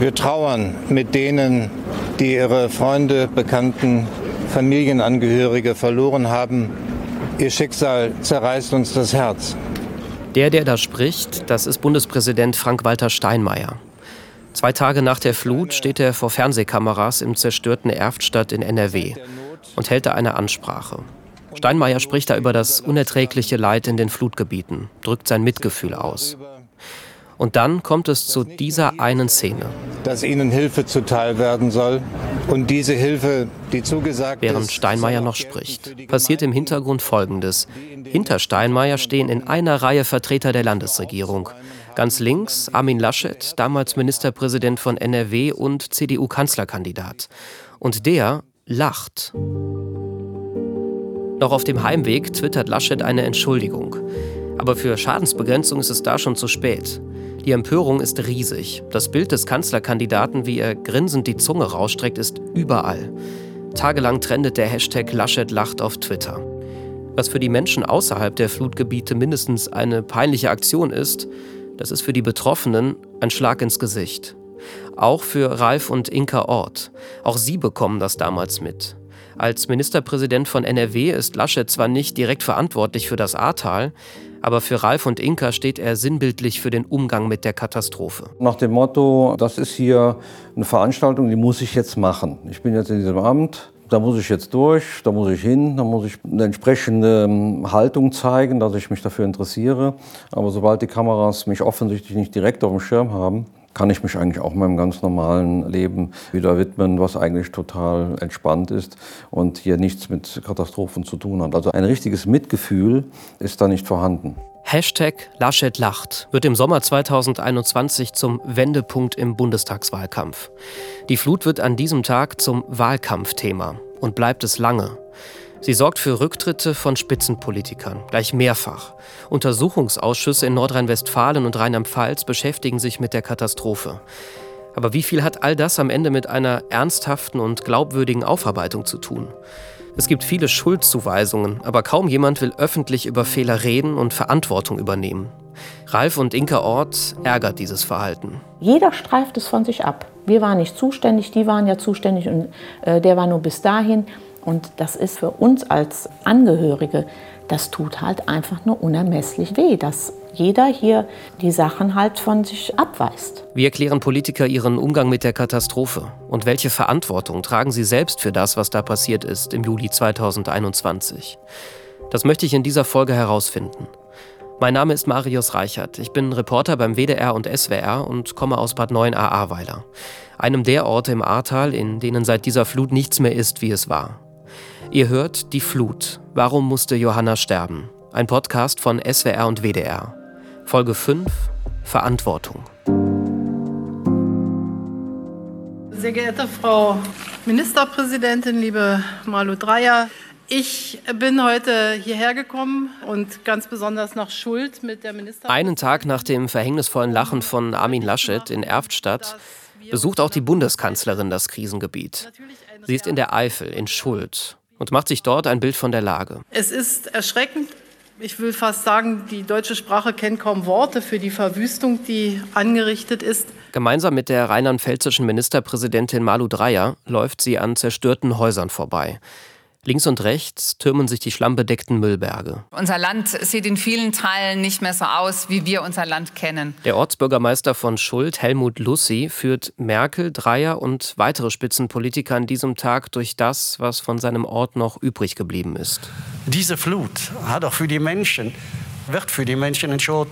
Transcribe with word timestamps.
Wir 0.00 0.14
trauern 0.14 0.74
mit 0.88 1.14
denen, 1.14 1.70
die 2.18 2.32
ihre 2.32 2.70
Freunde, 2.70 3.28
Bekannten, 3.28 4.08
Familienangehörige 4.48 5.74
verloren 5.74 6.28
haben. 6.28 6.70
Ihr 7.36 7.50
Schicksal 7.50 8.14
zerreißt 8.22 8.72
uns 8.72 8.94
das 8.94 9.12
Herz. 9.12 9.56
Der, 10.34 10.48
der 10.48 10.64
da 10.64 10.78
spricht, 10.78 11.50
das 11.50 11.66
ist 11.66 11.82
Bundespräsident 11.82 12.56
Frank-Walter 12.56 13.10
Steinmeier. 13.10 13.76
Zwei 14.54 14.72
Tage 14.72 15.02
nach 15.02 15.18
der 15.18 15.34
Flut 15.34 15.74
steht 15.74 16.00
er 16.00 16.14
vor 16.14 16.30
Fernsehkameras 16.30 17.20
im 17.20 17.36
zerstörten 17.36 17.90
Erftstadt 17.90 18.52
in 18.52 18.62
NRW 18.62 19.16
und 19.76 19.90
hält 19.90 20.06
da 20.06 20.12
eine 20.12 20.32
Ansprache. 20.32 21.00
Steinmeier 21.52 22.00
spricht 22.00 22.30
da 22.30 22.38
über 22.38 22.54
das 22.54 22.80
unerträgliche 22.80 23.58
Leid 23.58 23.86
in 23.86 23.98
den 23.98 24.08
Flutgebieten, 24.08 24.88
drückt 25.02 25.28
sein 25.28 25.42
Mitgefühl 25.42 25.92
aus. 25.92 26.38
Und 27.40 27.56
dann 27.56 27.82
kommt 27.82 28.10
es 28.10 28.26
zu 28.26 28.44
dieser 28.44 29.00
einen 29.00 29.30
Szene. 29.30 29.64
Dass 30.04 30.22
ihnen 30.22 30.50
Hilfe 30.50 30.84
zuteil 30.84 31.38
werden 31.38 31.70
soll. 31.70 32.02
Und 32.48 32.68
diese 32.68 32.92
Hilfe, 32.92 33.48
die 33.72 33.82
zugesagt 33.82 34.42
Während 34.42 34.70
Steinmeier 34.70 35.22
noch 35.22 35.36
spricht, 35.36 36.06
passiert 36.06 36.42
im 36.42 36.52
Hintergrund 36.52 37.00
Folgendes. 37.00 37.66
Hinter 38.04 38.40
Steinmeier 38.40 38.98
stehen 38.98 39.30
in 39.30 39.48
einer 39.48 39.76
Reihe 39.80 40.04
Vertreter 40.04 40.52
der 40.52 40.64
Landesregierung. 40.64 41.48
Ganz 41.94 42.20
links 42.20 42.68
Armin 42.74 42.98
Laschet, 42.98 43.54
damals 43.56 43.96
Ministerpräsident 43.96 44.78
von 44.78 44.98
NRW 44.98 45.52
und 45.52 45.94
CDU-Kanzlerkandidat. 45.94 47.30
Und 47.78 48.04
der 48.04 48.42
lacht. 48.66 49.32
Noch 51.38 51.52
auf 51.52 51.64
dem 51.64 51.82
Heimweg 51.82 52.34
twittert 52.34 52.68
Laschet 52.68 53.00
eine 53.00 53.22
Entschuldigung. 53.22 53.96
Aber 54.58 54.76
für 54.76 54.98
Schadensbegrenzung 54.98 55.80
ist 55.80 55.88
es 55.88 56.02
da 56.02 56.18
schon 56.18 56.36
zu 56.36 56.46
spät. 56.46 57.00
Die 57.44 57.52
Empörung 57.52 58.00
ist 58.00 58.26
riesig. 58.26 58.82
Das 58.90 59.10
Bild 59.10 59.32
des 59.32 59.46
Kanzlerkandidaten, 59.46 60.44
wie 60.44 60.58
er 60.58 60.74
grinsend 60.74 61.26
die 61.26 61.36
Zunge 61.36 61.64
rausstreckt, 61.64 62.18
ist 62.18 62.38
überall. 62.54 63.10
Tagelang 63.74 64.20
trendet 64.20 64.58
der 64.58 64.66
Hashtag 64.66 65.10
Laschet 65.12 65.50
lacht 65.50 65.80
auf 65.80 65.96
Twitter. 65.96 66.38
Was 67.16 67.28
für 67.28 67.40
die 67.40 67.48
Menschen 67.48 67.82
außerhalb 67.82 68.36
der 68.36 68.50
Flutgebiete 68.50 69.14
mindestens 69.14 69.68
eine 69.68 70.02
peinliche 70.02 70.50
Aktion 70.50 70.90
ist, 70.90 71.28
das 71.78 71.90
ist 71.90 72.02
für 72.02 72.12
die 72.12 72.22
Betroffenen 72.22 72.96
ein 73.20 73.30
Schlag 73.30 73.62
ins 73.62 73.78
Gesicht. 73.78 74.36
Auch 74.96 75.22
für 75.22 75.60
Ralf 75.60 75.88
und 75.88 76.10
Inka 76.10 76.42
Ort. 76.42 76.92
Auch 77.24 77.38
sie 77.38 77.56
bekommen 77.56 78.00
das 78.00 78.18
damals 78.18 78.60
mit. 78.60 78.96
Als 79.38 79.68
Ministerpräsident 79.68 80.46
von 80.46 80.64
NRW 80.64 81.10
ist 81.10 81.36
Laschet 81.36 81.70
zwar 81.70 81.88
nicht 81.88 82.18
direkt 82.18 82.42
verantwortlich 82.42 83.08
für 83.08 83.16
das 83.16 83.34
Ahrtal, 83.34 83.94
aber 84.42 84.60
für 84.60 84.82
Ralf 84.82 85.06
und 85.06 85.20
Inka 85.20 85.52
steht 85.52 85.78
er 85.78 85.96
sinnbildlich 85.96 86.60
für 86.60 86.70
den 86.70 86.84
Umgang 86.84 87.28
mit 87.28 87.44
der 87.44 87.52
Katastrophe. 87.52 88.30
Nach 88.38 88.56
dem 88.56 88.72
Motto, 88.72 89.36
das 89.38 89.58
ist 89.58 89.72
hier 89.72 90.16
eine 90.56 90.64
Veranstaltung, 90.64 91.28
die 91.28 91.36
muss 91.36 91.60
ich 91.60 91.74
jetzt 91.74 91.96
machen. 91.96 92.38
Ich 92.50 92.62
bin 92.62 92.74
jetzt 92.74 92.90
in 92.90 92.98
diesem 92.98 93.18
Amt, 93.18 93.70
da 93.88 93.98
muss 93.98 94.18
ich 94.18 94.28
jetzt 94.28 94.54
durch, 94.54 94.84
da 95.02 95.10
muss 95.10 95.30
ich 95.30 95.42
hin, 95.42 95.76
da 95.76 95.84
muss 95.84 96.06
ich 96.06 96.18
eine 96.24 96.44
entsprechende 96.44 97.24
ähm, 97.24 97.70
Haltung 97.72 98.12
zeigen, 98.12 98.60
dass 98.60 98.74
ich 98.74 98.88
mich 98.88 99.02
dafür 99.02 99.24
interessiere. 99.24 99.94
Aber 100.30 100.50
sobald 100.50 100.82
die 100.82 100.86
Kameras 100.86 101.46
mich 101.46 101.60
offensichtlich 101.60 102.16
nicht 102.16 102.34
direkt 102.34 102.62
auf 102.62 102.70
dem 102.70 102.80
Schirm 102.80 103.12
haben, 103.12 103.46
kann 103.74 103.90
ich 103.90 104.02
mich 104.02 104.16
eigentlich 104.16 104.42
auch 104.42 104.54
meinem 104.54 104.76
ganz 104.76 105.02
normalen 105.02 105.68
Leben 105.68 106.12
wieder 106.32 106.58
widmen, 106.58 107.00
was 107.00 107.16
eigentlich 107.16 107.52
total 107.52 108.16
entspannt 108.20 108.70
ist 108.70 108.96
und 109.30 109.58
hier 109.58 109.76
nichts 109.76 110.08
mit 110.08 110.42
Katastrophen 110.44 111.04
zu 111.04 111.16
tun 111.16 111.42
hat. 111.42 111.54
Also 111.54 111.70
ein 111.72 111.84
richtiges 111.84 112.26
Mitgefühl 112.26 113.04
ist 113.38 113.60
da 113.60 113.68
nicht 113.68 113.86
vorhanden. 113.86 114.36
Hashtag 114.62 115.30
Laschet 115.38 115.78
lacht 115.78 116.28
wird 116.30 116.44
im 116.44 116.54
Sommer 116.54 116.80
2021 116.80 118.12
zum 118.12 118.40
Wendepunkt 118.44 119.16
im 119.16 119.34
Bundestagswahlkampf. 119.34 120.50
Die 121.08 121.16
Flut 121.16 121.44
wird 121.44 121.60
an 121.60 121.76
diesem 121.76 122.02
Tag 122.02 122.40
zum 122.40 122.64
Wahlkampfthema 122.68 123.76
und 124.00 124.14
bleibt 124.14 124.44
es 124.44 124.58
lange. 124.58 124.96
Sie 125.62 125.74
sorgt 125.74 125.98
für 125.98 126.20
Rücktritte 126.20 126.74
von 126.74 126.96
Spitzenpolitikern, 126.96 128.00
gleich 128.08 128.32
mehrfach. 128.32 128.94
Untersuchungsausschüsse 129.28 130.46
in 130.46 130.54
Nordrhein-Westfalen 130.54 131.44
und 131.44 131.54
Rheinland-Pfalz 131.58 132.24
beschäftigen 132.24 132.78
sich 132.78 132.98
mit 132.98 133.12
der 133.12 133.20
Katastrophe. 133.20 134.00
Aber 134.74 134.94
wie 134.94 135.02
viel 135.02 135.22
hat 135.22 135.42
all 135.42 135.56
das 135.56 135.78
am 135.78 135.90
Ende 135.90 136.08
mit 136.08 136.28
einer 136.28 136.62
ernsthaften 136.70 137.40
und 137.40 137.62
glaubwürdigen 137.66 138.24
Aufarbeitung 138.24 138.86
zu 138.86 138.96
tun? 138.96 139.28
Es 139.98 140.06
gibt 140.06 140.24
viele 140.24 140.48
Schuldzuweisungen, 140.48 141.60
aber 141.62 141.82
kaum 141.82 142.08
jemand 142.08 142.40
will 142.40 142.54
öffentlich 142.56 143.04
über 143.04 143.26
Fehler 143.26 143.62
reden 143.62 143.98
und 143.98 144.14
Verantwortung 144.14 144.78
übernehmen. 144.78 145.28
Ralf 145.88 146.16
und 146.16 146.32
Inka 146.32 146.60
Ort 146.60 147.16
ärgert 147.22 147.58
dieses 147.58 147.84
Verhalten. 147.84 148.40
Jeder 148.60 148.92
streift 148.92 149.36
es 149.36 149.46
von 149.46 149.66
sich 149.66 149.84
ab. 149.84 150.06
Wir 150.24 150.40
waren 150.40 150.56
nicht 150.56 150.78
zuständig, 150.78 151.32
die 151.32 151.46
waren 151.46 151.66
ja 151.66 151.76
zuständig 151.76 152.28
und 152.28 152.48
äh, 152.82 153.00
der 153.02 153.18
war 153.18 153.26
nur 153.26 153.40
bis 153.40 153.60
dahin. 153.60 154.06
Und 154.44 154.70
das 154.76 154.96
ist 154.96 155.18
für 155.18 155.30
uns 155.30 155.64
als 155.64 156.08
Angehörige, 156.24 157.06
das 157.50 157.70
tut 157.72 158.00
halt 158.00 158.28
einfach 158.28 158.64
nur 158.64 158.80
unermesslich 158.80 159.56
weh, 159.56 159.76
dass 159.76 160.12
jeder 160.32 160.66
hier 160.66 161.08
die 161.40 161.50
Sachen 161.50 161.96
halt 161.96 162.20
von 162.20 162.44
sich 162.44 162.78
abweist. 162.78 163.44
Wie 163.54 163.64
erklären 163.64 163.98
Politiker 163.98 164.46
ihren 164.46 164.78
Umgang 164.78 165.08
mit 165.08 165.24
der 165.24 165.32
Katastrophe? 165.32 166.12
Und 166.28 166.46
welche 166.46 166.70
Verantwortung 166.70 167.42
tragen 167.42 167.72
sie 167.72 167.82
selbst 167.82 168.20
für 168.20 168.30
das, 168.30 168.56
was 168.56 168.70
da 168.70 168.82
passiert 168.82 169.24
ist 169.24 169.52
im 169.52 169.64
Juli 169.64 169.90
2021? 169.90 171.38
Das 172.12 172.24
möchte 172.24 172.46
ich 172.46 172.54
in 172.54 172.62
dieser 172.62 172.84
Folge 172.84 173.14
herausfinden. 173.14 173.88
Mein 174.60 174.74
Name 174.74 174.92
ist 174.92 175.08
Marius 175.08 175.54
Reichert. 175.54 175.98
Ich 175.98 176.12
bin 176.12 176.32
Reporter 176.32 176.76
beim 176.76 176.96
WDR 176.96 177.34
und 177.34 177.48
SWR 177.48 178.06
und 178.06 178.36
komme 178.36 178.58
aus 178.58 178.74
Bad 178.74 178.92
9 178.92 179.14
Ahrweiler, 179.14 179.84
einem 180.38 180.62
der 180.62 180.86
Orte 180.86 181.10
im 181.10 181.22
Ahrtal, 181.22 181.74
in 181.74 181.98
denen 181.98 182.24
seit 182.24 182.46
dieser 182.46 182.64
Flut 182.64 182.92
nichts 182.92 183.18
mehr 183.18 183.34
ist, 183.34 183.62
wie 183.62 183.70
es 183.72 183.88
war. 183.88 184.20
Ihr 184.92 185.08
hört 185.08 185.52
Die 185.52 185.60
Flut. 185.60 186.18
Warum 186.34 186.66
musste 186.66 186.96
Johanna 186.96 187.36
sterben? 187.36 187.88
Ein 188.12 188.26
Podcast 188.26 188.80
von 188.80 189.00
SWR 189.00 189.46
und 189.46 189.62
WDR. 189.62 190.16
Folge 190.64 190.94
5 190.94 191.30
Verantwortung. 191.84 192.64
Sehr 195.92 196.10
geehrte 196.10 196.48
Frau 196.48 196.98
Ministerpräsidentin, 197.46 198.60
liebe 198.60 199.04
Malu 199.26 199.54
Dreyer, 199.54 200.10
ich 200.48 201.00
bin 201.14 201.40
heute 201.40 201.92
hierher 201.92 202.34
gekommen 202.34 202.90
und 203.06 203.44
ganz 203.44 203.68
besonders 203.68 204.16
nach 204.16 204.30
Schuld 204.30 204.82
mit 204.82 205.04
der 205.04 205.12
Ministerin. 205.12 205.54
Einen 205.54 205.76
Tag 205.76 206.04
nach 206.04 206.24
dem 206.24 206.48
verhängnisvollen 206.48 207.12
Lachen 207.12 207.42
von 207.42 207.74
Armin 207.74 208.02
Laschet 208.02 208.50
in 208.50 208.64
Erftstadt 208.64 209.36
besucht 209.88 210.18
auch 210.18 210.30
die 210.30 210.40
Bundeskanzlerin 210.40 211.30
das 211.30 211.46
Krisengebiet. 211.46 212.32
Sie 212.82 212.94
ist 212.96 213.06
in 213.06 213.14
der 213.14 213.32
Eifel, 213.32 213.68
in 213.68 213.86
Schuld 213.86 214.56
und 214.80 214.90
macht 214.90 215.06
sich 215.06 215.22
dort 215.22 215.46
ein 215.46 215.60
Bild 215.60 215.76
von 215.76 215.92
der 215.92 216.00
Lage. 216.00 216.40
Es 216.50 216.72
ist 216.72 217.06
erschreckend. 217.14 217.68
Ich 218.18 218.38
will 218.40 218.52
fast 218.52 218.84
sagen, 218.84 219.26
die 219.30 219.44
deutsche 219.44 219.76
Sprache 219.76 220.12
kennt 220.12 220.40
kaum 220.40 220.66
Worte 220.66 221.00
für 221.00 221.18
die 221.18 221.30
Verwüstung, 221.30 222.04
die 222.04 222.42
angerichtet 222.54 223.22
ist. 223.22 223.48
Gemeinsam 223.72 224.14
mit 224.14 224.28
der 224.28 224.50
rheinland-pfälzischen 224.50 225.24
Ministerpräsidentin 225.26 226.22
Malu 226.22 226.48
Dreyer 226.48 226.96
läuft 227.06 227.40
sie 227.40 227.58
an 227.58 227.76
zerstörten 227.76 228.36
Häusern 228.36 228.68
vorbei. 228.68 229.20
Links 229.90 230.06
und 230.06 230.22
rechts 230.22 230.78
türmen 230.78 231.08
sich 231.08 231.18
die 231.18 231.32
schlammbedeckten 231.32 231.98
Müllberge. 231.98 232.62
Unser 232.70 232.96
Land 232.96 233.26
sieht 233.26 233.66
in 233.66 233.76
vielen 233.76 234.12
Teilen 234.12 234.60
nicht 234.60 234.82
mehr 234.82 234.94
so 234.94 235.04
aus, 235.04 235.48
wie 235.48 235.66
wir 235.66 235.82
unser 235.82 236.06
Land 236.06 236.36
kennen. 236.36 236.76
Der 236.84 236.96
Ortsbürgermeister 236.96 237.74
von 237.74 237.98
Schuld, 237.98 238.40
Helmut 238.40 238.78
Lussi, 238.78 239.28
führt 239.28 239.72
Merkel, 239.78 240.30
Dreier 240.30 240.80
und 240.80 241.14
weitere 241.16 241.50
Spitzenpolitiker 241.50 242.36
an 242.36 242.46
diesem 242.46 242.76
Tag 242.76 243.10
durch 243.10 243.34
das, 243.34 243.80
was 243.80 243.98
von 243.98 244.18
seinem 244.18 244.44
Ort 244.44 244.76
noch 244.76 245.02
übrig 245.02 245.34
geblieben 245.34 245.74
ist. 245.74 246.08
Diese 246.46 246.76
Flut 246.76 247.32
hat 247.44 247.64
auch 247.64 247.72
für 247.72 247.88
die 247.88 247.98
Menschen, 247.98 248.54
wird 249.08 249.28
für 249.28 249.44
die 249.44 249.56
Menschen 249.56 249.90
in 249.90 249.98
Schuld 249.98 250.28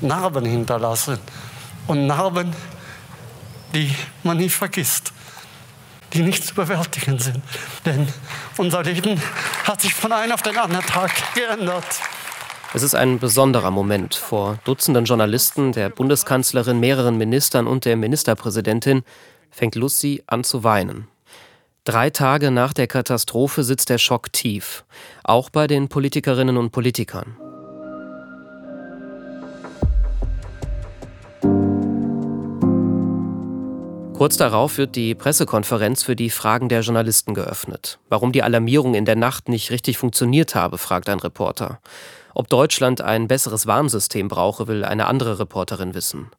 Narben 0.00 0.44
hinterlassen. 0.44 1.18
Und 1.88 2.06
Narben, 2.06 2.52
die 3.74 3.90
man 4.22 4.36
nie 4.36 4.48
vergisst 4.48 5.12
die 6.12 6.22
nicht 6.22 6.44
zu 6.44 6.54
bewältigen 6.54 7.18
sind. 7.18 7.42
Denn 7.84 8.08
unser 8.56 8.82
Leben 8.82 9.20
hat 9.64 9.80
sich 9.80 9.94
von 9.94 10.12
einem 10.12 10.32
auf 10.32 10.42
den 10.42 10.56
anderen 10.56 10.84
Tag 10.86 11.10
geändert. 11.34 11.84
Es 12.72 12.82
ist 12.82 12.94
ein 12.94 13.18
besonderer 13.18 13.70
Moment. 13.70 14.14
Vor 14.14 14.58
Dutzenden 14.64 15.04
Journalisten, 15.04 15.72
der 15.72 15.90
Bundeskanzlerin, 15.90 16.78
mehreren 16.78 17.18
Ministern 17.18 17.66
und 17.66 17.84
der 17.84 17.96
Ministerpräsidentin 17.96 19.02
fängt 19.50 19.74
Lucy 19.74 20.22
an 20.26 20.44
zu 20.44 20.62
weinen. 20.62 21.08
Drei 21.84 22.10
Tage 22.10 22.50
nach 22.50 22.72
der 22.72 22.86
Katastrophe 22.86 23.64
sitzt 23.64 23.88
der 23.88 23.98
Schock 23.98 24.32
tief, 24.32 24.84
auch 25.24 25.50
bei 25.50 25.66
den 25.66 25.88
Politikerinnen 25.88 26.56
und 26.56 26.70
Politikern. 26.70 27.36
Kurz 34.20 34.36
darauf 34.36 34.76
wird 34.76 34.96
die 34.96 35.14
Pressekonferenz 35.14 36.02
für 36.02 36.14
die 36.14 36.28
Fragen 36.28 36.68
der 36.68 36.82
Journalisten 36.82 37.32
geöffnet. 37.32 37.98
Warum 38.10 38.32
die 38.32 38.42
Alarmierung 38.42 38.94
in 38.94 39.06
der 39.06 39.16
Nacht 39.16 39.48
nicht 39.48 39.70
richtig 39.70 39.96
funktioniert 39.96 40.54
habe, 40.54 40.76
fragt 40.76 41.08
ein 41.08 41.20
Reporter. 41.20 41.80
Ob 42.34 42.46
Deutschland 42.48 43.00
ein 43.00 43.28
besseres 43.28 43.66
Warnsystem 43.66 44.28
brauche, 44.28 44.68
will 44.68 44.84
eine 44.84 45.06
andere 45.06 45.38
Reporterin 45.38 45.94
wissen. 45.94 46.30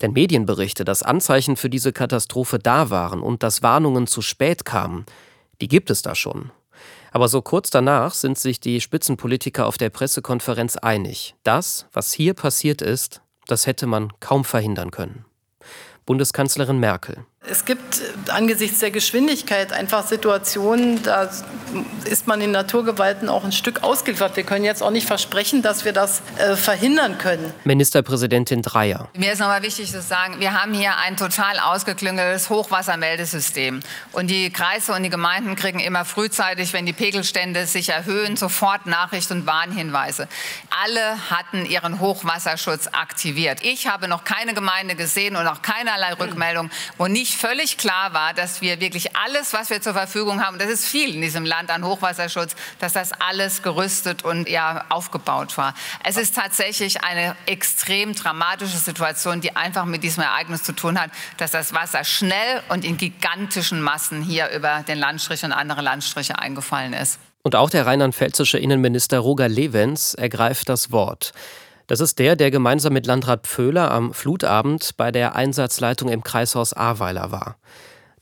Denn 0.00 0.14
Medienberichte, 0.14 0.84
dass 0.84 1.04
Anzeichen 1.04 1.54
für 1.54 1.70
diese 1.70 1.92
Katastrophe 1.92 2.58
da 2.58 2.90
waren 2.90 3.22
und 3.22 3.44
dass 3.44 3.62
Warnungen 3.62 4.08
zu 4.08 4.20
spät 4.20 4.64
kamen, 4.64 5.06
die 5.60 5.68
gibt 5.68 5.90
es 5.90 6.02
da 6.02 6.16
schon. 6.16 6.50
Aber 7.12 7.28
so 7.28 7.40
kurz 7.40 7.70
danach 7.70 8.14
sind 8.14 8.36
sich 8.36 8.58
die 8.58 8.80
Spitzenpolitiker 8.80 9.68
auf 9.68 9.78
der 9.78 9.90
Pressekonferenz 9.90 10.76
einig. 10.76 11.36
Das, 11.44 11.86
was 11.92 12.12
hier 12.12 12.34
passiert 12.34 12.82
ist, 12.82 13.22
das 13.46 13.68
hätte 13.68 13.86
man 13.86 14.12
kaum 14.18 14.44
verhindern 14.44 14.90
können. 14.90 15.24
Bundeskanzlerin 16.12 16.76
Merkel. 16.76 17.24
Es 17.44 17.64
gibt 17.64 18.00
angesichts 18.28 18.78
der 18.78 18.92
Geschwindigkeit 18.92 19.72
einfach 19.72 20.06
Situationen, 20.06 21.02
da 21.02 21.28
ist 22.04 22.28
man 22.28 22.38
den 22.38 22.52
Naturgewalten 22.52 23.28
auch 23.28 23.42
ein 23.42 23.50
Stück 23.50 23.82
ausgeliefert. 23.82 24.36
Wir 24.36 24.44
können 24.44 24.64
jetzt 24.64 24.80
auch 24.80 24.92
nicht 24.92 25.08
versprechen, 25.08 25.60
dass 25.60 25.84
wir 25.84 25.92
das 25.92 26.22
äh, 26.36 26.54
verhindern 26.54 27.18
können. 27.18 27.52
Ministerpräsidentin 27.64 28.62
Dreier. 28.62 29.08
Mir 29.16 29.32
ist 29.32 29.40
nochmal 29.40 29.62
wichtig 29.62 29.90
zu 29.90 30.00
sagen, 30.00 30.38
wir 30.38 30.52
haben 30.52 30.72
hier 30.72 30.96
ein 30.98 31.16
total 31.16 31.58
ausgeklüngeltes 31.58 32.48
Hochwassermeldesystem. 32.48 33.80
Und 34.12 34.30
die 34.30 34.50
Kreise 34.50 34.92
und 34.92 35.02
die 35.02 35.10
Gemeinden 35.10 35.56
kriegen 35.56 35.80
immer 35.80 36.04
frühzeitig, 36.04 36.72
wenn 36.72 36.86
die 36.86 36.92
Pegelstände 36.92 37.66
sich 37.66 37.88
erhöhen, 37.88 38.36
sofort 38.36 38.86
Nachricht- 38.86 39.32
und 39.32 39.46
Warnhinweise. 39.46 40.28
Alle 40.84 41.30
hatten 41.30 41.66
ihren 41.66 41.98
Hochwasserschutz 41.98 42.88
aktiviert. 42.92 43.64
Ich 43.64 43.88
habe 43.88 44.06
noch 44.06 44.22
keine 44.22 44.54
Gemeinde 44.54 44.94
gesehen 44.94 45.34
und 45.34 45.48
auch 45.48 45.62
keinerlei 45.62 46.12
Rückmeldung, 46.12 46.70
wo 46.98 47.08
nicht 47.08 47.31
völlig 47.34 47.76
klar 47.76 48.12
war, 48.12 48.34
dass 48.34 48.60
wir 48.60 48.80
wirklich 48.80 49.16
alles, 49.16 49.52
was 49.52 49.70
wir 49.70 49.80
zur 49.80 49.92
Verfügung 49.92 50.44
haben, 50.44 50.58
das 50.58 50.68
ist 50.68 50.86
viel 50.86 51.14
in 51.14 51.20
diesem 51.20 51.44
Land 51.44 51.70
an 51.70 51.84
Hochwasserschutz, 51.84 52.54
dass 52.78 52.92
das 52.92 53.12
alles 53.12 53.62
gerüstet 53.62 54.24
und 54.24 54.48
ja 54.48 54.84
aufgebaut 54.88 55.56
war. 55.58 55.74
Es 56.04 56.16
ist 56.16 56.34
tatsächlich 56.34 57.04
eine 57.04 57.36
extrem 57.46 58.14
dramatische 58.14 58.78
Situation, 58.78 59.40
die 59.40 59.56
einfach 59.56 59.84
mit 59.84 60.02
diesem 60.02 60.22
Ereignis 60.22 60.62
zu 60.62 60.72
tun 60.72 61.00
hat, 61.00 61.10
dass 61.36 61.50
das 61.50 61.72
Wasser 61.72 62.04
schnell 62.04 62.62
und 62.68 62.84
in 62.84 62.96
gigantischen 62.96 63.82
Massen 63.82 64.22
hier 64.22 64.50
über 64.50 64.84
den 64.86 64.98
Landstrich 64.98 65.44
und 65.44 65.52
andere 65.52 65.82
Landstriche 65.82 66.38
eingefallen 66.38 66.92
ist. 66.92 67.18
Und 67.42 67.56
auch 67.56 67.70
der 67.70 67.86
rheinland-pfälzische 67.86 68.58
Innenminister 68.58 69.18
Roger 69.18 69.48
Levens 69.48 70.14
ergreift 70.14 70.68
das 70.68 70.92
Wort. 70.92 71.32
Das 71.92 72.00
ist 72.00 72.18
der, 72.18 72.36
der 72.36 72.50
gemeinsam 72.50 72.94
mit 72.94 73.04
Landrat 73.04 73.46
Pföhler 73.46 73.90
am 73.90 74.14
Flutabend 74.14 74.96
bei 74.96 75.12
der 75.12 75.36
Einsatzleitung 75.36 76.08
im 76.08 76.22
Kreishaus 76.22 76.72
Ahrweiler 76.72 77.32
war. 77.32 77.58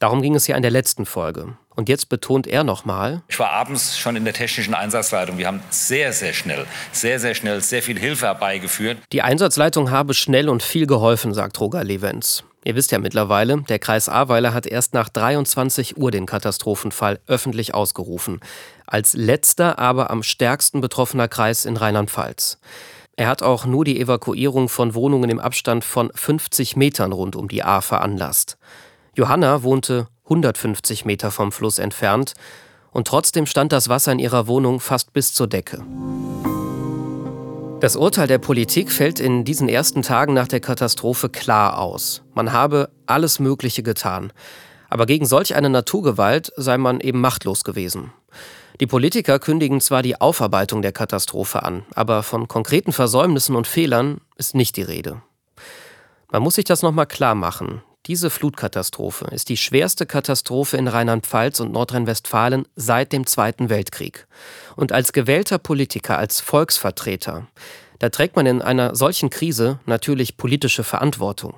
Darum 0.00 0.22
ging 0.22 0.34
es 0.34 0.49
ja 0.49 0.56
in 0.56 0.62
der 0.62 0.72
letzten 0.72 1.06
Folge. 1.06 1.56
Und 1.76 1.88
jetzt 1.88 2.08
betont 2.08 2.49
er 2.49 2.64
nochmal. 2.64 3.22
Ich 3.28 3.38
war 3.38 3.50
abends 3.50 3.96
schon 3.96 4.17
in 4.17 4.25
der 4.25 4.34
technischen 4.34 4.75
Einsatzleitung. 4.75 5.38
Wir 5.38 5.46
haben 5.46 5.62
sehr, 5.70 6.12
sehr 6.12 6.32
schnell, 6.32 6.67
sehr, 6.90 7.20
sehr 7.20 7.37
schnell 7.37 7.61
sehr 7.61 7.81
viel 7.81 7.96
Hilfe 7.96 8.26
herbeigeführt. 8.26 8.99
Die 9.12 9.22
Einsatzleitung 9.22 9.93
habe 9.93 10.14
schnell 10.14 10.49
und 10.49 10.64
viel 10.64 10.88
geholfen, 10.88 11.32
sagt 11.32 11.61
Roger 11.61 11.84
Levens. 11.84 12.43
Ihr 12.64 12.75
wisst 12.75 12.90
ja 12.90 12.99
mittlerweile, 12.99 13.62
der 13.69 13.78
Kreis 13.78 14.08
Ahrweiler 14.08 14.52
hat 14.52 14.67
erst 14.67 14.94
nach 14.94 15.08
23 15.08 15.96
Uhr 15.96 16.11
den 16.11 16.26
Katastrophenfall 16.26 17.20
öffentlich 17.28 17.72
ausgerufen. 17.72 18.40
Als 18.84 19.14
letzter, 19.14 19.78
aber 19.78 20.11
am 20.11 20.25
stärksten 20.25 20.81
betroffener 20.81 21.28
Kreis 21.28 21.64
in 21.64 21.76
Rheinland-Pfalz. 21.76 22.58
Er 23.20 23.28
hat 23.28 23.43
auch 23.43 23.67
nur 23.67 23.84
die 23.84 24.00
Evakuierung 24.00 24.70
von 24.70 24.94
Wohnungen 24.94 25.28
im 25.28 25.40
Abstand 25.40 25.84
von 25.84 26.11
50 26.14 26.76
Metern 26.76 27.12
rund 27.12 27.37
um 27.37 27.49
die 27.49 27.62
Ahr 27.62 27.82
veranlasst. 27.82 28.56
Johanna 29.14 29.62
wohnte 29.62 30.08
150 30.25 31.05
Meter 31.05 31.31
vom 31.31 31.52
Fluss 31.52 31.78
entfernt 31.78 32.32
und 32.93 33.06
trotzdem 33.06 33.44
stand 33.44 33.72
das 33.72 33.90
Wasser 33.90 34.12
in 34.12 34.20
ihrer 34.20 34.46
Wohnung 34.46 34.81
fast 34.81 35.12
bis 35.12 35.34
zur 35.34 35.49
Decke. 35.49 35.84
Das 37.81 37.94
Urteil 37.94 38.26
der 38.26 38.38
Politik 38.38 38.90
fällt 38.90 39.20
in 39.20 39.44
diesen 39.44 39.69
ersten 39.69 40.00
Tagen 40.00 40.32
nach 40.32 40.49
der 40.49 40.61
Katastrophe 40.61 41.28
klar 41.28 41.78
aus. 41.78 42.22
Man 42.32 42.55
habe 42.55 42.88
alles 43.05 43.38
Mögliche 43.38 43.82
getan. 43.82 44.32
Aber 44.88 45.05
gegen 45.05 45.26
solch 45.26 45.55
eine 45.55 45.69
Naturgewalt 45.69 46.52
sei 46.56 46.78
man 46.78 47.00
eben 47.00 47.20
machtlos 47.20 47.64
gewesen. 47.64 48.14
Die 48.81 48.87
Politiker 48.87 49.38
kündigen 49.38 49.82
zwar 49.82 50.03
die 50.03 50.19
Aufarbeitung 50.19 50.81
der 50.81 50.93
Katastrophe 50.93 51.62
an, 51.62 51.85
aber 51.94 52.23
von 52.23 52.49
konkreten 52.49 52.93
Versäumnissen 52.93 53.55
und 53.55 53.67
Fehlern 53.67 54.23
ist 54.37 54.55
nicht 54.55 54.77
die 54.77 54.82
Rede. 54.82 55.21
Man 56.32 56.43
muss 56.43 56.55
sich 56.55 56.65
das 56.65 56.81
nochmal 56.81 57.06
klar 57.06 57.35
machen. 57.35 57.82
Diese 58.06 58.31
Flutkatastrophe 58.31 59.27
ist 59.27 59.50
die 59.50 59.59
schwerste 59.59 60.06
Katastrophe 60.06 60.79
in 60.79 60.88
Rheinland-Pfalz 60.88 61.61
und 61.61 61.73
Nordrhein-Westfalen 61.73 62.67
seit 62.75 63.12
dem 63.12 63.27
Zweiten 63.27 63.69
Weltkrieg. 63.69 64.27
Und 64.77 64.93
als 64.93 65.12
gewählter 65.12 65.59
Politiker, 65.59 66.17
als 66.17 66.41
Volksvertreter, 66.41 67.47
da 67.99 68.09
trägt 68.09 68.35
man 68.37 68.47
in 68.47 68.62
einer 68.62 68.94
solchen 68.94 69.29
Krise 69.29 69.79
natürlich 69.85 70.38
politische 70.38 70.85
Verantwortung. 70.85 71.53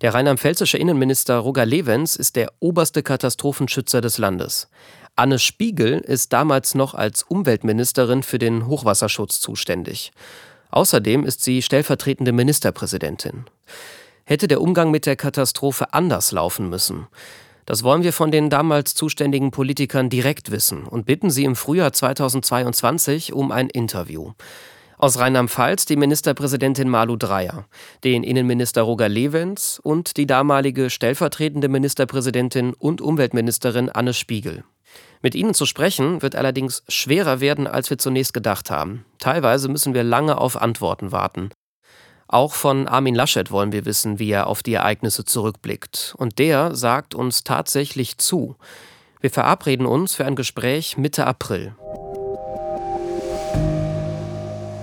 Der 0.00 0.14
rheinland-pfälzische 0.14 0.78
Innenminister 0.78 1.38
Roger 1.38 1.64
Levens 1.64 2.16
ist 2.16 2.34
der 2.34 2.52
oberste 2.58 3.04
Katastrophenschützer 3.04 4.00
des 4.00 4.18
Landes. 4.18 4.68
Anne 5.18 5.38
Spiegel 5.38 6.00
ist 6.00 6.34
damals 6.34 6.74
noch 6.74 6.94
als 6.94 7.22
Umweltministerin 7.22 8.22
für 8.22 8.38
den 8.38 8.66
Hochwasserschutz 8.66 9.40
zuständig. 9.40 10.12
Außerdem 10.70 11.24
ist 11.24 11.42
sie 11.42 11.62
stellvertretende 11.62 12.32
Ministerpräsidentin. 12.32 13.46
Hätte 14.24 14.46
der 14.46 14.60
Umgang 14.60 14.90
mit 14.90 15.06
der 15.06 15.16
Katastrophe 15.16 15.94
anders 15.94 16.32
laufen 16.32 16.68
müssen? 16.68 17.06
Das 17.64 17.82
wollen 17.82 18.02
wir 18.02 18.12
von 18.12 18.30
den 18.30 18.50
damals 18.50 18.94
zuständigen 18.94 19.52
Politikern 19.52 20.10
direkt 20.10 20.50
wissen 20.50 20.84
und 20.84 21.06
bitten 21.06 21.30
sie 21.30 21.44
im 21.44 21.56
Frühjahr 21.56 21.94
2022 21.94 23.32
um 23.32 23.50
ein 23.52 23.70
Interview. 23.70 24.32
Aus 24.98 25.18
Rheinland-Pfalz 25.18 25.84
die 25.84 25.96
Ministerpräsidentin 25.96 26.88
Malu 26.88 27.16
Dreyer, 27.16 27.66
den 28.02 28.24
Innenminister 28.24 28.82
Roger 28.82 29.10
Levens 29.10 29.78
und 29.82 30.16
die 30.16 30.26
damalige 30.26 30.88
stellvertretende 30.88 31.68
Ministerpräsidentin 31.68 32.72
und 32.72 33.02
Umweltministerin 33.02 33.90
Anne 33.90 34.14
Spiegel. 34.14 34.64
Mit 35.20 35.34
ihnen 35.34 35.52
zu 35.52 35.66
sprechen 35.66 36.22
wird 36.22 36.34
allerdings 36.34 36.82
schwerer 36.88 37.40
werden, 37.40 37.66
als 37.66 37.90
wir 37.90 37.98
zunächst 37.98 38.32
gedacht 38.32 38.70
haben. 38.70 39.04
Teilweise 39.18 39.68
müssen 39.68 39.92
wir 39.92 40.02
lange 40.02 40.38
auf 40.38 40.60
Antworten 40.60 41.12
warten. 41.12 41.50
Auch 42.28 42.54
von 42.54 42.88
Armin 42.88 43.14
Laschet 43.14 43.50
wollen 43.50 43.72
wir 43.72 43.84
wissen, 43.84 44.18
wie 44.18 44.30
er 44.30 44.46
auf 44.46 44.62
die 44.62 44.74
Ereignisse 44.74 45.24
zurückblickt. 45.24 46.14
Und 46.16 46.38
der 46.38 46.74
sagt 46.74 47.14
uns 47.14 47.44
tatsächlich 47.44 48.18
zu. 48.18 48.56
Wir 49.20 49.30
verabreden 49.30 49.86
uns 49.86 50.14
für 50.14 50.24
ein 50.24 50.36
Gespräch 50.36 50.96
Mitte 50.96 51.26
April. 51.26 51.74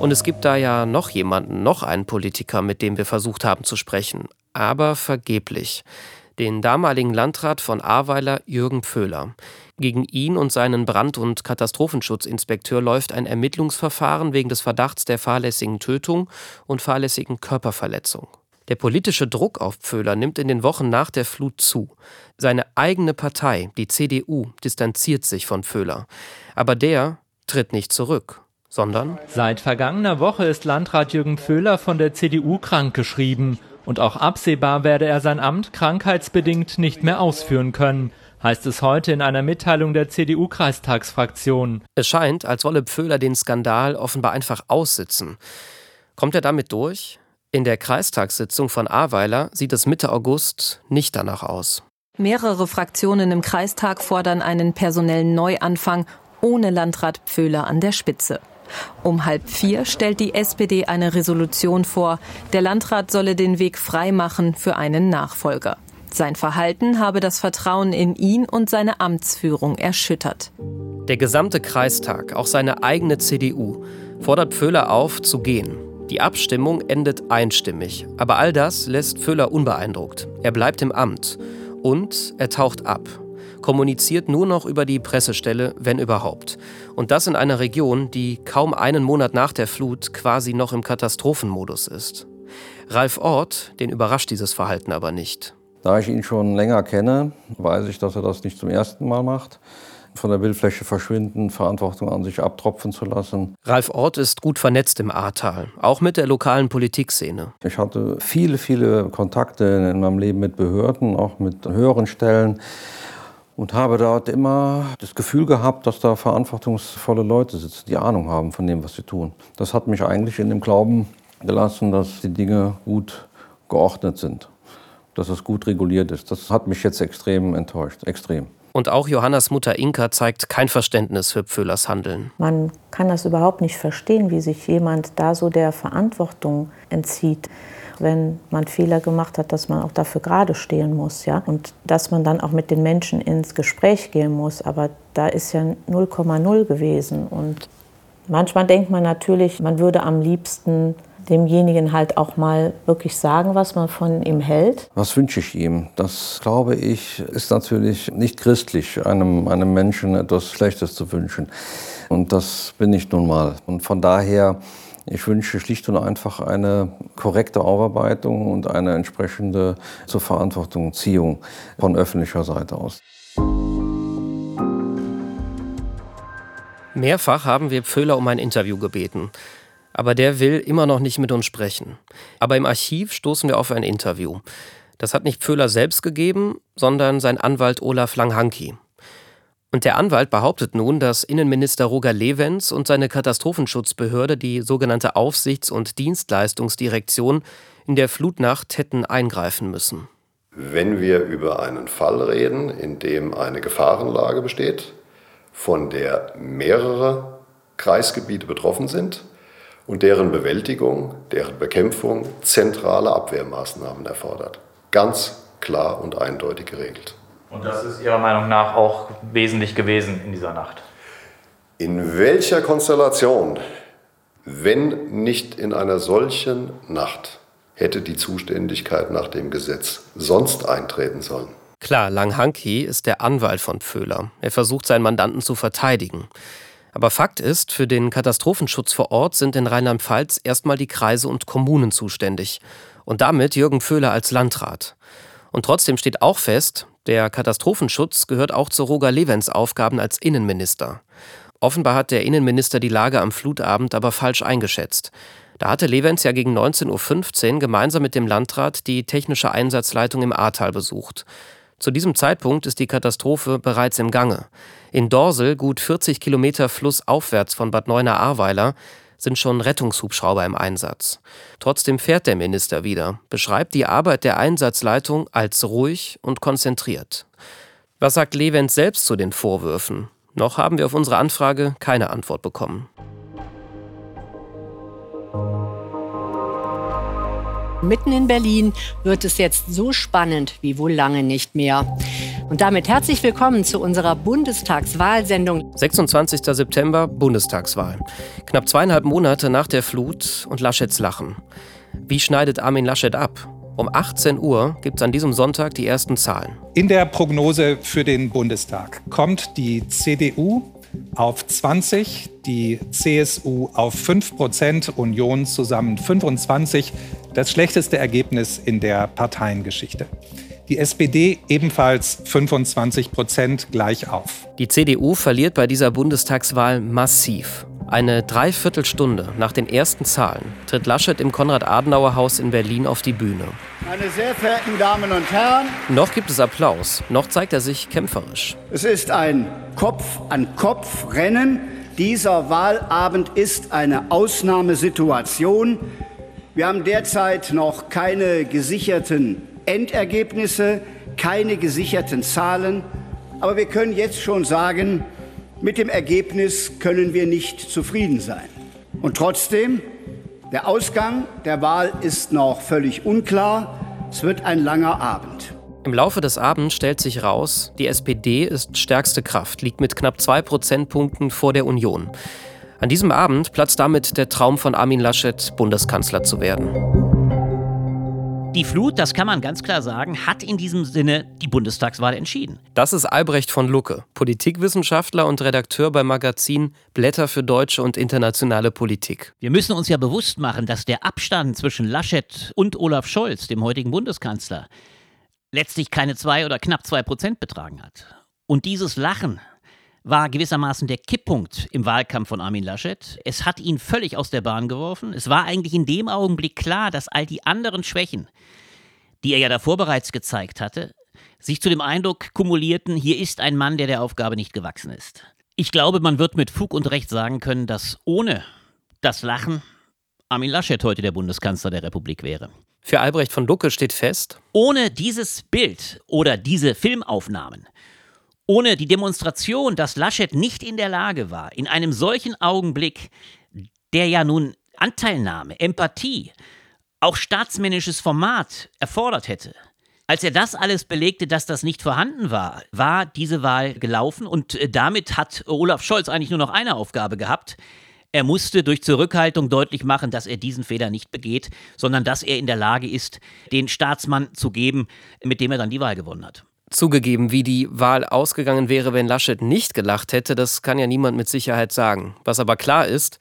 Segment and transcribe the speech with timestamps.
[0.03, 3.63] Und es gibt da ja noch jemanden, noch einen Politiker, mit dem wir versucht haben
[3.63, 4.27] zu sprechen.
[4.51, 5.85] Aber vergeblich.
[6.37, 9.33] Den damaligen Landrat von Ahrweiler, Jürgen Pföhler.
[9.79, 15.79] Gegen ihn und seinen Brand- und Katastrophenschutzinspekteur läuft ein Ermittlungsverfahren wegen des Verdachts der fahrlässigen
[15.79, 16.29] Tötung
[16.65, 18.27] und fahrlässigen Körperverletzung.
[18.67, 21.95] Der politische Druck auf Pföhler nimmt in den Wochen nach der Flut zu.
[22.37, 26.07] Seine eigene Partei, die CDU, distanziert sich von Pföhler.
[26.55, 28.42] Aber der tritt nicht zurück,
[28.73, 33.59] sondern Seit vergangener Woche ist Landrat Jürgen Pföhler von der CDU krankgeschrieben.
[33.85, 38.11] Und auch absehbar werde er sein Amt krankheitsbedingt nicht mehr ausführen können
[38.43, 41.83] heißt es heute in einer Mitteilung der CDU-Kreistagsfraktion.
[41.95, 45.37] Es scheint, als wolle Pföhler den Skandal offenbar einfach aussitzen.
[46.15, 47.19] Kommt er damit durch?
[47.51, 51.83] In der Kreistagssitzung von Ahrweiler sieht es Mitte August nicht danach aus.
[52.17, 56.05] Mehrere Fraktionen im Kreistag fordern einen personellen Neuanfang
[56.41, 58.41] ohne Landrat Pföhler an der Spitze.
[59.03, 62.19] Um halb vier stellt die SPD eine Resolution vor.
[62.53, 65.77] Der Landrat solle den Weg freimachen für einen Nachfolger.
[66.13, 70.51] Sein Verhalten habe das Vertrauen in ihn und seine Amtsführung erschüttert.
[71.07, 73.83] Der gesamte Kreistag, auch seine eigene CDU,
[74.21, 75.75] fordert Pföhler auf, zu gehen.
[76.09, 80.27] Die Abstimmung endet einstimmig, aber all das lässt Pföhler unbeeindruckt.
[80.43, 81.39] Er bleibt im Amt
[81.81, 83.09] und er taucht ab,
[83.63, 86.59] kommuniziert nur noch über die Pressestelle, wenn überhaupt.
[86.95, 90.83] Und das in einer Region, die kaum einen Monat nach der Flut quasi noch im
[90.83, 92.27] Katastrophenmodus ist.
[92.89, 95.55] Ralf Ort, den überrascht dieses Verhalten aber nicht.
[95.81, 99.23] Da ich ihn schon länger kenne, weiß ich, dass er das nicht zum ersten Mal
[99.23, 99.59] macht.
[100.15, 103.55] Von der Bildfläche verschwinden, Verantwortung an sich abtropfen zu lassen.
[103.63, 107.53] Ralf Ort ist gut vernetzt im Ahrtal, auch mit der lokalen Politikszene.
[107.63, 112.61] Ich hatte viele, viele Kontakte in meinem Leben mit Behörden, auch mit höheren Stellen
[113.55, 118.51] und habe dort immer das Gefühl gehabt, dass da verantwortungsvolle Leute sitzen, die Ahnung haben
[118.51, 119.33] von dem, was sie tun.
[119.57, 121.07] Das hat mich eigentlich in dem Glauben
[121.41, 123.27] gelassen, dass die Dinge gut
[123.69, 124.49] geordnet sind
[125.15, 126.31] dass es gut reguliert ist.
[126.31, 128.47] Das hat mich jetzt extrem enttäuscht, extrem.
[128.71, 132.31] Und auch Johannas Mutter Inka zeigt kein Verständnis für Pföhlers Handeln.
[132.39, 137.49] Man kann das überhaupt nicht verstehen, wie sich jemand da so der Verantwortung entzieht.
[138.03, 142.11] Wenn man Fehler gemacht hat, dass man auch dafür gerade stehen muss, ja, und dass
[142.11, 144.61] man dann auch mit den Menschen ins Gespräch gehen muss.
[144.61, 147.27] Aber da ist ja 0,0 gewesen.
[147.27, 147.67] Und
[148.27, 150.95] manchmal denkt man natürlich, man würde am liebsten
[151.29, 154.89] demjenigen halt auch mal wirklich sagen, was man von ihm hält.
[154.95, 155.87] Was wünsche ich ihm?
[155.95, 161.47] Das, glaube ich, ist natürlich nicht christlich, einem, einem Menschen etwas Schlechtes zu wünschen.
[162.09, 163.55] Und das bin ich nun mal.
[163.65, 164.57] Und von daher,
[165.05, 171.41] ich wünsche schlicht und einfach eine korrekte Aufarbeitung und eine entsprechende zur Verantwortung Ziehung
[171.79, 173.01] von öffentlicher Seite aus.
[176.95, 179.31] Mehrfach haben wir Pföhler um ein Interview gebeten
[179.93, 181.97] aber der will immer noch nicht mit uns sprechen.
[182.39, 184.39] Aber im Archiv stoßen wir auf ein Interview.
[184.97, 188.75] Das hat nicht Pföhler selbst gegeben, sondern sein Anwalt Olaf Langhanki.
[189.73, 195.71] Und der Anwalt behauptet nun, dass Innenminister Roger Levens und seine Katastrophenschutzbehörde, die sogenannte Aufsichts-
[195.71, 197.41] und Dienstleistungsdirektion,
[197.87, 200.07] in der Flutnacht hätten eingreifen müssen.
[200.51, 204.93] Wenn wir über einen Fall reden, in dem eine Gefahrenlage besteht,
[205.51, 207.39] von der mehrere
[207.77, 209.23] Kreisgebiete betroffen sind,
[209.87, 214.59] und deren Bewältigung, deren Bekämpfung zentrale Abwehrmaßnahmen erfordert.
[214.91, 217.15] Ganz klar und eindeutig geregelt.
[217.53, 220.81] Und das ist Ihrer Meinung nach auch wesentlich gewesen in dieser Nacht?
[221.77, 223.59] In welcher Konstellation,
[224.43, 227.39] wenn nicht in einer solchen Nacht,
[227.75, 231.49] hätte die Zuständigkeit nach dem Gesetz sonst eintreten sollen?
[231.79, 234.31] Klar, Langhanki ist der Anwalt von Pföhler.
[234.41, 236.29] Er versucht seinen Mandanten zu verteidigen.
[236.91, 241.45] Aber Fakt ist, für den Katastrophenschutz vor Ort sind in Rheinland-Pfalz erstmal die Kreise und
[241.45, 242.61] Kommunen zuständig.
[243.05, 244.95] Und damit Jürgen Föhler als Landrat.
[245.51, 251.01] Und trotzdem steht auch fest, der Katastrophenschutz gehört auch zu Roger Levens Aufgaben als Innenminister.
[251.59, 255.11] Offenbar hat der Innenminister die Lage am Flutabend aber falsch eingeschätzt.
[255.59, 260.33] Da hatte Levens ja gegen 19.15 Uhr gemeinsam mit dem Landrat die technische Einsatzleitung im
[260.33, 261.25] Ahrtal besucht.
[261.79, 264.45] Zu diesem Zeitpunkt ist die Katastrophe bereits im Gange.
[264.91, 268.75] In Dorsel, gut 40 Kilometer flussaufwärts von Bad Neuenahr-Ahrweiler,
[269.23, 271.19] sind schon Rettungshubschrauber im Einsatz.
[271.59, 277.25] Trotzdem fährt der Minister wieder, beschreibt die Arbeit der Einsatzleitung als ruhig und konzentriert.
[277.99, 280.09] Was sagt Levent selbst zu den Vorwürfen?
[280.35, 282.89] Noch haben wir auf unsere Anfrage keine Antwort bekommen.
[287.81, 291.85] Mitten in Berlin wird es jetzt so spannend wie wohl lange nicht mehr.
[292.49, 295.71] Und damit herzlich willkommen zu unserer Bundestagswahlsendung.
[295.75, 296.41] 26.
[296.43, 297.99] September, Bundestagswahl.
[298.45, 301.37] Knapp zweieinhalb Monate nach der Flut und Laschets Lachen.
[301.93, 303.49] Wie schneidet Armin Laschet ab?
[303.75, 306.57] Um 18 Uhr gibt es an diesem Sonntag die ersten Zahlen.
[306.75, 310.61] In der Prognose für den Bundestag kommt die CDU
[311.15, 316.93] auf 20, die CSU auf 5 Prozent, Union zusammen 25.
[317.33, 320.05] Das schlechteste Ergebnis in der Parteiengeschichte.
[320.69, 324.47] Die SPD ebenfalls 25 Prozent gleich auf.
[324.59, 327.65] Die CDU verliert bei dieser Bundestagswahl massiv.
[327.87, 333.43] Eine Dreiviertelstunde nach den ersten Zahlen tritt Laschet im Konrad-Adenauer-Haus in Berlin auf die Bühne.
[333.85, 338.55] Meine sehr verehrten Damen und Herren, noch gibt es Applaus, noch zeigt er sich kämpferisch.
[338.71, 341.59] Es ist ein Kopf-an-Kopf-Rennen.
[341.97, 345.77] Dieser Wahlabend ist eine Ausnahmesituation.
[346.55, 350.81] Wir haben derzeit noch keine gesicherten Endergebnisse,
[351.17, 352.83] keine gesicherten Zahlen.
[353.39, 355.03] Aber wir können jetzt schon sagen,
[355.61, 358.49] mit dem Ergebnis können wir nicht zufrieden sein.
[359.01, 359.81] Und trotzdem,
[360.51, 363.79] der Ausgang der Wahl ist noch völlig unklar.
[364.11, 365.53] Es wird ein langer Abend.
[365.85, 370.21] Im Laufe des Abends stellt sich raus, die SPD ist stärkste Kraft, liegt mit knapp
[370.21, 372.09] zwei Prozentpunkten vor der Union.
[372.79, 377.22] An diesem Abend platzt damit der Traum von Armin Laschet, Bundeskanzler zu werden.
[378.55, 382.59] Die Flut, das kann man ganz klar sagen, hat in diesem Sinne die Bundestagswahl entschieden.
[382.75, 388.69] Das ist Albrecht von Lucke, Politikwissenschaftler und Redakteur beim Magazin Blätter für deutsche und internationale
[388.69, 389.33] Politik.
[389.39, 393.63] Wir müssen uns ja bewusst machen, dass der Abstand zwischen Laschet und Olaf Scholz, dem
[393.63, 394.67] heutigen Bundeskanzler,
[395.51, 398.05] letztlich keine zwei oder knapp zwei Prozent betragen hat.
[398.45, 399.39] Und dieses Lachen
[400.03, 403.17] war gewissermaßen der Kipppunkt im Wahlkampf von Armin Laschet.
[403.23, 405.13] Es hat ihn völlig aus der Bahn geworfen.
[405.13, 408.27] Es war eigentlich in dem Augenblick klar, dass all die anderen Schwächen,
[409.23, 410.93] die er ja davor bereits gezeigt hatte,
[411.39, 415.23] sich zu dem Eindruck kumulierten, hier ist ein Mann, der der Aufgabe nicht gewachsen ist.
[415.55, 418.43] Ich glaube, man wird mit Fug und Recht sagen können, dass ohne
[419.01, 419.61] das Lachen
[420.27, 422.49] Armin Laschet heute der Bundeskanzler der Republik wäre.
[422.81, 427.67] Für Albrecht von Lucke steht fest, ohne dieses Bild oder diese Filmaufnahmen
[428.45, 433.09] ohne die Demonstration, dass Laschet nicht in der Lage war, in einem solchen Augenblick,
[433.93, 436.31] der ja nun Anteilnahme, Empathie,
[436.99, 439.53] auch staatsmännisches Format erfordert hätte,
[440.07, 444.55] als er das alles belegte, dass das nicht vorhanden war, war diese Wahl gelaufen und
[444.55, 447.57] äh, damit hat Olaf Scholz eigentlich nur noch eine Aufgabe gehabt.
[448.11, 452.37] Er musste durch Zurückhaltung deutlich machen, dass er diesen Fehler nicht begeht, sondern dass er
[452.37, 453.19] in der Lage ist,
[453.51, 454.87] den Staatsmann zu geben,
[455.23, 456.45] mit dem er dann die Wahl gewonnen hat.
[456.73, 461.15] Zugegeben, wie die Wahl ausgegangen wäre, wenn Laschet nicht gelacht hätte, das kann ja niemand
[461.15, 462.15] mit Sicherheit sagen.
[462.25, 463.19] Was aber klar ist,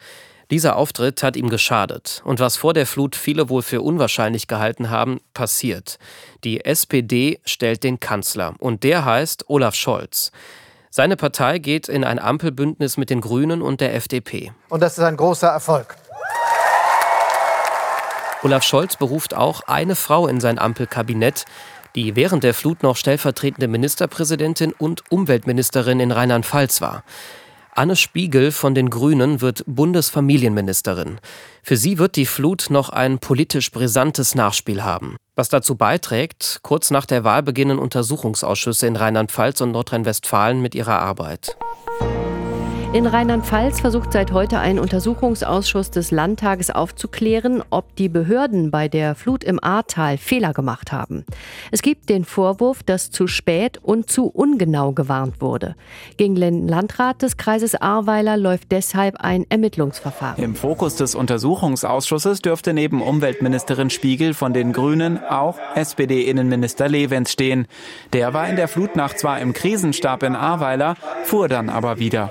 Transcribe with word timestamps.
dieser 0.50 0.76
Auftritt 0.76 1.22
hat 1.22 1.36
ihm 1.36 1.50
geschadet. 1.50 2.22
Und 2.24 2.40
was 2.40 2.56
vor 2.56 2.72
der 2.72 2.86
Flut 2.86 3.14
viele 3.14 3.50
wohl 3.50 3.60
für 3.60 3.82
unwahrscheinlich 3.82 4.46
gehalten 4.46 4.88
haben, 4.88 5.20
passiert. 5.34 5.98
Die 6.44 6.64
SPD 6.64 7.40
stellt 7.44 7.84
den 7.84 8.00
Kanzler. 8.00 8.54
Und 8.58 8.84
der 8.84 9.04
heißt 9.04 9.50
Olaf 9.50 9.74
Scholz. 9.74 10.32
Seine 10.88 11.18
Partei 11.18 11.58
geht 11.58 11.90
in 11.90 12.04
ein 12.04 12.18
Ampelbündnis 12.18 12.96
mit 12.96 13.10
den 13.10 13.20
Grünen 13.20 13.60
und 13.60 13.82
der 13.82 13.94
FDP. 13.94 14.52
Und 14.70 14.80
das 14.80 14.96
ist 14.96 15.04
ein 15.04 15.18
großer 15.18 15.48
Erfolg. 15.48 15.94
Olaf 18.42 18.62
Scholz 18.62 18.96
beruft 18.96 19.34
auch 19.34 19.60
eine 19.66 19.94
Frau 19.94 20.26
in 20.26 20.40
sein 20.40 20.58
Ampelkabinett, 20.58 21.44
die 21.94 22.16
während 22.16 22.44
der 22.44 22.54
Flut 22.54 22.82
noch 22.82 22.96
stellvertretende 22.96 23.68
Ministerpräsidentin 23.68 24.72
und 24.72 25.02
Umweltministerin 25.10 26.00
in 26.00 26.12
Rheinland-Pfalz 26.12 26.80
war. 26.80 27.04
Anne 27.74 27.96
Spiegel 27.96 28.52
von 28.52 28.74
den 28.74 28.90
Grünen 28.90 29.40
wird 29.40 29.64
Bundesfamilienministerin. 29.66 31.18
Für 31.62 31.78
sie 31.78 31.98
wird 31.98 32.16
die 32.16 32.26
Flut 32.26 32.66
noch 32.68 32.90
ein 32.90 33.18
politisch 33.18 33.70
brisantes 33.70 34.34
Nachspiel 34.34 34.84
haben. 34.84 35.16
Was 35.36 35.48
dazu 35.48 35.74
beiträgt, 35.76 36.60
kurz 36.62 36.90
nach 36.90 37.06
der 37.06 37.24
Wahl 37.24 37.42
beginnen 37.42 37.78
Untersuchungsausschüsse 37.78 38.86
in 38.86 38.96
Rheinland-Pfalz 38.96 39.62
und 39.62 39.70
Nordrhein-Westfalen 39.70 40.60
mit 40.60 40.74
ihrer 40.74 40.98
Arbeit. 40.98 41.56
In 42.92 43.06
Rheinland-Pfalz 43.06 43.80
versucht 43.80 44.12
seit 44.12 44.32
heute 44.32 44.58
ein 44.58 44.78
Untersuchungsausschuss 44.78 45.90
des 45.90 46.10
Landtages 46.10 46.70
aufzuklären, 46.70 47.62
ob 47.70 47.96
die 47.96 48.10
Behörden 48.10 48.70
bei 48.70 48.86
der 48.86 49.14
Flut 49.14 49.44
im 49.44 49.58
Ahrtal 49.64 50.18
Fehler 50.18 50.52
gemacht 50.52 50.92
haben. 50.92 51.24
Es 51.70 51.80
gibt 51.80 52.10
den 52.10 52.26
Vorwurf, 52.26 52.82
dass 52.82 53.10
zu 53.10 53.28
spät 53.28 53.78
und 53.82 54.10
zu 54.10 54.26
ungenau 54.26 54.92
gewarnt 54.92 55.40
wurde. 55.40 55.74
Gegen 56.18 56.34
den 56.34 56.68
Landrat 56.68 57.22
des 57.22 57.38
Kreises 57.38 57.74
Ahrweiler 57.74 58.36
läuft 58.36 58.70
deshalb 58.72 59.16
ein 59.16 59.46
Ermittlungsverfahren. 59.48 60.44
Im 60.44 60.54
Fokus 60.54 60.96
des 60.96 61.14
Untersuchungsausschusses 61.14 62.42
dürfte 62.42 62.74
neben 62.74 63.00
Umweltministerin 63.00 63.88
Spiegel 63.88 64.34
von 64.34 64.52
den 64.52 64.74
Grünen 64.74 65.18
auch 65.18 65.58
SPD-Innenminister 65.76 66.90
Levens 66.90 67.32
stehen. 67.32 67.68
Der 68.12 68.34
war 68.34 68.50
in 68.50 68.56
der 68.56 68.68
Flutnacht 68.68 69.18
zwar 69.18 69.40
im 69.40 69.54
Krisenstab 69.54 70.22
in 70.24 70.36
Ahrweiler, 70.36 70.96
fuhr 71.24 71.48
dann 71.48 71.70
aber 71.70 71.98
wieder. 71.98 72.30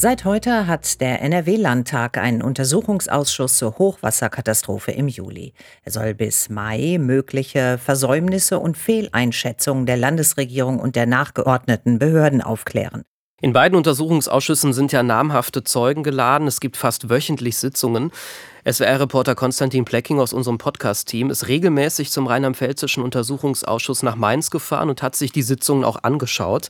Seit 0.00 0.24
heute 0.24 0.68
hat 0.68 1.00
der 1.00 1.22
NRW-Landtag 1.22 2.18
einen 2.18 2.40
Untersuchungsausschuss 2.40 3.58
zur 3.58 3.78
Hochwasserkatastrophe 3.78 4.92
im 4.92 5.08
Juli. 5.08 5.54
Er 5.82 5.90
soll 5.90 6.14
bis 6.14 6.48
Mai 6.48 6.98
mögliche 7.00 7.78
Versäumnisse 7.78 8.60
und 8.60 8.78
Fehleinschätzungen 8.78 9.86
der 9.86 9.96
Landesregierung 9.96 10.78
und 10.78 10.94
der 10.94 11.06
nachgeordneten 11.06 11.98
Behörden 11.98 12.42
aufklären. 12.42 13.02
In 13.40 13.52
beiden 13.52 13.76
Untersuchungsausschüssen 13.76 14.72
sind 14.72 14.90
ja 14.90 15.04
namhafte 15.04 15.62
Zeugen 15.62 16.02
geladen. 16.02 16.48
Es 16.48 16.58
gibt 16.58 16.76
fast 16.76 17.08
wöchentlich 17.08 17.56
Sitzungen. 17.56 18.10
SWR-Reporter 18.68 19.36
Konstantin 19.36 19.84
Plecking 19.84 20.18
aus 20.18 20.32
unserem 20.32 20.58
Podcast-Team 20.58 21.30
ist 21.30 21.46
regelmäßig 21.46 22.10
zum 22.10 22.26
Rheinland-Pfälzischen 22.26 23.04
Untersuchungsausschuss 23.04 24.02
nach 24.02 24.16
Mainz 24.16 24.50
gefahren 24.50 24.90
und 24.90 25.02
hat 25.02 25.14
sich 25.14 25.30
die 25.30 25.42
Sitzungen 25.42 25.84
auch 25.84 26.02
angeschaut. 26.02 26.66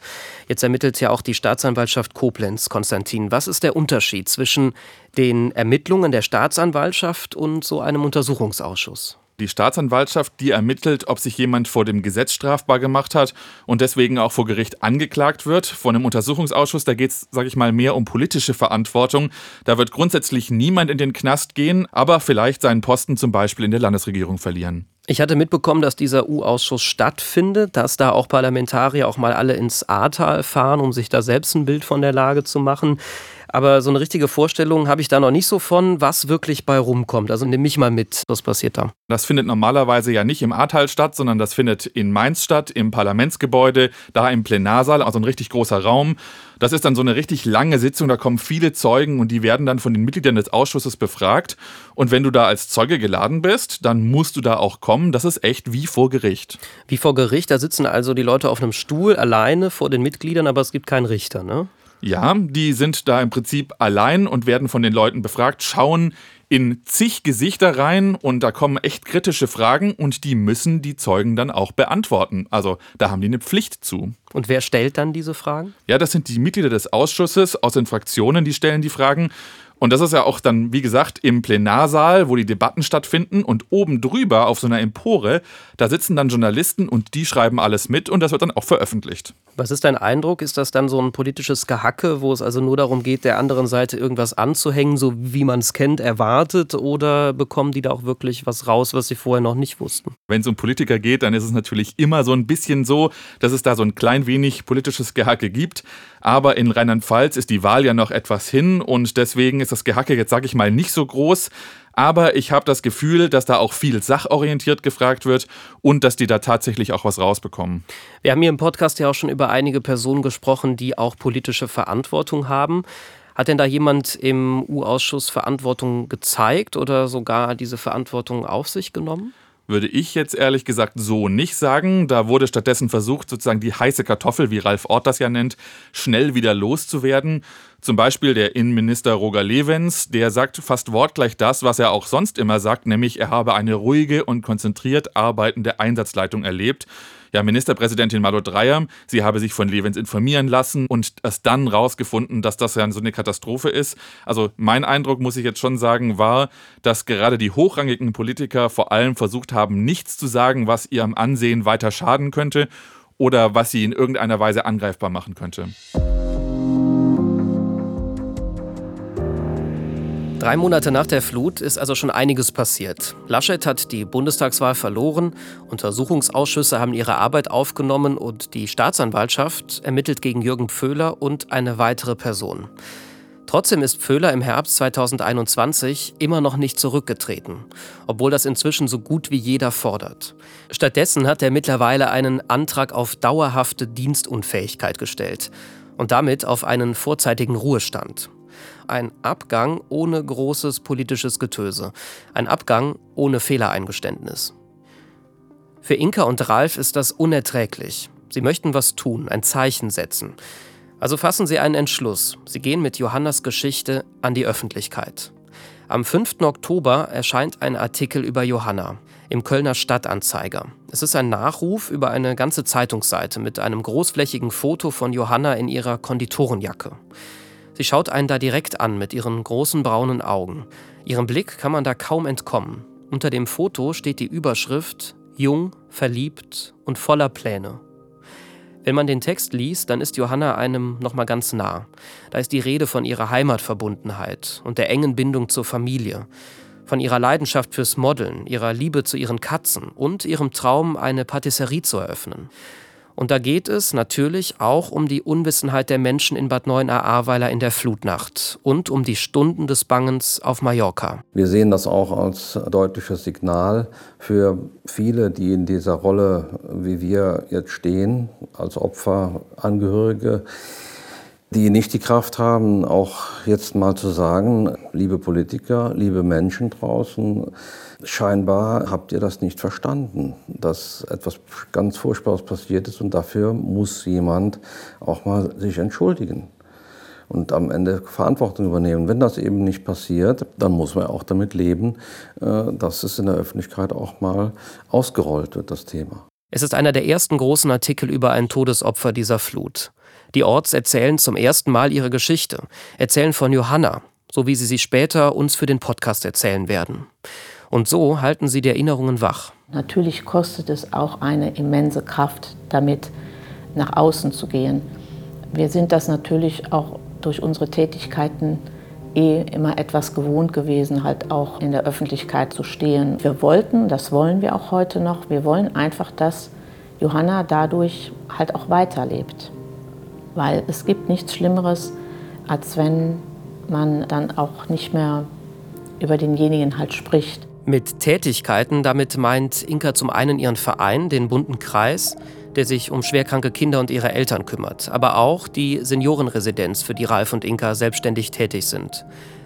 Jetzt 0.46 0.62
ermittelt 0.62 1.00
ja 1.00 1.08
auch 1.08 1.22
die 1.22 1.32
Staatsanwaltschaft 1.32 2.12
Koblenz. 2.12 2.68
Konstantin, 2.68 3.32
was 3.32 3.48
ist 3.48 3.62
der 3.62 3.74
Unterschied 3.74 4.28
zwischen 4.28 4.74
den 5.16 5.52
Ermittlungen 5.52 6.12
der 6.12 6.20
Staatsanwaltschaft 6.20 7.34
und 7.34 7.64
so 7.64 7.80
einem 7.80 8.04
Untersuchungsausschuss? 8.04 9.17
Die 9.40 9.46
Staatsanwaltschaft, 9.46 10.32
die 10.40 10.50
ermittelt, 10.50 11.06
ob 11.06 11.20
sich 11.20 11.38
jemand 11.38 11.68
vor 11.68 11.84
dem 11.84 12.02
Gesetz 12.02 12.32
strafbar 12.32 12.80
gemacht 12.80 13.14
hat 13.14 13.34
und 13.66 13.80
deswegen 13.80 14.18
auch 14.18 14.32
vor 14.32 14.46
Gericht 14.46 14.82
angeklagt 14.82 15.46
wird. 15.46 15.64
Von 15.64 15.94
einem 15.94 16.04
Untersuchungsausschuss, 16.04 16.82
da 16.82 16.94
geht 16.94 17.12
es, 17.12 17.28
sage 17.30 17.46
ich 17.46 17.54
mal, 17.54 17.70
mehr 17.70 17.94
um 17.94 18.04
politische 18.04 18.52
Verantwortung. 18.52 19.30
Da 19.64 19.78
wird 19.78 19.92
grundsätzlich 19.92 20.50
niemand 20.50 20.90
in 20.90 20.98
den 20.98 21.12
Knast 21.12 21.54
gehen, 21.54 21.86
aber 21.92 22.18
vielleicht 22.18 22.62
seinen 22.62 22.80
Posten 22.80 23.16
zum 23.16 23.30
Beispiel 23.30 23.64
in 23.64 23.70
der 23.70 23.78
Landesregierung 23.78 24.38
verlieren. 24.38 24.86
Ich 25.06 25.20
hatte 25.20 25.36
mitbekommen, 25.36 25.80
dass 25.82 25.96
dieser 25.96 26.28
U-Ausschuss 26.28 26.82
stattfindet, 26.82 27.76
dass 27.76 27.96
da 27.96 28.10
auch 28.10 28.28
Parlamentarier 28.28 29.08
auch 29.08 29.18
mal 29.18 29.32
alle 29.32 29.54
ins 29.54 29.88
Ahrtal 29.88 30.42
fahren, 30.42 30.80
um 30.80 30.92
sich 30.92 31.08
da 31.08 31.22
selbst 31.22 31.54
ein 31.54 31.64
Bild 31.64 31.84
von 31.84 32.02
der 32.02 32.12
Lage 32.12 32.44
zu 32.44 32.58
machen. 32.58 32.98
Aber 33.50 33.80
so 33.82 33.90
eine 33.90 34.00
richtige 34.00 34.28
Vorstellung 34.28 34.88
habe 34.88 35.00
ich 35.00 35.08
da 35.08 35.20
noch 35.20 35.30
nicht 35.30 35.46
so 35.46 35.58
von, 35.58 36.00
was 36.00 36.28
wirklich 36.28 36.66
bei 36.66 36.78
rumkommt. 36.78 37.30
Also 37.30 37.46
nimm 37.46 37.62
mich 37.62 37.78
mal 37.78 37.90
mit, 37.90 38.22
was 38.28 38.42
passiert 38.42 38.76
da. 38.76 38.92
Das 39.08 39.24
findet 39.24 39.46
normalerweise 39.46 40.12
ja 40.12 40.22
nicht 40.24 40.42
im 40.42 40.52
Ahrtal 40.52 40.88
statt, 40.88 41.16
sondern 41.16 41.38
das 41.38 41.54
findet 41.54 41.86
in 41.86 42.12
Mainz 42.12 42.44
statt, 42.44 42.70
im 42.70 42.90
Parlamentsgebäude, 42.90 43.90
da 44.12 44.28
im 44.28 44.44
Plenarsaal, 44.44 45.02
also 45.02 45.18
ein 45.18 45.24
richtig 45.24 45.48
großer 45.48 45.82
Raum. 45.82 46.16
Das 46.58 46.72
ist 46.72 46.84
dann 46.84 46.94
so 46.94 47.00
eine 47.00 47.14
richtig 47.14 47.44
lange 47.44 47.78
Sitzung, 47.78 48.08
da 48.08 48.16
kommen 48.16 48.38
viele 48.38 48.72
Zeugen 48.72 49.20
und 49.20 49.28
die 49.28 49.42
werden 49.42 49.64
dann 49.64 49.78
von 49.78 49.94
den 49.94 50.04
Mitgliedern 50.04 50.34
des 50.34 50.52
Ausschusses 50.52 50.96
befragt. 50.96 51.56
Und 51.94 52.10
wenn 52.10 52.24
du 52.24 52.30
da 52.30 52.46
als 52.46 52.68
Zeuge 52.68 52.98
geladen 52.98 53.42
bist, 53.42 53.84
dann 53.84 54.10
musst 54.10 54.36
du 54.36 54.40
da 54.40 54.56
auch 54.56 54.80
kommen. 54.80 55.12
Das 55.12 55.24
ist 55.24 55.42
echt 55.44 55.72
wie 55.72 55.86
vor 55.86 56.10
Gericht. 56.10 56.58
Wie 56.88 56.96
vor 56.96 57.14
Gericht, 57.14 57.50
da 57.50 57.58
sitzen 57.58 57.86
also 57.86 58.12
die 58.12 58.22
Leute 58.22 58.50
auf 58.50 58.62
einem 58.62 58.72
Stuhl 58.72 59.16
alleine 59.16 59.70
vor 59.70 59.88
den 59.88 60.02
Mitgliedern, 60.02 60.46
aber 60.46 60.60
es 60.60 60.72
gibt 60.72 60.86
keinen 60.86 61.06
Richter, 61.06 61.42
ne? 61.42 61.68
Ja, 62.00 62.34
die 62.34 62.72
sind 62.72 63.08
da 63.08 63.20
im 63.20 63.30
Prinzip 63.30 63.74
allein 63.78 64.26
und 64.26 64.46
werden 64.46 64.68
von 64.68 64.82
den 64.82 64.92
Leuten 64.92 65.22
befragt, 65.22 65.62
schauen 65.62 66.14
in 66.48 66.80
zig 66.84 67.22
Gesichter 67.24 67.76
rein 67.76 68.14
und 68.14 68.40
da 68.40 68.52
kommen 68.52 68.78
echt 68.78 69.04
kritische 69.04 69.46
Fragen 69.46 69.92
und 69.92 70.24
die 70.24 70.34
müssen 70.34 70.80
die 70.80 70.96
Zeugen 70.96 71.36
dann 71.36 71.50
auch 71.50 71.72
beantworten. 71.72 72.46
Also 72.50 72.78
da 72.96 73.10
haben 73.10 73.20
die 73.20 73.26
eine 73.26 73.38
Pflicht 73.38 73.84
zu. 73.84 74.12
Und 74.32 74.48
wer 74.48 74.60
stellt 74.60 74.96
dann 74.96 75.12
diese 75.12 75.34
Fragen? 75.34 75.74
Ja, 75.86 75.98
das 75.98 76.12
sind 76.12 76.28
die 76.28 76.38
Mitglieder 76.38 76.70
des 76.70 76.92
Ausschusses 76.92 77.62
aus 77.62 77.74
den 77.74 77.86
Fraktionen, 77.86 78.44
die 78.44 78.54
stellen 78.54 78.80
die 78.80 78.88
Fragen. 78.88 79.30
Und 79.78 79.92
das 79.92 80.00
ist 80.00 80.12
ja 80.12 80.24
auch 80.24 80.40
dann, 80.40 80.72
wie 80.72 80.82
gesagt, 80.82 81.20
im 81.22 81.42
Plenarsaal, 81.42 82.28
wo 82.28 82.34
die 82.34 82.46
Debatten 82.46 82.82
stattfinden. 82.82 83.44
Und 83.44 83.66
oben 83.70 84.00
drüber 84.00 84.48
auf 84.48 84.58
so 84.58 84.66
einer 84.66 84.80
Empore, 84.80 85.42
da 85.76 85.88
sitzen 85.88 86.16
dann 86.16 86.30
Journalisten 86.30 86.88
und 86.88 87.14
die 87.14 87.26
schreiben 87.26 87.60
alles 87.60 87.88
mit 87.88 88.08
und 88.08 88.20
das 88.20 88.32
wird 88.32 88.42
dann 88.42 88.50
auch 88.50 88.64
veröffentlicht. 88.64 89.34
Was 89.58 89.72
ist 89.72 89.82
dein 89.82 89.96
Eindruck? 89.96 90.40
Ist 90.40 90.56
das 90.56 90.70
dann 90.70 90.88
so 90.88 91.02
ein 91.02 91.10
politisches 91.10 91.66
Gehacke, 91.66 92.20
wo 92.20 92.32
es 92.32 92.42
also 92.42 92.60
nur 92.60 92.76
darum 92.76 93.02
geht, 93.02 93.24
der 93.24 93.40
anderen 93.40 93.66
Seite 93.66 93.96
irgendwas 93.96 94.32
anzuhängen, 94.32 94.96
so 94.96 95.12
wie 95.16 95.42
man 95.42 95.58
es 95.58 95.72
kennt, 95.72 95.98
erwartet? 95.98 96.76
Oder 96.76 97.32
bekommen 97.32 97.72
die 97.72 97.82
da 97.82 97.90
auch 97.90 98.04
wirklich 98.04 98.46
was 98.46 98.68
raus, 98.68 98.94
was 98.94 99.08
sie 99.08 99.16
vorher 99.16 99.40
noch 99.40 99.56
nicht 99.56 99.80
wussten? 99.80 100.14
Wenn 100.28 100.42
es 100.42 100.46
um 100.46 100.54
Politiker 100.54 101.00
geht, 101.00 101.24
dann 101.24 101.34
ist 101.34 101.42
es 101.42 101.50
natürlich 101.50 101.94
immer 101.96 102.22
so 102.22 102.34
ein 102.34 102.46
bisschen 102.46 102.84
so, 102.84 103.10
dass 103.40 103.50
es 103.50 103.62
da 103.62 103.74
so 103.74 103.82
ein 103.82 103.96
klein 103.96 104.28
wenig 104.28 104.64
politisches 104.64 105.12
Gehacke 105.12 105.50
gibt. 105.50 105.82
Aber 106.20 106.56
in 106.56 106.70
Rheinland-Pfalz 106.70 107.36
ist 107.36 107.50
die 107.50 107.64
Wahl 107.64 107.84
ja 107.84 107.94
noch 107.94 108.12
etwas 108.12 108.48
hin 108.48 108.80
und 108.80 109.16
deswegen 109.16 109.58
ist 109.58 109.72
das 109.72 109.82
Gehacke 109.82 110.14
jetzt, 110.14 110.30
sage 110.30 110.46
ich 110.46 110.54
mal, 110.54 110.70
nicht 110.70 110.92
so 110.92 111.04
groß. 111.04 111.50
Aber 111.98 112.36
ich 112.36 112.52
habe 112.52 112.64
das 112.64 112.82
Gefühl, 112.82 113.28
dass 113.28 113.44
da 113.44 113.56
auch 113.56 113.72
viel 113.72 114.00
sachorientiert 114.04 114.84
gefragt 114.84 115.26
wird 115.26 115.48
und 115.80 116.04
dass 116.04 116.14
die 116.14 116.28
da 116.28 116.38
tatsächlich 116.38 116.92
auch 116.92 117.04
was 117.04 117.18
rausbekommen. 117.18 117.82
Wir 118.22 118.30
haben 118.30 118.40
hier 118.40 118.50
im 118.50 118.56
Podcast 118.56 119.00
ja 119.00 119.10
auch 119.10 119.14
schon 119.14 119.30
über 119.30 119.48
einige 119.48 119.80
Personen 119.80 120.22
gesprochen, 120.22 120.76
die 120.76 120.96
auch 120.96 121.16
politische 121.16 121.66
Verantwortung 121.66 122.48
haben. 122.48 122.84
Hat 123.34 123.48
denn 123.48 123.58
da 123.58 123.64
jemand 123.64 124.14
im 124.14 124.62
U-Ausschuss 124.68 125.28
Verantwortung 125.28 126.08
gezeigt 126.08 126.76
oder 126.76 127.08
sogar 127.08 127.56
diese 127.56 127.76
Verantwortung 127.76 128.46
auf 128.46 128.68
sich 128.68 128.92
genommen? 128.92 129.34
Würde 129.68 129.86
ich 129.86 130.14
jetzt 130.14 130.34
ehrlich 130.34 130.64
gesagt 130.64 130.94
so 130.96 131.28
nicht 131.28 131.54
sagen. 131.54 132.08
Da 132.08 132.26
wurde 132.26 132.46
stattdessen 132.46 132.88
versucht, 132.88 133.30
sozusagen 133.30 133.60
die 133.60 133.72
heiße 133.72 134.02
Kartoffel, 134.02 134.50
wie 134.50 134.58
Ralf 134.58 134.86
Ort 134.86 135.06
das 135.06 135.18
ja 135.18 135.28
nennt, 135.28 135.56
schnell 135.92 136.34
wieder 136.34 136.54
loszuwerden. 136.54 137.44
Zum 137.80 137.94
Beispiel 137.94 138.34
der 138.34 138.56
Innenminister 138.56 139.12
Roger 139.12 139.44
Levens, 139.44 140.08
der 140.08 140.30
sagt 140.30 140.56
fast 140.56 140.90
wortgleich 140.90 141.36
das, 141.36 141.62
was 141.62 141.78
er 141.78 141.92
auch 141.92 142.06
sonst 142.06 142.38
immer 142.38 142.58
sagt, 142.58 142.86
nämlich 142.86 143.20
er 143.20 143.30
habe 143.30 143.54
eine 143.54 143.74
ruhige 143.74 144.24
und 144.24 144.42
konzentriert 144.42 145.14
arbeitende 145.16 145.78
Einsatzleitung 145.78 146.44
erlebt. 146.44 146.86
Ja, 147.32 147.42
Ministerpräsidentin 147.42 148.22
Malu 148.22 148.40
Dreyer, 148.40 148.86
sie 149.06 149.22
habe 149.22 149.40
sich 149.40 149.52
von 149.52 149.68
Levens 149.68 149.96
informieren 149.96 150.48
lassen 150.48 150.86
und 150.86 151.14
erst 151.22 151.46
dann 151.46 151.68
rausgefunden, 151.68 152.42
dass 152.42 152.56
das 152.56 152.74
ja 152.74 152.90
so 152.90 153.00
eine 153.00 153.12
Katastrophe 153.12 153.68
ist. 153.68 153.96
Also 154.24 154.50
mein 154.56 154.84
Eindruck, 154.84 155.20
muss 155.20 155.36
ich 155.36 155.44
jetzt 155.44 155.58
schon 155.58 155.78
sagen, 155.78 156.18
war, 156.18 156.48
dass 156.82 157.04
gerade 157.04 157.38
die 157.38 157.50
hochrangigen 157.50 158.12
Politiker 158.12 158.70
vor 158.70 158.92
allem 158.92 159.16
versucht 159.16 159.52
haben, 159.52 159.84
nichts 159.84 160.16
zu 160.16 160.26
sagen, 160.26 160.66
was 160.66 160.90
ihrem 160.90 161.14
Ansehen 161.14 161.64
weiter 161.64 161.90
schaden 161.90 162.30
könnte 162.30 162.68
oder 163.18 163.54
was 163.54 163.70
sie 163.70 163.84
in 163.84 163.92
irgendeiner 163.92 164.40
Weise 164.40 164.64
angreifbar 164.64 165.10
machen 165.10 165.34
könnte. 165.34 165.68
Drei 170.38 170.56
Monate 170.56 170.92
nach 170.92 171.06
der 171.06 171.20
Flut 171.20 171.60
ist 171.60 171.78
also 171.78 171.96
schon 171.96 172.12
einiges 172.12 172.52
passiert. 172.52 173.16
Laschet 173.26 173.66
hat 173.66 173.90
die 173.90 174.04
Bundestagswahl 174.04 174.76
verloren, 174.76 175.34
Untersuchungsausschüsse 175.66 176.78
haben 176.78 176.94
ihre 176.94 177.16
Arbeit 177.16 177.50
aufgenommen 177.50 178.16
und 178.16 178.54
die 178.54 178.68
Staatsanwaltschaft 178.68 179.80
ermittelt 179.82 180.22
gegen 180.22 180.40
Jürgen 180.40 180.68
Pföhler 180.68 181.20
und 181.20 181.50
eine 181.50 181.78
weitere 181.78 182.14
Person. 182.14 182.68
Trotzdem 183.46 183.82
ist 183.82 184.00
Pföhler 184.00 184.32
im 184.32 184.40
Herbst 184.40 184.76
2021 184.76 186.14
immer 186.20 186.40
noch 186.40 186.56
nicht 186.56 186.78
zurückgetreten, 186.78 187.64
obwohl 188.06 188.30
das 188.30 188.44
inzwischen 188.44 188.86
so 188.86 189.00
gut 189.00 189.32
wie 189.32 189.38
jeder 189.38 189.72
fordert. 189.72 190.36
Stattdessen 190.70 191.26
hat 191.26 191.42
er 191.42 191.50
mittlerweile 191.50 192.10
einen 192.10 192.48
Antrag 192.48 192.92
auf 192.92 193.16
dauerhafte 193.16 193.88
Dienstunfähigkeit 193.88 194.98
gestellt 194.98 195.50
und 195.96 196.12
damit 196.12 196.44
auf 196.44 196.62
einen 196.62 196.94
vorzeitigen 196.94 197.56
Ruhestand. 197.56 198.30
Ein 198.88 199.12
Abgang 199.20 199.82
ohne 199.90 200.24
großes 200.24 200.80
politisches 200.80 201.38
Getöse. 201.38 201.92
Ein 202.32 202.48
Abgang 202.48 202.98
ohne 203.14 203.38
Fehlereingeständnis. 203.38 204.54
Für 205.82 205.94
Inka 205.94 206.22
und 206.22 206.48
Ralf 206.48 206.78
ist 206.78 206.96
das 206.96 207.12
unerträglich. 207.12 208.08
Sie 208.30 208.40
möchten 208.40 208.72
was 208.72 208.96
tun, 208.96 209.28
ein 209.28 209.42
Zeichen 209.42 209.90
setzen. 209.90 210.32
Also 211.00 211.18
fassen 211.18 211.46
sie 211.46 211.58
einen 211.58 211.74
Entschluss. 211.74 212.38
Sie 212.46 212.60
gehen 212.60 212.80
mit 212.80 212.98
Johannas 212.98 213.42
Geschichte 213.42 214.06
an 214.22 214.32
die 214.32 214.46
Öffentlichkeit. 214.46 215.32
Am 215.86 216.04
5. 216.04 216.36
Oktober 216.40 217.08
erscheint 217.12 217.62
ein 217.62 217.76
Artikel 217.76 218.24
über 218.24 218.42
Johanna 218.42 218.98
im 219.28 219.44
Kölner 219.44 219.74
Stadtanzeiger. 219.74 220.66
Es 220.90 221.02
ist 221.02 221.14
ein 221.14 221.28
Nachruf 221.28 221.90
über 221.90 222.10
eine 222.10 222.34
ganze 222.36 222.64
Zeitungsseite 222.64 223.38
mit 223.38 223.58
einem 223.58 223.82
großflächigen 223.82 224.50
Foto 224.50 224.90
von 224.90 225.12
Johanna 225.12 225.54
in 225.54 225.68
ihrer 225.68 225.98
Konditorenjacke. 225.98 226.92
Sie 227.78 227.84
schaut 227.84 228.08
einen 228.08 228.26
da 228.26 228.40
direkt 228.40 228.80
an 228.80 228.98
mit 228.98 229.14
ihren 229.14 229.44
großen 229.44 229.84
braunen 229.84 230.20
Augen. 230.20 230.66
Ihrem 231.04 231.28
Blick 231.28 231.58
kann 231.58 231.70
man 231.70 231.84
da 231.84 231.94
kaum 231.94 232.26
entkommen. 232.26 232.84
Unter 233.08 233.30
dem 233.30 233.46
Foto 233.46 233.92
steht 233.92 234.18
die 234.18 234.26
Überschrift 234.26 235.14
Jung, 235.36 235.76
verliebt 235.88 236.74
und 236.84 236.98
voller 236.98 237.28
Pläne. 237.28 237.78
Wenn 238.82 238.96
man 238.96 239.06
den 239.06 239.20
Text 239.20 239.52
liest, 239.52 239.90
dann 239.90 240.00
ist 240.00 240.16
Johanna 240.16 240.56
einem 240.56 240.98
nochmal 240.98 241.24
ganz 241.24 241.52
nah. 241.52 241.86
Da 242.30 242.38
ist 242.38 242.50
die 242.50 242.58
Rede 242.58 242.88
von 242.88 243.04
ihrer 243.04 243.30
Heimatverbundenheit 243.30 244.60
und 244.64 244.78
der 244.78 244.90
engen 244.90 245.14
Bindung 245.14 245.48
zur 245.48 245.64
Familie, 245.64 246.26
von 246.84 246.98
ihrer 246.98 247.20
Leidenschaft 247.20 247.76
fürs 247.76 247.96
Modeln, 247.96 248.48
ihrer 248.48 248.72
Liebe 248.72 249.04
zu 249.04 249.16
ihren 249.16 249.40
Katzen 249.40 249.84
und 249.84 250.24
ihrem 250.24 250.50
Traum, 250.50 250.96
eine 250.96 251.24
Patisserie 251.24 251.82
zu 251.82 251.98
eröffnen. 251.98 252.50
Und 253.18 253.32
da 253.32 253.40
geht 253.40 253.68
es 253.68 253.94
natürlich 253.94 254.60
auch 254.60 254.92
um 254.92 255.08
die 255.08 255.22
Unwissenheit 255.22 255.90
der 255.90 255.98
Menschen 255.98 256.36
in 256.36 256.48
Bad 256.48 256.68
9 256.68 256.88
Ahrweiler 256.88 257.50
in 257.50 257.58
der 257.58 257.72
Flutnacht 257.72 258.60
und 258.62 258.90
um 258.90 259.02
die 259.02 259.16
Stunden 259.16 259.66
des 259.66 259.84
Bangens 259.84 260.40
auf 260.40 260.62
Mallorca. 260.62 261.24
Wir 261.32 261.48
sehen 261.48 261.72
das 261.72 261.88
auch 261.88 262.16
als 262.16 262.56
deutliches 262.70 263.24
Signal 263.24 263.88
für 264.20 264.56
viele, 264.86 265.32
die 265.32 265.52
in 265.52 265.66
dieser 265.66 265.94
Rolle, 265.94 266.60
wie 266.72 267.00
wir 267.00 267.46
jetzt 267.50 267.70
stehen, 267.70 268.28
als 268.56 268.76
Opfer, 268.76 269.40
Angehörige, 269.56 270.44
die 271.50 271.70
nicht 271.70 271.94
die 271.94 271.98
Kraft 271.98 272.38
haben, 272.38 272.84
auch 272.84 273.16
jetzt 273.46 273.74
mal 273.74 273.96
zu 273.96 274.10
sagen, 274.10 274.76
liebe 274.92 275.18
Politiker, 275.18 275.92
liebe 275.92 276.22
Menschen 276.22 276.70
draußen, 276.70 277.50
scheinbar 278.02 278.90
habt 278.90 279.12
ihr 279.12 279.20
das 279.20 279.40
nicht 279.40 279.60
verstanden, 279.60 280.34
dass 280.46 281.04
etwas 281.04 281.40
ganz 281.72 281.96
Furchtbares 281.96 282.42
passiert 282.42 282.88
ist 282.88 283.00
und 283.00 283.14
dafür 283.14 283.52
muss 283.52 284.04
jemand 284.04 284.60
auch 285.00 285.24
mal 285.24 285.54
sich 285.58 285.78
entschuldigen 285.78 286.48
und 287.28 287.52
am 287.52 287.70
Ende 287.70 288.02
Verantwortung 288.04 288.66
übernehmen. 288.66 289.08
Wenn 289.08 289.20
das 289.20 289.38
eben 289.38 289.64
nicht 289.64 289.84
passiert, 289.84 290.46
dann 290.56 290.72
muss 290.72 290.94
man 290.94 291.06
auch 291.06 291.22
damit 291.22 291.54
leben, 291.54 291.96
äh, 292.40 292.72
dass 292.72 293.02
es 293.02 293.18
in 293.18 293.26
der 293.26 293.34
Öffentlichkeit 293.34 293.92
auch 293.92 294.20
mal 294.20 294.52
ausgerollt 294.88 295.56
wird, 295.56 295.70
das 295.70 295.84
Thema. 295.84 296.26
Es 296.50 296.62
ist 296.62 296.74
einer 296.74 296.92
der 296.92 297.06
ersten 297.06 297.36
großen 297.36 297.70
Artikel 297.70 298.10
über 298.10 298.30
ein 298.30 298.48
Todesopfer 298.48 299.12
dieser 299.12 299.38
Flut. 299.38 299.92
Die 300.34 300.44
Orts 300.44 300.72
erzählen 300.72 301.18
zum 301.18 301.36
ersten 301.36 301.70
Mal 301.70 301.92
ihre 301.92 302.10
Geschichte, 302.10 302.62
erzählen 302.96 303.32
von 303.32 303.52
Johanna, 303.52 304.02
so 304.32 304.46
wie 304.46 304.54
sie 304.54 304.66
sie 304.66 304.78
später 304.78 305.36
uns 305.36 305.54
für 305.54 305.66
den 305.66 305.78
Podcast 305.78 306.24
erzählen 306.24 306.68
werden. 306.68 307.06
Und 307.70 307.88
so 307.88 308.20
halten 308.20 308.48
sie 308.48 308.60
die 308.60 308.70
Erinnerungen 308.70 309.20
wach. 309.20 309.52
Natürlich 309.72 310.24
kostet 310.24 310.70
es 310.70 310.92
auch 310.92 311.20
eine 311.20 311.50
immense 311.50 312.02
Kraft, 312.02 312.56
damit 312.68 313.10
nach 313.74 313.96
außen 313.96 314.32
zu 314.32 314.46
gehen. 314.46 314.82
Wir 315.52 315.68
sind 315.68 315.92
das 315.92 316.08
natürlich 316.08 316.72
auch 316.72 316.98
durch 317.20 317.42
unsere 317.42 317.68
Tätigkeiten 317.68 318.58
eh 319.14 319.42
immer 319.42 319.78
etwas 319.78 320.14
gewohnt 320.14 320.52
gewesen, 320.52 321.04
halt 321.04 321.30
auch 321.30 321.60
in 321.60 321.72
der 321.72 321.84
Öffentlichkeit 321.84 322.52
zu 322.52 322.62
stehen. 322.62 323.22
Wir 323.22 323.42
wollten, 323.42 323.88
das 323.88 324.12
wollen 324.12 324.40
wir 324.40 324.54
auch 324.54 324.70
heute 324.70 325.00
noch, 325.00 325.28
wir 325.28 325.44
wollen 325.44 325.74
einfach, 325.74 326.10
dass 326.10 326.50
Johanna 327.00 327.42
dadurch 327.42 328.12
halt 328.28 328.54
auch 328.54 328.68
weiterlebt 328.70 329.50
weil 330.38 330.62
es 330.68 330.86
gibt 330.86 331.08
nichts 331.08 331.34
Schlimmeres, 331.34 331.92
als 332.46 332.76
wenn 332.76 333.16
man 333.68 334.06
dann 334.06 334.38
auch 334.38 334.68
nicht 334.68 334.94
mehr 334.94 335.24
über 335.98 336.16
denjenigen 336.16 336.78
halt 336.78 336.94
spricht. 336.94 337.47
Mit 337.68 338.00
Tätigkeiten, 338.00 338.82
damit 338.82 339.18
meint 339.18 339.62
Inka 339.62 339.92
zum 339.92 340.08
einen 340.08 340.38
ihren 340.38 340.56
Verein, 340.56 341.10
den 341.10 341.28
bunten 341.28 341.58
Kreis, 341.58 342.16
der 342.56 342.64
sich 342.64 342.90
um 342.90 343.02
schwerkranke 343.02 343.50
Kinder 343.50 343.78
und 343.78 343.90
ihre 343.90 344.10
Eltern 344.10 344.46
kümmert, 344.46 344.88
aber 344.90 345.18
auch 345.18 345.48
die 345.48 345.80
Seniorenresidenz, 345.82 346.80
für 346.80 346.94
die 346.94 347.04
Ralf 347.04 347.34
und 347.34 347.44
Inka 347.44 347.74
selbstständig 347.74 348.30
tätig 348.30 348.64
sind. 348.64 349.04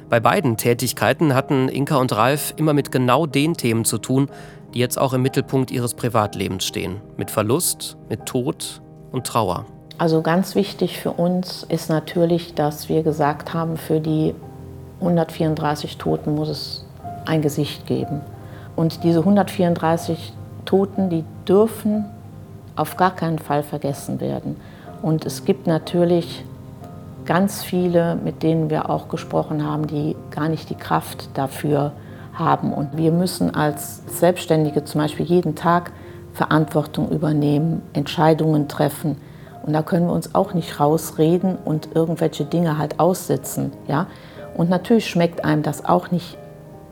Bei 0.09 0.21
beiden 0.21 0.57
Tätigkeiten 0.57 1.35
hatten 1.35 1.69
Inka 1.69 1.97
und 1.97 2.13
Ralf 2.13 2.55
immer 2.57 2.75
mit 2.75 2.93
genau 2.93 3.27
den 3.27 3.55
Themen 3.55 3.85
zu 3.85 3.99
tun, 3.99 4.29
die 4.73 4.79
jetzt 4.79 5.01
auch 5.01 5.15
im 5.15 5.23
Mittelpunkt 5.23 5.73
ihres 5.73 5.95
Privatlebens 5.95 6.65
stehen. 6.65 7.01
Mit 7.17 7.29
Verlust, 7.29 7.97
mit 8.09 8.25
Tod 8.27 8.83
und 9.11 9.27
Trauer. 9.27 9.67
Also 9.99 10.23
ganz 10.23 10.55
wichtig 10.55 11.01
für 11.01 11.11
uns 11.11 11.67
ist 11.69 11.89
natürlich, 11.89 12.55
dass 12.55 12.89
wir 12.89 13.03
gesagt 13.03 13.53
haben, 13.53 13.77
für 13.77 13.99
die 13.99 14.33
134 15.01 15.99
Toten 15.99 16.37
muss 16.37 16.49
es 16.49 16.85
ein 17.27 17.43
Gesicht 17.43 17.87
geben. 17.87 18.21
Und 18.77 19.05
diese 19.05 19.21
134 19.21 20.33
Toten, 20.65 21.11
die 21.11 21.25
dürfen 21.47 22.05
auf 22.77 22.97
gar 22.97 23.15
keinen 23.15 23.39
Fall 23.39 23.63
vergessen 23.63 24.21
werden. 24.21 24.57
Und 25.03 25.27
es 25.27 25.45
gibt 25.45 25.67
natürlich 25.67 26.45
ganz 27.25 27.63
viele, 27.63 28.17
mit 28.17 28.43
denen 28.43 28.71
wir 28.71 28.89
auch 28.89 29.09
gesprochen 29.09 29.65
haben, 29.65 29.87
die 29.87 30.17
gar 30.31 30.49
nicht 30.49 30.71
die 30.71 30.75
Kraft 30.75 31.29
dafür 31.35 31.93
haben. 32.33 32.73
Und 32.73 32.97
wir 32.97 33.13
müssen 33.13 33.55
als 33.55 34.03
Selbstständige 34.19 34.85
zum 34.85 35.01
Beispiel 35.01 35.27
jeden 35.27 35.55
Tag 35.55 35.93
Verantwortung 36.33 37.11
übernehmen, 37.11 37.83
Entscheidungen 37.93 38.69
treffen 38.69 39.17
und 39.63 39.73
da 39.73 39.83
können 39.83 40.07
wir 40.07 40.13
uns 40.13 40.35
auch 40.35 40.55
nicht 40.55 40.81
rausreden 40.81 41.57
und 41.65 41.91
irgendwelche 41.95 42.45
Dinge 42.45 42.79
halt 42.79 42.99
aussitzen. 42.99 43.73
Ja? 43.87 44.07
Und 44.57 44.71
natürlich 44.71 45.09
schmeckt 45.09 45.45
einem 45.45 45.63
das 45.63 45.85
auch 45.85 46.11
nicht 46.11 46.37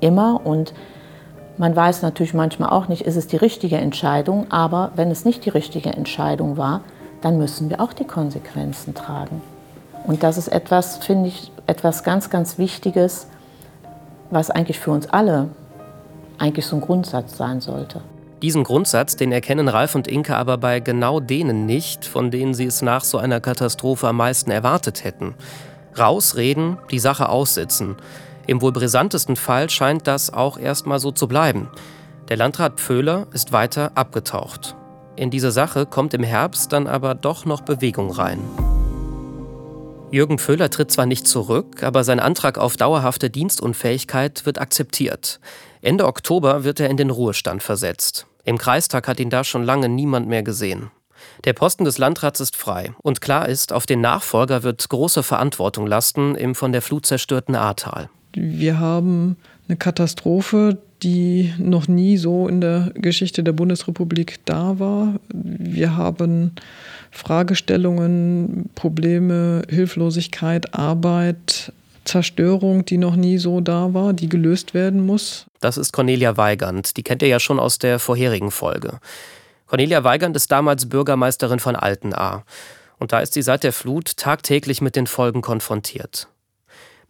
immer 0.00 0.40
und 0.44 0.72
man 1.58 1.76
weiß 1.76 2.02
natürlich 2.02 2.32
manchmal 2.32 2.70
auch 2.70 2.88
nicht, 2.88 3.02
ist 3.02 3.16
es 3.16 3.26
die 3.26 3.36
richtige 3.36 3.76
Entscheidung, 3.76 4.50
aber 4.50 4.92
wenn 4.96 5.10
es 5.10 5.24
nicht 5.24 5.44
die 5.44 5.50
richtige 5.50 5.90
Entscheidung 5.90 6.56
war, 6.56 6.80
dann 7.20 7.36
müssen 7.36 7.68
wir 7.68 7.80
auch 7.80 7.92
die 7.92 8.06
Konsequenzen 8.06 8.94
tragen. 8.94 9.42
Und 10.06 10.22
das 10.22 10.38
ist 10.38 10.48
etwas, 10.48 10.96
finde 10.98 11.28
ich, 11.28 11.52
etwas 11.66 12.02
ganz, 12.02 12.30
ganz 12.30 12.56
Wichtiges, 12.56 13.26
was 14.30 14.50
eigentlich 14.50 14.78
für 14.78 14.90
uns 14.90 15.08
alle 15.08 15.48
eigentlich 16.38 16.66
so 16.66 16.76
ein 16.76 16.82
Grundsatz 16.82 17.36
sein 17.36 17.60
sollte. 17.60 18.00
Diesen 18.42 18.64
Grundsatz, 18.64 19.16
den 19.16 19.32
erkennen 19.32 19.68
Ralf 19.68 19.94
und 19.94 20.08
Inke 20.08 20.34
aber 20.34 20.56
bei 20.56 20.80
genau 20.80 21.20
denen 21.20 21.66
nicht, 21.66 22.06
von 22.06 22.30
denen 22.30 22.54
sie 22.54 22.64
es 22.64 22.80
nach 22.80 23.04
so 23.04 23.18
einer 23.18 23.40
Katastrophe 23.40 24.08
am 24.08 24.16
meisten 24.16 24.50
erwartet 24.50 25.04
hätten. 25.04 25.34
Rausreden, 25.98 26.78
die 26.90 26.98
Sache 26.98 27.28
aussitzen. 27.28 27.96
Im 28.46 28.60
wohl 28.60 28.72
brisantesten 28.72 29.36
Fall 29.36 29.70
scheint 29.70 30.06
das 30.06 30.32
auch 30.32 30.58
erstmal 30.58 30.98
so 30.98 31.12
zu 31.12 31.28
bleiben. 31.28 31.68
Der 32.28 32.36
Landrat 32.36 32.80
Pföhler 32.80 33.26
ist 33.32 33.52
weiter 33.52 33.92
abgetaucht. 33.96 34.76
In 35.16 35.30
diese 35.30 35.50
Sache 35.50 35.86
kommt 35.86 36.14
im 36.14 36.22
Herbst 36.22 36.72
dann 36.72 36.86
aber 36.86 37.14
doch 37.14 37.44
noch 37.44 37.60
Bewegung 37.60 38.10
rein. 38.10 38.40
Jürgen 40.12 40.38
Pföhler 40.38 40.70
tritt 40.70 40.90
zwar 40.90 41.06
nicht 41.06 41.28
zurück, 41.28 41.82
aber 41.82 42.02
sein 42.02 42.18
Antrag 42.18 42.58
auf 42.58 42.76
dauerhafte 42.76 43.30
Dienstunfähigkeit 43.30 44.44
wird 44.44 44.60
akzeptiert. 44.60 45.38
Ende 45.82 46.06
Oktober 46.06 46.64
wird 46.64 46.80
er 46.80 46.90
in 46.90 46.96
den 46.96 47.10
Ruhestand 47.10 47.62
versetzt. 47.62 48.26
Im 48.44 48.58
Kreistag 48.58 49.06
hat 49.06 49.20
ihn 49.20 49.30
da 49.30 49.44
schon 49.44 49.62
lange 49.62 49.88
niemand 49.88 50.26
mehr 50.26 50.42
gesehen. 50.42 50.90
Der 51.44 51.52
Posten 51.52 51.84
des 51.84 51.98
Landrats 51.98 52.40
ist 52.40 52.56
frei 52.56 52.92
und 53.02 53.20
klar 53.20 53.48
ist, 53.48 53.72
auf 53.72 53.86
den 53.86 54.00
Nachfolger 54.00 54.62
wird 54.62 54.88
große 54.88 55.22
Verantwortung 55.22 55.86
lasten 55.86 56.34
im 56.34 56.54
von 56.54 56.72
der 56.72 56.82
Flut 56.82 57.06
zerstörten 57.06 57.54
Ahrtal. 57.54 58.10
Wir 58.32 58.78
haben 58.78 59.36
eine 59.68 59.76
Katastrophe, 59.76 60.78
die 61.02 61.52
noch 61.58 61.88
nie 61.88 62.16
so 62.16 62.48
in 62.48 62.60
der 62.60 62.90
Geschichte 62.94 63.42
der 63.42 63.52
Bundesrepublik 63.52 64.38
da 64.44 64.78
war. 64.78 65.14
Wir 65.32 65.96
haben 65.96 66.52
Fragestellungen, 67.10 68.70
Probleme, 68.74 69.62
Hilflosigkeit, 69.68 70.74
Arbeit, 70.74 71.72
Zerstörung, 72.04 72.84
die 72.84 72.98
noch 72.98 73.16
nie 73.16 73.38
so 73.38 73.60
da 73.60 73.94
war, 73.94 74.12
die 74.12 74.28
gelöst 74.28 74.74
werden 74.74 75.04
muss. 75.04 75.46
Das 75.60 75.76
ist 75.76 75.92
Cornelia 75.92 76.36
Weigand. 76.36 76.96
Die 76.96 77.02
kennt 77.02 77.22
ihr 77.22 77.28
ja 77.28 77.40
schon 77.40 77.58
aus 77.58 77.78
der 77.78 77.98
vorherigen 77.98 78.50
Folge. 78.50 79.00
Cornelia 79.66 80.02
Weigand 80.02 80.34
ist 80.36 80.50
damals 80.50 80.88
Bürgermeisterin 80.88 81.60
von 81.60 81.76
Altenahr. 81.76 82.44
Und 82.98 83.12
da 83.12 83.20
ist 83.20 83.34
sie 83.34 83.42
seit 83.42 83.64
der 83.64 83.72
Flut 83.72 84.16
tagtäglich 84.16 84.80
mit 84.80 84.96
den 84.96 85.06
Folgen 85.06 85.42
konfrontiert. 85.42 86.28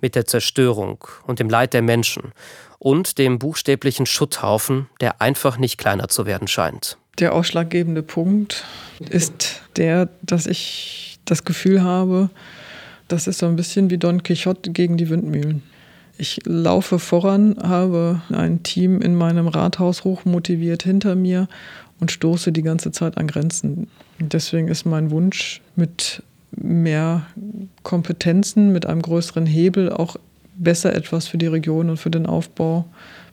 Mit 0.00 0.14
der 0.14 0.26
Zerstörung 0.26 1.04
und 1.26 1.38
dem 1.38 1.50
Leid 1.50 1.74
der 1.74 1.82
Menschen 1.82 2.32
und 2.78 3.18
dem 3.18 3.38
buchstäblichen 3.38 4.06
Schutthaufen, 4.06 4.88
der 5.00 5.20
einfach 5.20 5.58
nicht 5.58 5.78
kleiner 5.78 6.08
zu 6.08 6.26
werden 6.26 6.48
scheint. 6.48 6.96
Der 7.18 7.34
ausschlaggebende 7.34 8.02
Punkt 8.02 8.64
ist 8.98 9.62
der, 9.76 10.08
dass 10.22 10.46
ich 10.46 11.18
das 11.26 11.44
Gefühl 11.44 11.82
habe, 11.82 12.30
das 13.08 13.26
ist 13.26 13.38
so 13.38 13.46
ein 13.46 13.56
bisschen 13.56 13.90
wie 13.90 13.98
Don 13.98 14.22
Quixote 14.22 14.70
gegen 14.70 14.96
die 14.96 15.10
Windmühlen. 15.10 15.62
Ich 16.16 16.38
laufe 16.44 16.98
voran, 16.98 17.56
habe 17.62 18.22
ein 18.30 18.62
Team 18.62 19.00
in 19.00 19.14
meinem 19.14 19.48
Rathaus 19.48 20.04
hochmotiviert 20.04 20.82
hinter 20.82 21.14
mir 21.14 21.48
und 21.98 22.10
stoße 22.10 22.52
die 22.52 22.62
ganze 22.62 22.92
Zeit 22.92 23.18
an 23.18 23.26
Grenzen. 23.26 23.88
Deswegen 24.18 24.68
ist 24.68 24.84
mein 24.84 25.10
Wunsch, 25.10 25.60
mit 25.76 26.22
mehr 26.52 27.26
Kompetenzen, 27.82 28.72
mit 28.72 28.86
einem 28.86 29.02
größeren 29.02 29.46
Hebel 29.46 29.92
auch 29.92 30.16
besser 30.56 30.94
etwas 30.94 31.26
für 31.26 31.38
die 31.38 31.46
Region 31.46 31.90
und 31.90 31.96
für 31.96 32.10
den 32.10 32.26
Aufbau 32.26 32.86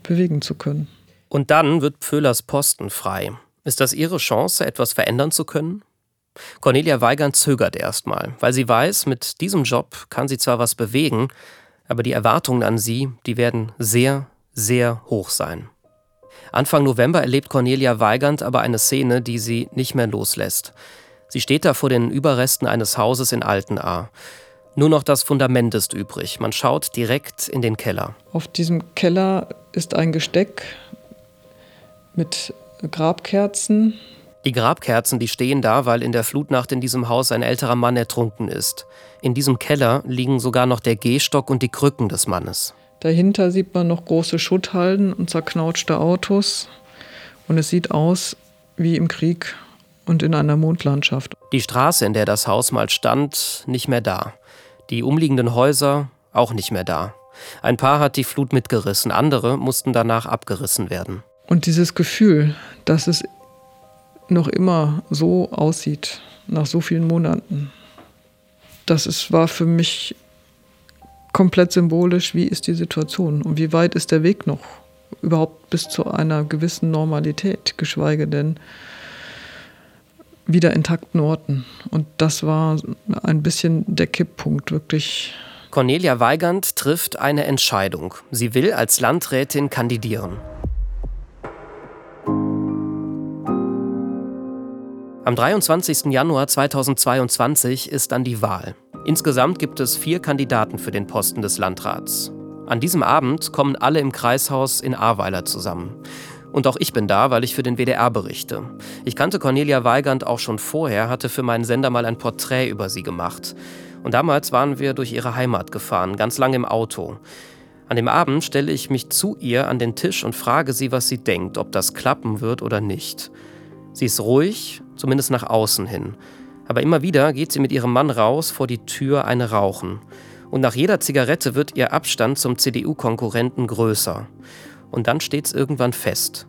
bewegen 0.03 0.41
zu 0.41 0.55
können. 0.55 0.87
Und 1.29 1.51
dann 1.51 1.81
wird 1.81 1.97
Pföhlers 1.99 2.41
Posten 2.41 2.89
frei. 2.89 3.31
Ist 3.63 3.81
das 3.81 3.93
Ihre 3.93 4.17
Chance, 4.17 4.65
etwas 4.65 4.93
verändern 4.93 5.31
zu 5.31 5.43
können? 5.43 5.83
Cornelia 6.61 7.01
Weigand 7.01 7.35
zögert 7.35 7.75
erstmal, 7.75 8.33
weil 8.39 8.53
sie 8.53 8.67
weiß, 8.67 9.07
mit 9.07 9.41
diesem 9.41 9.63
Job 9.63 10.05
kann 10.09 10.27
sie 10.27 10.37
zwar 10.37 10.59
was 10.59 10.75
bewegen, 10.75 11.29
aber 11.87 12.03
die 12.03 12.11
Erwartungen 12.11 12.63
an 12.63 12.77
sie, 12.77 13.09
die 13.25 13.37
werden 13.37 13.71
sehr, 13.77 14.27
sehr 14.53 15.01
hoch 15.07 15.29
sein. 15.29 15.69
Anfang 16.51 16.83
November 16.83 17.21
erlebt 17.21 17.49
Cornelia 17.49 17.99
Weigand 17.99 18.43
aber 18.43 18.61
eine 18.61 18.79
Szene, 18.79 19.21
die 19.21 19.39
sie 19.39 19.67
nicht 19.73 19.95
mehr 19.95 20.07
loslässt. 20.07 20.73
Sie 21.27 21.41
steht 21.41 21.65
da 21.65 21.73
vor 21.73 21.89
den 21.89 22.09
Überresten 22.09 22.67
eines 22.67 22.97
Hauses 22.97 23.31
in 23.31 23.43
Altenahr. 23.43 24.09
Nur 24.75 24.89
noch 24.89 25.03
das 25.03 25.23
Fundament 25.23 25.73
ist 25.73 25.93
übrig. 25.93 26.39
Man 26.39 26.51
schaut 26.51 26.95
direkt 26.95 27.47
in 27.47 27.61
den 27.61 27.77
Keller. 27.77 28.15
Auf 28.31 28.47
diesem 28.47 28.95
Keller 28.95 29.49
ist 29.71 29.95
ein 29.95 30.11
Gesteck 30.11 30.63
mit 32.15 32.53
Grabkerzen, 32.91 33.95
die 34.47 34.53
Grabkerzen, 34.53 35.19
die 35.19 35.27
stehen 35.27 35.61
da, 35.61 35.85
weil 35.85 36.01
in 36.01 36.13
der 36.13 36.23
Flutnacht 36.23 36.71
in 36.71 36.79
diesem 36.79 37.09
Haus 37.09 37.33
ein 37.33 37.41
älterer 37.41 37.75
Mann 37.75 37.97
ertrunken 37.97 38.47
ist. 38.47 38.85
In 39.21 39.33
diesem 39.33 39.59
Keller 39.59 40.03
liegen 40.07 40.39
sogar 40.39 40.65
noch 40.65 40.79
der 40.79 40.95
Gehstock 40.95 41.49
und 41.49 41.61
die 41.61 41.67
Krücken 41.67 42.07
des 42.07 42.27
Mannes. 42.27 42.73
Dahinter 43.01 43.51
sieht 43.51 43.73
man 43.73 43.87
noch 43.87 44.05
große 44.05 44.39
Schutthalden 44.39 45.11
und 45.11 45.29
zerknautschte 45.29 45.99
Autos. 45.99 46.69
Und 47.49 47.57
es 47.57 47.67
sieht 47.67 47.91
aus 47.91 48.37
wie 48.77 48.95
im 48.95 49.09
Krieg 49.09 49.53
und 50.07 50.23
in 50.23 50.33
einer 50.33 50.55
Mondlandschaft. 50.55 51.35
Die 51.51 51.61
Straße, 51.61 52.05
in 52.05 52.13
der 52.13 52.25
das 52.25 52.47
Haus 52.47 52.71
mal 52.71 52.89
stand, 52.89 53.63
nicht 53.67 53.87
mehr 53.87 54.01
da. 54.01 54.33
Die 54.89 55.03
umliegenden 55.03 55.53
Häuser 55.53 56.09
auch 56.33 56.53
nicht 56.53 56.71
mehr 56.71 56.83
da. 56.83 57.13
Ein 57.61 57.77
paar 57.77 57.99
hat 57.99 58.15
die 58.15 58.23
Flut 58.23 58.53
mitgerissen, 58.53 59.11
andere 59.11 59.57
mussten 59.57 59.93
danach 59.93 60.25
abgerissen 60.25 60.89
werden. 60.89 61.23
Und 61.47 61.65
dieses 61.65 61.93
Gefühl, 61.93 62.55
dass 62.85 63.07
es 63.07 63.23
noch 64.29 64.47
immer 64.47 65.03
so 65.09 65.51
aussieht, 65.51 66.19
nach 66.47 66.65
so 66.65 66.81
vielen 66.81 67.07
Monaten. 67.07 67.71
Das 68.85 69.05
ist, 69.05 69.31
war 69.31 69.47
für 69.47 69.65
mich 69.65 70.15
komplett 71.33 71.71
symbolisch, 71.71 72.33
wie 72.33 72.45
ist 72.45 72.67
die 72.67 72.73
Situation 72.73 73.41
und 73.41 73.57
wie 73.57 73.73
weit 73.73 73.95
ist 73.95 74.11
der 74.11 74.23
Weg 74.23 74.47
noch 74.47 74.59
überhaupt 75.21 75.69
bis 75.69 75.87
zu 75.87 76.05
einer 76.05 76.43
gewissen 76.43 76.91
Normalität, 76.91 77.77
geschweige 77.77 78.27
denn 78.27 78.59
wieder 80.47 80.73
intakten 80.73 81.19
Orten. 81.19 81.65
Und 81.91 82.07
das 82.17 82.43
war 82.43 82.77
ein 83.23 83.43
bisschen 83.43 83.83
der 83.87 84.07
Kipppunkt, 84.07 84.71
wirklich. 84.71 85.33
Cornelia 85.69 86.19
Weigand 86.19 86.75
trifft 86.75 87.19
eine 87.19 87.43
Entscheidung. 87.45 88.15
Sie 88.31 88.53
will 88.53 88.73
als 88.73 88.99
Landrätin 88.99 89.69
kandidieren. 89.69 90.37
Am 95.25 95.35
23. 95.35 96.05
Januar 96.05 96.47
2022 96.47 97.91
ist 97.91 98.13
dann 98.13 98.23
die 98.23 98.41
Wahl. 98.41 98.75
Insgesamt 99.05 99.59
gibt 99.59 99.81
es 99.81 99.97
vier 99.97 100.21
Kandidaten 100.21 100.77
für 100.79 100.91
den 100.91 101.05
Posten 101.05 101.41
des 101.41 101.57
Landrats. 101.57 102.31
An 102.65 102.79
diesem 102.79 103.03
Abend 103.03 103.51
kommen 103.51 103.75
alle 103.75 103.99
im 103.99 104.11
Kreishaus 104.11 104.81
in 104.81 104.95
Ahrweiler 104.95 105.45
zusammen. 105.45 106.01
Und 106.57 106.65
auch 106.65 106.77
ich 106.79 106.91
bin 106.91 107.07
da, 107.07 107.29
weil 107.29 107.43
ich 107.43 107.53
für 107.53 107.61
den 107.61 107.77
WDR 107.77 108.09
berichte. 108.09 108.63
Ich 109.05 109.15
kannte 109.15 109.37
Cornelia 109.37 109.83
Weigand 109.83 110.25
auch 110.25 110.39
schon 110.39 110.57
vorher, 110.57 111.07
hatte 111.07 111.29
für 111.29 111.43
meinen 111.43 111.63
Sender 111.63 111.91
mal 111.91 112.03
ein 112.03 112.17
Porträt 112.17 112.67
über 112.67 112.89
sie 112.89 113.03
gemacht. 113.03 113.55
Und 114.01 114.15
damals 114.15 114.51
waren 114.51 114.79
wir 114.79 114.95
durch 114.95 115.13
ihre 115.13 115.35
Heimat 115.35 115.71
gefahren, 115.71 116.15
ganz 116.15 116.39
lang 116.39 116.55
im 116.55 116.65
Auto. 116.65 117.17
An 117.89 117.95
dem 117.95 118.07
Abend 118.07 118.43
stelle 118.43 118.71
ich 118.71 118.89
mich 118.89 119.11
zu 119.11 119.37
ihr 119.39 119.67
an 119.67 119.77
den 119.77 119.93
Tisch 119.93 120.23
und 120.23 120.33
frage 120.33 120.73
sie, 120.73 120.91
was 120.91 121.07
sie 121.07 121.19
denkt, 121.19 121.59
ob 121.59 121.71
das 121.71 121.93
klappen 121.93 122.41
wird 122.41 122.63
oder 122.63 122.81
nicht. 122.81 123.29
Sie 123.93 124.05
ist 124.05 124.19
ruhig, 124.19 124.81
zumindest 124.95 125.29
nach 125.29 125.43
außen 125.43 125.85
hin. 125.85 126.15
Aber 126.67 126.81
immer 126.81 127.03
wieder 127.03 127.33
geht 127.33 127.51
sie 127.51 127.59
mit 127.59 127.71
ihrem 127.71 127.93
Mann 127.93 128.09
raus 128.09 128.49
vor 128.49 128.65
die 128.65 128.83
Tür 128.83 129.25
eine 129.25 129.51
rauchen. 129.51 129.99
Und 130.49 130.61
nach 130.61 130.73
jeder 130.73 130.99
Zigarette 130.99 131.53
wird 131.53 131.77
ihr 131.77 131.93
Abstand 131.93 132.39
zum 132.39 132.57
CDU-Konkurrenten 132.57 133.67
größer. 133.67 134.25
Und 134.89 135.07
dann 135.07 135.19
steht 135.19 135.45
es 135.45 135.53
irgendwann 135.53 135.93
fest. 135.93 136.46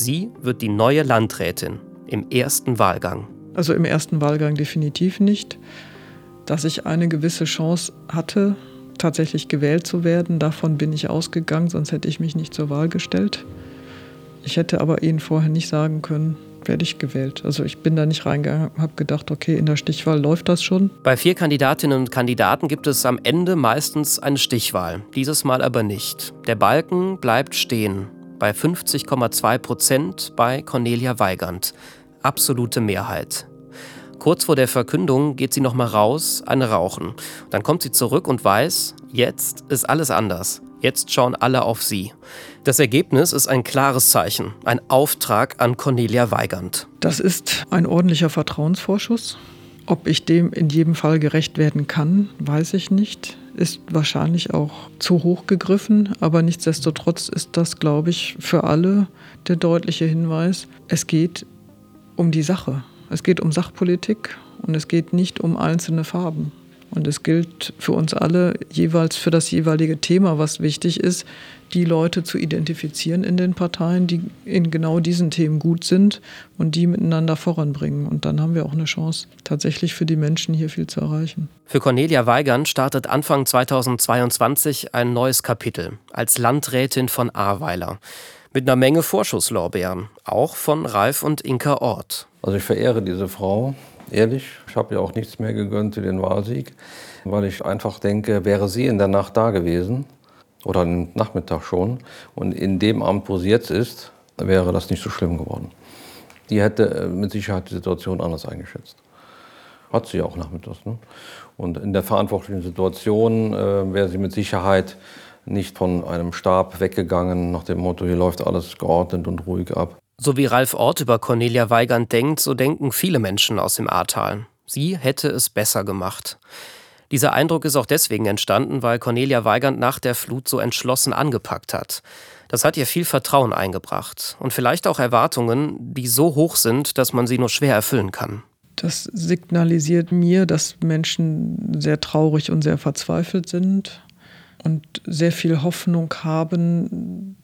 Sie 0.00 0.30
wird 0.40 0.62
die 0.62 0.70
neue 0.70 1.02
Landrätin 1.02 1.78
im 2.06 2.30
ersten 2.30 2.78
Wahlgang. 2.78 3.28
Also 3.52 3.74
im 3.74 3.84
ersten 3.84 4.22
Wahlgang 4.22 4.54
definitiv 4.54 5.20
nicht. 5.20 5.58
Dass 6.46 6.64
ich 6.64 6.86
eine 6.86 7.06
gewisse 7.06 7.44
Chance 7.44 7.92
hatte, 8.08 8.56
tatsächlich 8.96 9.48
gewählt 9.48 9.86
zu 9.86 10.02
werden, 10.02 10.38
davon 10.38 10.78
bin 10.78 10.94
ich 10.94 11.10
ausgegangen, 11.10 11.68
sonst 11.68 11.92
hätte 11.92 12.08
ich 12.08 12.18
mich 12.18 12.34
nicht 12.34 12.54
zur 12.54 12.70
Wahl 12.70 12.88
gestellt. 12.88 13.44
Ich 14.42 14.56
hätte 14.56 14.80
aber 14.80 15.02
Ihnen 15.02 15.20
vorher 15.20 15.50
nicht 15.50 15.68
sagen 15.68 16.00
können, 16.00 16.38
werde 16.64 16.82
ich 16.82 16.96
gewählt. 16.96 17.42
Also 17.44 17.62
ich 17.62 17.76
bin 17.82 17.94
da 17.94 18.06
nicht 18.06 18.24
reingegangen, 18.24 18.70
habe 18.78 18.94
gedacht, 18.96 19.30
okay, 19.30 19.58
in 19.58 19.66
der 19.66 19.76
Stichwahl 19.76 20.18
läuft 20.18 20.48
das 20.48 20.62
schon. 20.62 20.88
Bei 21.02 21.18
vier 21.18 21.34
Kandidatinnen 21.34 21.98
und 21.98 22.10
Kandidaten 22.10 22.68
gibt 22.68 22.86
es 22.86 23.04
am 23.04 23.20
Ende 23.22 23.54
meistens 23.54 24.18
eine 24.18 24.38
Stichwahl, 24.38 25.02
dieses 25.14 25.44
Mal 25.44 25.60
aber 25.60 25.82
nicht. 25.82 26.32
Der 26.46 26.54
Balken 26.54 27.18
bleibt 27.18 27.54
stehen 27.54 28.06
bei 28.40 28.50
50,2 28.50 29.58
Prozent 29.58 30.32
bei 30.34 30.62
Cornelia 30.62 31.20
Weigand. 31.20 31.74
Absolute 32.22 32.80
Mehrheit. 32.80 33.46
Kurz 34.18 34.44
vor 34.44 34.56
der 34.56 34.66
Verkündung 34.66 35.36
geht 35.36 35.54
sie 35.54 35.60
nochmal 35.60 35.86
raus, 35.86 36.42
eine 36.44 36.70
rauchen. 36.70 37.14
Dann 37.50 37.62
kommt 37.62 37.82
sie 37.82 37.92
zurück 37.92 38.26
und 38.26 38.44
weiß, 38.44 38.96
jetzt 39.12 39.64
ist 39.68 39.88
alles 39.88 40.10
anders. 40.10 40.62
Jetzt 40.80 41.12
schauen 41.12 41.34
alle 41.34 41.62
auf 41.62 41.82
sie. 41.82 42.12
Das 42.64 42.78
Ergebnis 42.78 43.32
ist 43.32 43.46
ein 43.46 43.62
klares 43.62 44.10
Zeichen, 44.10 44.54
ein 44.64 44.80
Auftrag 44.88 45.56
an 45.58 45.76
Cornelia 45.76 46.30
Weigand. 46.30 46.88
Das 47.00 47.20
ist 47.20 47.66
ein 47.70 47.86
ordentlicher 47.86 48.30
Vertrauensvorschuss. 48.30 49.38
Ob 49.84 50.06
ich 50.06 50.24
dem 50.24 50.52
in 50.52 50.70
jedem 50.70 50.94
Fall 50.94 51.18
gerecht 51.18 51.58
werden 51.58 51.86
kann, 51.86 52.30
weiß 52.38 52.74
ich 52.74 52.90
nicht. 52.90 53.36
Ist 53.54 53.80
wahrscheinlich 53.90 54.54
auch 54.54 54.90
zu 54.98 55.22
hoch 55.22 55.46
gegriffen, 55.46 56.14
aber 56.20 56.42
nichtsdestotrotz 56.42 57.28
ist 57.28 57.50
das, 57.56 57.78
glaube 57.78 58.10
ich, 58.10 58.36
für 58.38 58.64
alle 58.64 59.08
der 59.48 59.56
deutliche 59.56 60.06
Hinweis, 60.06 60.68
es 60.88 61.06
geht 61.06 61.46
um 62.16 62.30
die 62.30 62.42
Sache. 62.42 62.84
Es 63.08 63.22
geht 63.22 63.40
um 63.40 63.50
Sachpolitik 63.50 64.38
und 64.62 64.76
es 64.76 64.86
geht 64.86 65.12
nicht 65.12 65.40
um 65.40 65.56
einzelne 65.56 66.04
Farben. 66.04 66.52
Und 66.90 67.06
es 67.06 67.22
gilt 67.22 67.72
für 67.78 67.92
uns 67.92 68.14
alle 68.14 68.54
jeweils 68.70 69.16
für 69.16 69.30
das 69.30 69.50
jeweilige 69.50 70.00
Thema, 70.00 70.38
was 70.38 70.60
wichtig 70.60 71.00
ist, 71.00 71.24
die 71.72 71.84
Leute 71.84 72.24
zu 72.24 72.36
identifizieren 72.36 73.22
in 73.22 73.36
den 73.36 73.54
Parteien, 73.54 74.06
die 74.06 74.22
in 74.44 74.70
genau 74.70 74.98
diesen 75.00 75.30
Themen 75.30 75.58
gut 75.58 75.84
sind 75.84 76.20
und 76.58 76.74
die 76.74 76.86
miteinander 76.86 77.36
voranbringen. 77.36 78.06
Und 78.06 78.24
dann 78.24 78.40
haben 78.40 78.54
wir 78.54 78.66
auch 78.66 78.72
eine 78.72 78.84
Chance, 78.84 79.28
tatsächlich 79.44 79.94
für 79.94 80.06
die 80.06 80.16
Menschen 80.16 80.52
hier 80.52 80.68
viel 80.68 80.86
zu 80.86 81.00
erreichen. 81.00 81.48
Für 81.66 81.78
Cornelia 81.78 82.26
Weigand 82.26 82.68
startet 82.68 83.06
Anfang 83.06 83.46
2022 83.46 84.94
ein 84.94 85.12
neues 85.12 85.42
Kapitel 85.42 85.92
als 86.12 86.38
Landrätin 86.38 87.08
von 87.08 87.30
Ahrweiler. 87.30 88.00
Mit 88.52 88.68
einer 88.68 88.74
Menge 88.74 89.04
Vorschusslorbeeren, 89.04 90.08
auch 90.24 90.56
von 90.56 90.84
Ralf 90.84 91.22
und 91.22 91.40
Inka 91.42 91.74
Ort. 91.74 92.26
Also 92.42 92.56
ich 92.56 92.64
verehre 92.64 93.00
diese 93.00 93.28
Frau 93.28 93.76
ehrlich. 94.10 94.44
Ich 94.70 94.76
habe 94.76 94.94
ihr 94.94 95.00
auch 95.00 95.14
nichts 95.14 95.40
mehr 95.40 95.52
gegönnt 95.52 95.96
für 95.96 96.00
den 96.00 96.22
Wahlsieg, 96.22 96.74
weil 97.24 97.44
ich 97.44 97.64
einfach 97.64 97.98
denke, 97.98 98.44
wäre 98.44 98.68
sie 98.68 98.86
in 98.86 98.98
der 98.98 99.08
Nacht 99.08 99.36
da 99.36 99.50
gewesen 99.50 100.06
oder 100.64 100.82
am 100.82 101.08
Nachmittag 101.14 101.64
schon 101.64 101.98
und 102.36 102.52
in 102.52 102.78
dem 102.78 103.02
Amt, 103.02 103.28
wo 103.28 103.36
sie 103.36 103.50
jetzt 103.50 103.70
ist, 103.70 104.12
wäre 104.36 104.72
das 104.72 104.88
nicht 104.88 105.02
so 105.02 105.10
schlimm 105.10 105.38
geworden. 105.38 105.72
Die 106.50 106.62
hätte 106.62 106.88
äh, 106.88 107.08
mit 107.08 107.32
Sicherheit 107.32 107.68
die 107.68 107.74
Situation 107.74 108.20
anders 108.20 108.46
eingeschätzt. 108.46 108.96
Hat 109.92 110.06
sie 110.06 110.22
auch 110.22 110.36
nachmittags. 110.36 110.78
Ne? 110.84 110.98
Und 111.56 111.76
in 111.76 111.92
der 111.92 112.04
verantwortlichen 112.04 112.62
Situation 112.62 113.52
äh, 113.52 113.92
wäre 113.92 114.08
sie 114.08 114.18
mit 114.18 114.32
Sicherheit 114.32 114.96
nicht 115.46 115.78
von 115.78 116.04
einem 116.04 116.32
Stab 116.32 116.78
weggegangen 116.78 117.50
nach 117.50 117.64
dem 117.64 117.78
Motto, 117.78 118.04
hier 118.04 118.14
läuft 118.14 118.46
alles 118.46 118.78
geordnet 118.78 119.26
und 119.26 119.46
ruhig 119.46 119.76
ab. 119.76 119.98
So 120.16 120.36
wie 120.36 120.46
Ralf 120.46 120.74
Ort 120.74 121.00
über 121.00 121.18
Cornelia 121.18 121.70
Weigand 121.70 122.12
denkt, 122.12 122.40
so 122.40 122.54
denken 122.54 122.92
viele 122.92 123.18
Menschen 123.18 123.58
aus 123.58 123.76
dem 123.76 123.88
Ahrtal. 123.88 124.46
Sie 124.72 124.96
hätte 124.96 125.26
es 125.26 125.48
besser 125.48 125.82
gemacht. 125.82 126.38
Dieser 127.10 127.32
Eindruck 127.32 127.64
ist 127.64 127.74
auch 127.74 127.86
deswegen 127.86 128.26
entstanden, 128.26 128.84
weil 128.84 129.00
Cornelia 129.00 129.44
Weigand 129.44 129.80
nach 129.80 129.98
der 129.98 130.14
Flut 130.14 130.48
so 130.48 130.60
entschlossen 130.60 131.12
angepackt 131.12 131.74
hat. 131.74 132.04
Das 132.46 132.64
hat 132.64 132.76
ihr 132.76 132.86
viel 132.86 133.04
Vertrauen 133.04 133.52
eingebracht 133.52 134.36
und 134.38 134.52
vielleicht 134.52 134.86
auch 134.86 135.00
Erwartungen, 135.00 135.76
die 135.80 136.06
so 136.06 136.36
hoch 136.36 136.54
sind, 136.54 136.98
dass 136.98 137.12
man 137.12 137.26
sie 137.26 137.36
nur 137.36 137.48
schwer 137.48 137.74
erfüllen 137.74 138.12
kann. 138.12 138.44
Das 138.76 139.10
signalisiert 139.12 140.12
mir, 140.12 140.46
dass 140.46 140.76
Menschen 140.84 141.80
sehr 141.80 142.00
traurig 142.00 142.52
und 142.52 142.62
sehr 142.62 142.78
verzweifelt 142.78 143.48
sind 143.48 144.04
und 144.62 145.02
sehr 145.04 145.32
viel 145.32 145.62
Hoffnung 145.62 146.14
haben, 146.22 147.36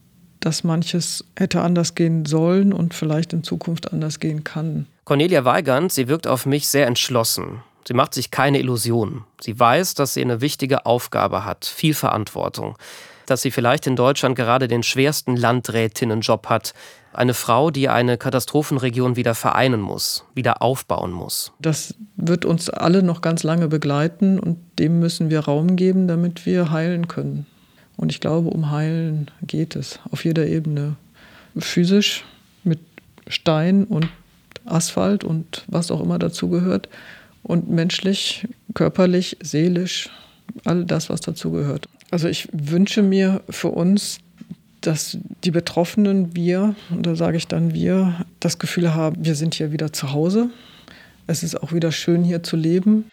dass 0.46 0.62
manches 0.62 1.24
hätte 1.37 1.61
anders 1.61 1.96
gehen 1.96 2.24
sollen 2.24 2.72
und 2.72 2.94
vielleicht 2.94 3.32
in 3.32 3.42
Zukunft 3.42 3.92
anders 3.92 4.20
gehen 4.20 4.44
kann. 4.44 4.87
Cornelia 5.04 5.44
Weigand, 5.44 5.92
sie 5.92 6.06
wirkt 6.06 6.28
auf 6.28 6.46
mich 6.46 6.68
sehr 6.68 6.87
entschlossen. 6.87 7.62
Sie 7.87 7.94
macht 7.94 8.14
sich 8.14 8.30
keine 8.30 8.61
Illusionen. 8.61 9.24
Sie 9.40 9.59
weiß, 9.59 9.94
dass 9.94 10.14
sie 10.14 10.22
eine 10.22 10.40
wichtige 10.40 10.87
Aufgabe 10.87 11.44
hat, 11.44 11.64
viel 11.64 11.94
Verantwortung. 11.94 12.78
Dass 13.26 13.42
sie 13.42 13.50
vielleicht 13.50 13.88
in 13.88 13.96
Deutschland 13.96 14.37
gerade 14.37 14.68
den 14.68 14.85
schwersten 14.85 15.37
Landrätinnenjob 15.37 16.48
hat. 16.48 16.74
Eine 17.12 17.35
Frau, 17.35 17.72
die 17.72 17.88
eine 17.88 18.16
Katastrophenregion 18.16 19.16
wieder 19.16 19.35
vereinen 19.35 19.80
muss, 19.80 20.24
wieder 20.35 20.62
aufbauen 20.62 21.11
muss. 21.11 21.50
Das 21.59 21.96
wird 22.14 22.44
uns 22.44 22.70
alle 22.70 23.02
noch 23.02 23.20
ganz 23.20 23.42
lange 23.42 23.66
begleiten 23.66 24.38
und 24.38 24.59
dem 24.78 25.00
müssen 25.00 25.28
wir 25.28 25.40
Raum 25.40 25.74
geben, 25.74 26.06
damit 26.06 26.46
wir 26.46 26.70
heilen 26.70 27.09
können. 27.09 27.46
Und 27.96 28.12
ich 28.12 28.20
glaube, 28.20 28.50
um 28.50 28.70
Heilen 28.70 29.30
geht 29.46 29.76
es 29.76 29.98
auf 30.11 30.24
jeder 30.24 30.46
Ebene. 30.46 30.96
Physisch 31.59 32.24
mit 32.62 32.80
Stein 33.28 33.85
und 33.85 34.09
Asphalt 34.64 35.24
und 35.24 35.64
was 35.68 35.90
auch 35.90 36.02
immer 36.02 36.18
dazugehört. 36.18 36.88
Und 37.42 37.70
menschlich, 37.70 38.46
körperlich, 38.74 39.38
seelisch, 39.42 40.11
all 40.64 40.85
das, 40.85 41.09
was 41.09 41.20
dazugehört. 41.20 41.88
Also 42.11 42.28
ich 42.28 42.48
wünsche 42.52 43.02
mir 43.02 43.42
für 43.48 43.68
uns, 43.68 44.18
dass 44.80 45.18
die 45.44 45.50
Betroffenen, 45.50 46.37
wir, 46.37 46.74
und 46.90 47.06
da 47.06 47.16
sage 47.16 47.37
ich 47.37 47.48
dann 47.48 47.74
wir, 47.74 48.24
das 48.40 48.59
Gefühl 48.59 48.94
haben, 48.94 49.24
wir 49.24 49.35
sind 49.35 49.54
hier 49.54 49.72
wieder 49.72 49.92
zu 49.92 50.12
Hause. 50.12 50.50
Es 51.26 51.42
ist 51.42 51.61
auch 51.61 51.72
wieder 51.72 51.90
schön 51.90 52.22
hier 52.22 52.42
zu 52.42 52.56
leben. 52.56 53.11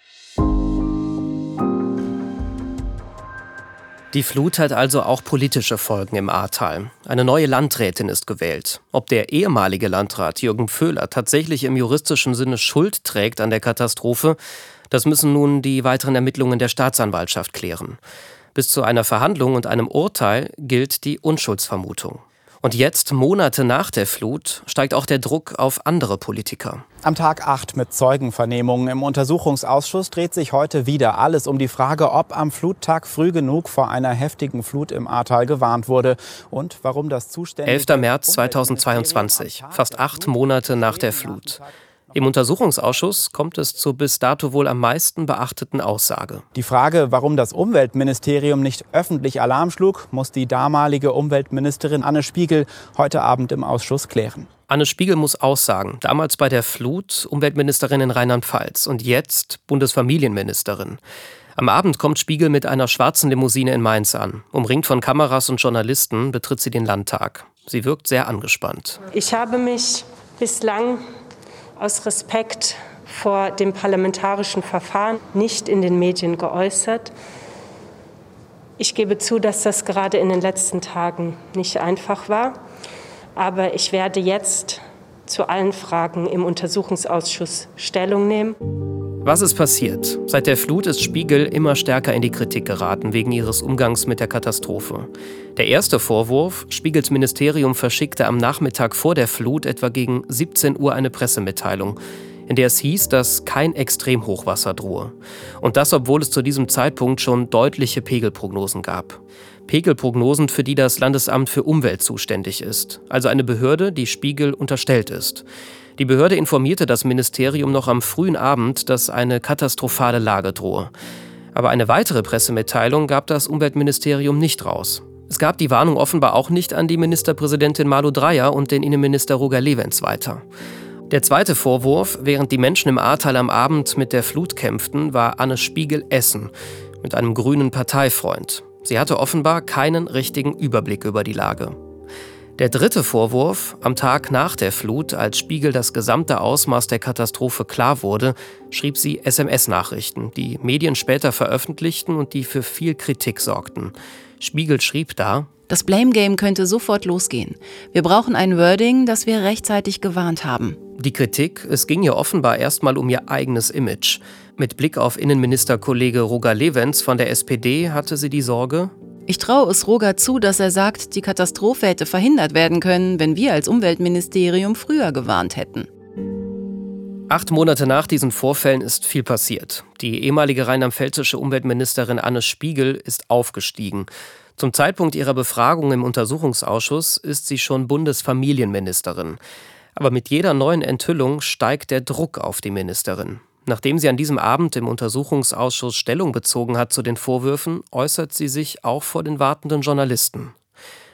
Die 4.13 4.21
Flut 4.21 4.60
hat 4.60 4.71
also 4.71 5.02
auch 5.02 5.23
politische 5.23 5.80
Folgen 5.80 6.17
im 6.17 6.30
Ahrtal. 6.30 6.91
Eine 7.06 7.23
neue 7.23 7.47
Landrätin 7.47 8.10
ist 8.10 8.28
gewählt. 8.28 8.80
Ob 8.91 9.08
der 9.08 9.34
ehemalige 9.34 9.88
Landrat 9.88 10.43
Jürgen 10.43 10.67
Föhler 10.67 11.10
tatsächlich 11.10 11.63
im 11.63 11.76
juristischen 11.76 12.36
Sinne 12.36 12.60
Schuld 12.60 13.04
trägt 13.04 13.41
an 13.41 13.49
der 13.49 13.60
Katastrophe, 13.60 14.38
das 14.91 15.08
müssen 15.08 15.34
nun 15.34 15.63
die 15.63 15.84
weiteren 15.84 16.13
Ermittlungen 16.13 16.60
der 16.60 16.67
Staatsanwaltschaft 16.67 17.54
klären. 17.54 17.97
Bis 18.54 18.69
zu 18.69 18.84
einer 18.84 19.04
Verhandlung 19.04 19.56
und 19.56 19.65
einem 19.65 19.88
Urteil 19.88 20.52
gilt 20.60 21.06
die 21.06 21.17
Unschuldsvermutung. 21.17 22.19
Und 22.65 22.76
jetzt, 22.76 23.12
Monate 23.12 23.65
nach 23.65 23.91
der 23.91 24.08
Flut, 24.08 24.63
steigt 24.67 24.93
auch 24.93 25.06
der 25.06 25.19
Druck 25.19 25.60
auf 25.60 25.86
andere 25.86 26.17
Politiker. 26.17 26.86
Am 27.02 27.13
Tag 27.13 27.45
8 27.45 27.76
mit 27.76 27.91
Zeugenvernehmungen 27.91 28.88
im 28.88 29.04
Untersuchungsausschuss 29.04 30.10
dreht 30.10 30.34
sich 30.34 30.54
heute 30.54 30.86
wieder 30.86 31.17
alles 31.17 31.45
um 31.45 31.60
die 31.60 31.67
Frage, 31.67 32.13
ob 32.13 32.34
am 32.34 32.52
Fluttag 32.52 33.06
früh 33.06 33.34
genug 33.34 33.67
vor 33.67 33.89
einer 33.89 34.12
heftigen 34.12 34.63
Flut 34.63 34.93
im 34.93 35.10
Ahrtal 35.10 35.45
gewarnt 35.45 35.89
wurde 35.89 36.15
und 36.52 36.78
warum 36.84 37.10
das 37.10 37.28
zuständige 37.28 37.73
11. 37.73 37.99
März 37.99 38.32
2022, 38.32 39.65
fast 39.69 39.99
acht 39.99 40.28
Monate 40.28 40.78
nach 40.78 40.97
der 40.97 41.12
Flut. 41.12 41.60
Im 42.15 42.28
Untersuchungsausschuss 42.28 43.32
kommt 43.32 43.58
es 43.58 43.76
zur 43.76 43.95
bis 43.95 44.19
dato 44.19 44.54
wohl 44.54 44.67
am 44.67 44.78
meisten 44.78 45.26
beachteten 45.26 45.82
Aussage. 45.82 46.43
Die 46.56 46.62
Frage, 46.62 47.08
warum 47.12 47.36
das 47.36 47.54
Umweltministerium 47.54 48.62
nicht 48.62 48.86
öffentlich 48.91 49.41
Alarm 49.41 49.71
schlug, 49.71 50.08
muss 50.12 50.32
die 50.32 50.45
damalige 50.45 51.13
Umweltministerin 51.13 52.04
Anne 52.04 52.21
Spiegel 52.21 52.67
heute 52.99 53.23
Abend 53.23 53.52
im 53.52 53.63
Ausschuss 53.63 54.10
klären. 54.10 54.45
Anne 54.67 54.86
Spiegel 54.86 55.15
muss 55.15 55.36
aussagen, 55.36 55.97
damals 56.02 56.38
bei 56.38 56.49
der 56.49 56.62
Flut 56.62 57.28
Umweltministerin 57.32 58.02
in 58.02 58.12
Rheinland-Pfalz 58.12 58.86
und 58.86 59.02
jetzt 59.02 59.65
Bundesfamilienministerin. 59.65 60.99
Am 61.56 61.67
Abend 61.67 61.97
kommt 61.97 62.19
Spiegel 62.19 62.49
mit 62.49 62.67
einer 62.67 62.88
schwarzen 62.88 63.32
Limousine 63.32 63.73
in 63.73 63.82
Mainz 63.82 64.13
an. 64.13 64.43
Umringt 64.52 64.86
von 64.86 65.02
Kameras 65.02 65.49
und 65.49 65.58
Journalisten 65.58 66.32
betritt 66.32 66.60
sie 66.60 66.71
den 66.71 66.86
Landtag. 66.86 67.45
Sie 67.65 67.86
wirkt 67.86 68.08
sehr 68.08 68.28
angespannt. 68.28 68.99
Ich 69.13 69.34
habe 69.34 69.58
mich 69.58 70.04
bislang 70.39 70.97
aus 71.84 72.06
Respekt 72.06 72.78
vor 73.04 73.52
dem 73.52 73.74
parlamentarischen 73.74 74.63
Verfahren 74.63 75.19
nicht 75.34 75.67
in 75.67 75.82
den 75.82 76.00
Medien 76.00 76.38
geäußert. 76.38 77.12
Ich 78.78 78.96
gebe 78.96 79.17
zu, 79.17 79.38
dass 79.38 79.63
das 79.63 79.84
gerade 79.84 80.17
in 80.17 80.30
den 80.30 80.39
letzten 80.39 80.80
Tagen 80.80 81.36
nicht 81.56 81.82
einfach 81.82 82.30
war, 82.30 82.54
aber 83.36 83.74
ich 83.74 83.91
werde 83.91 84.22
jetzt 84.22 84.80
zu 85.26 85.50
allen 85.50 85.74
Fragen 85.74 86.26
im 86.26 86.46
Untersuchungsausschuss 86.46 87.67
Stellung 87.76 88.30
nehmen. 88.30 88.56
Was 89.26 89.42
ist 89.42 89.54
passiert? 89.54 90.20
Seit 90.28 90.48
der 90.48 90.58
Flut 90.58 90.86
ist 90.86 91.02
Spiegel 91.02 91.46
immer 91.46 91.78
stärker 91.78 92.14
in 92.14 92.22
die 92.22 92.30
Kritik 92.30 92.66
geraten 92.66 93.14
wegen 93.14 93.32
ihres 93.32 93.62
Umgangs 93.62 94.06
mit 94.06 94.20
der 94.20 94.28
Katastrophe. 94.28 95.08
Der 95.56 95.68
erste 95.68 96.00
Vorwurf, 96.00 96.66
Spiegels 96.68 97.10
Ministerium 97.10 97.74
verschickte 97.74 98.28
am 98.28 98.36
Nachmittag 98.36 98.94
vor 98.94 99.16
der 99.16 99.30
Flut 99.30 99.66
etwa 99.66 99.88
gegen 99.88 100.24
17 100.28 100.78
Uhr 100.78 100.94
eine 100.94 101.10
Pressemitteilung, 101.10 102.02
in 102.50 102.58
der 102.58 102.68
es 102.68 102.80
hieß, 102.80 103.08
dass 103.08 103.46
kein 103.46 103.74
Extremhochwasser 103.74 104.74
drohe. 104.74 105.14
Und 105.62 105.78
das, 105.78 105.94
obwohl 105.94 106.22
es 106.22 106.30
zu 106.30 106.42
diesem 106.42 106.68
Zeitpunkt 106.68 107.22
schon 107.22 107.50
deutliche 107.50 108.02
Pegelprognosen 108.02 108.82
gab. 108.82 109.22
Pegelprognosen, 109.68 110.50
für 110.50 110.66
die 110.66 110.76
das 110.76 111.00
Landesamt 111.00 111.50
für 111.50 111.64
Umwelt 111.64 112.04
zuständig 112.04 112.62
ist, 112.62 113.00
also 113.08 113.30
eine 113.30 113.46
Behörde, 113.46 113.94
die 113.94 114.06
Spiegel 114.06 114.54
unterstellt 114.54 115.10
ist. 115.10 115.46
Die 115.99 116.06
Behörde 116.06 116.36
informierte 116.36 116.86
das 116.86 117.03
Ministerium 117.03 117.71
noch 117.71 117.88
am 117.88 118.01
frühen 118.01 118.36
Abend, 118.36 118.89
dass 118.89 119.12
eine 119.12 119.39
katastrophale 119.39 120.17
Lage 120.17 120.51
drohe. 120.51 120.89
Aber 121.53 121.69
eine 121.69 121.88
weitere 121.88 122.23
Pressemitteilung 122.23 123.06
gab 123.06 123.27
das 123.27 123.47
Umweltministerium 123.47 124.39
nicht 124.39 124.65
raus. 124.65 125.03
Es 125.29 125.38
gab 125.38 125.58
die 125.58 125.69
Warnung 125.69 125.97
offenbar 125.97 126.34
auch 126.34 126.49
nicht 126.49 126.73
an 126.73 126.88
die 126.88 126.97
Ministerpräsidentin 126.97 127.87
Malu 127.87 128.10
Dreyer 128.12 128.54
und 128.54 128.71
den 128.71 128.81
Innenminister 128.81 129.35
Roger 129.35 129.62
Levens 129.62 130.02
weiter. 130.02 130.41
Der 131.12 131.21
zweite 131.21 131.54
Vorwurf, 131.54 132.17
während 132.23 132.52
die 132.52 132.58
Menschen 132.58 132.89
im 132.89 132.98
Ahrtal 132.98 133.35
am 133.35 133.52
Abend 133.52 133.96
mit 133.98 134.13
der 134.13 134.23
Flut 134.23 134.56
kämpften, 134.56 135.13
war 135.13 135.39
Anne 135.39 135.58
Spiegel 135.58 136.06
Essen 136.10 136.50
mit 137.04 137.13
einem 137.13 137.35
grünen 137.35 137.69
Parteifreund. 137.69 138.63
Sie 138.81 138.98
hatte 138.98 139.19
offenbar 139.19 139.62
keinen 139.62 140.08
richtigen 140.08 140.58
Überblick 140.58 141.06
über 141.06 141.23
die 141.23 141.33
Lage. 141.33 141.75
Der 142.60 142.69
dritte 142.69 143.04
Vorwurf, 143.04 143.75
am 143.81 143.95
Tag 143.95 144.29
nach 144.29 144.56
der 144.56 144.71
Flut, 144.71 145.15
als 145.15 145.39
Spiegel 145.39 145.71
das 145.71 145.91
gesamte 145.91 146.39
Ausmaß 146.39 146.85
der 146.85 146.99
Katastrophe 146.99 147.65
klar 147.65 148.04
wurde, 148.04 148.35
schrieb 148.69 148.95
sie 148.95 149.21
SMS-Nachrichten, 149.23 150.29
die 150.37 150.60
Medien 150.62 150.93
später 150.93 151.31
veröffentlichten 151.31 152.15
und 152.15 152.35
die 152.35 152.43
für 152.43 152.62
viel 152.62 152.93
Kritik 152.93 153.39
sorgten. 153.39 153.91
Spiegel 154.39 154.79
schrieb 154.81 155.15
da, 155.15 155.47
das 155.67 155.83
Blame 155.83 156.12
Game 156.12 156.35
könnte 156.35 156.67
sofort 156.67 157.06
losgehen. 157.06 157.56
Wir 157.91 158.04
brauchen 158.04 158.35
ein 158.35 158.56
Wording, 158.56 159.08
das 159.08 159.25
wir 159.25 159.41
rechtzeitig 159.41 160.01
gewarnt 160.01 160.45
haben. 160.45 160.77
Die 160.99 161.13
Kritik, 161.13 161.65
es 161.67 161.87
ging 161.87 162.04
ihr 162.04 162.15
offenbar 162.15 162.60
erstmal 162.60 162.99
um 162.99 163.10
ihr 163.10 163.29
eigenes 163.31 163.71
Image. 163.71 164.19
Mit 164.58 164.77
Blick 164.77 164.99
auf 164.99 165.19
Innenministerkollege 165.19 166.21
Roger 166.21 166.54
Levens 166.54 167.01
von 167.01 167.17
der 167.17 167.31
SPD 167.31 167.89
hatte 167.89 168.15
sie 168.15 168.29
die 168.29 168.43
Sorge, 168.43 168.91
ich 169.26 169.38
traue 169.38 169.71
es 169.71 169.88
Roger 169.88 170.17
zu, 170.17 170.40
dass 170.40 170.60
er 170.60 170.71
sagt, 170.71 171.15
die 171.15 171.21
Katastrophe 171.21 171.88
hätte 171.88 172.06
verhindert 172.06 172.54
werden 172.54 172.80
können, 172.80 173.19
wenn 173.19 173.36
wir 173.36 173.54
als 173.54 173.67
Umweltministerium 173.67 174.76
früher 174.76 175.12
gewarnt 175.12 175.56
hätten. 175.56 175.88
Acht 177.30 177.50
Monate 177.50 177.88
nach 177.88 178.06
diesen 178.06 178.32
Vorfällen 178.32 178.82
ist 178.82 179.06
viel 179.06 179.24
passiert. 179.24 179.86
Die 180.02 180.24
ehemalige 180.24 180.67
rheinland-pfälzische 180.67 181.40
Umweltministerin 181.40 182.19
Anne 182.19 182.42
Spiegel 182.42 182.96
ist 182.96 183.24
aufgestiegen. 183.30 184.06
Zum 184.58 184.74
Zeitpunkt 184.74 185.15
ihrer 185.15 185.34
Befragung 185.34 185.92
im 185.94 186.04
Untersuchungsausschuss 186.04 187.17
ist 187.17 187.48
sie 187.48 187.58
schon 187.58 187.88
Bundesfamilienministerin. 187.88 189.38
Aber 189.96 190.12
mit 190.12 190.30
jeder 190.30 190.54
neuen 190.54 190.82
Enthüllung 190.82 191.42
steigt 191.42 191.92
der 191.92 192.02
Druck 192.02 192.38
auf 192.38 192.62
die 192.62 192.71
Ministerin. 192.71 193.40
Nachdem 193.66 193.98
sie 193.98 194.10
an 194.10 194.18
diesem 194.18 194.38
Abend 194.38 194.76
im 194.76 194.88
Untersuchungsausschuss 194.88 195.96
Stellung 195.96 196.32
bezogen 196.32 196.78
hat 196.78 196.92
zu 196.92 197.02
den 197.02 197.16
Vorwürfen, 197.16 197.82
äußert 197.92 198.34
sie 198.34 198.50
sich 198.50 198.84
auch 198.84 199.04
vor 199.04 199.24
den 199.24 199.40
wartenden 199.40 199.82
Journalisten. 199.82 200.54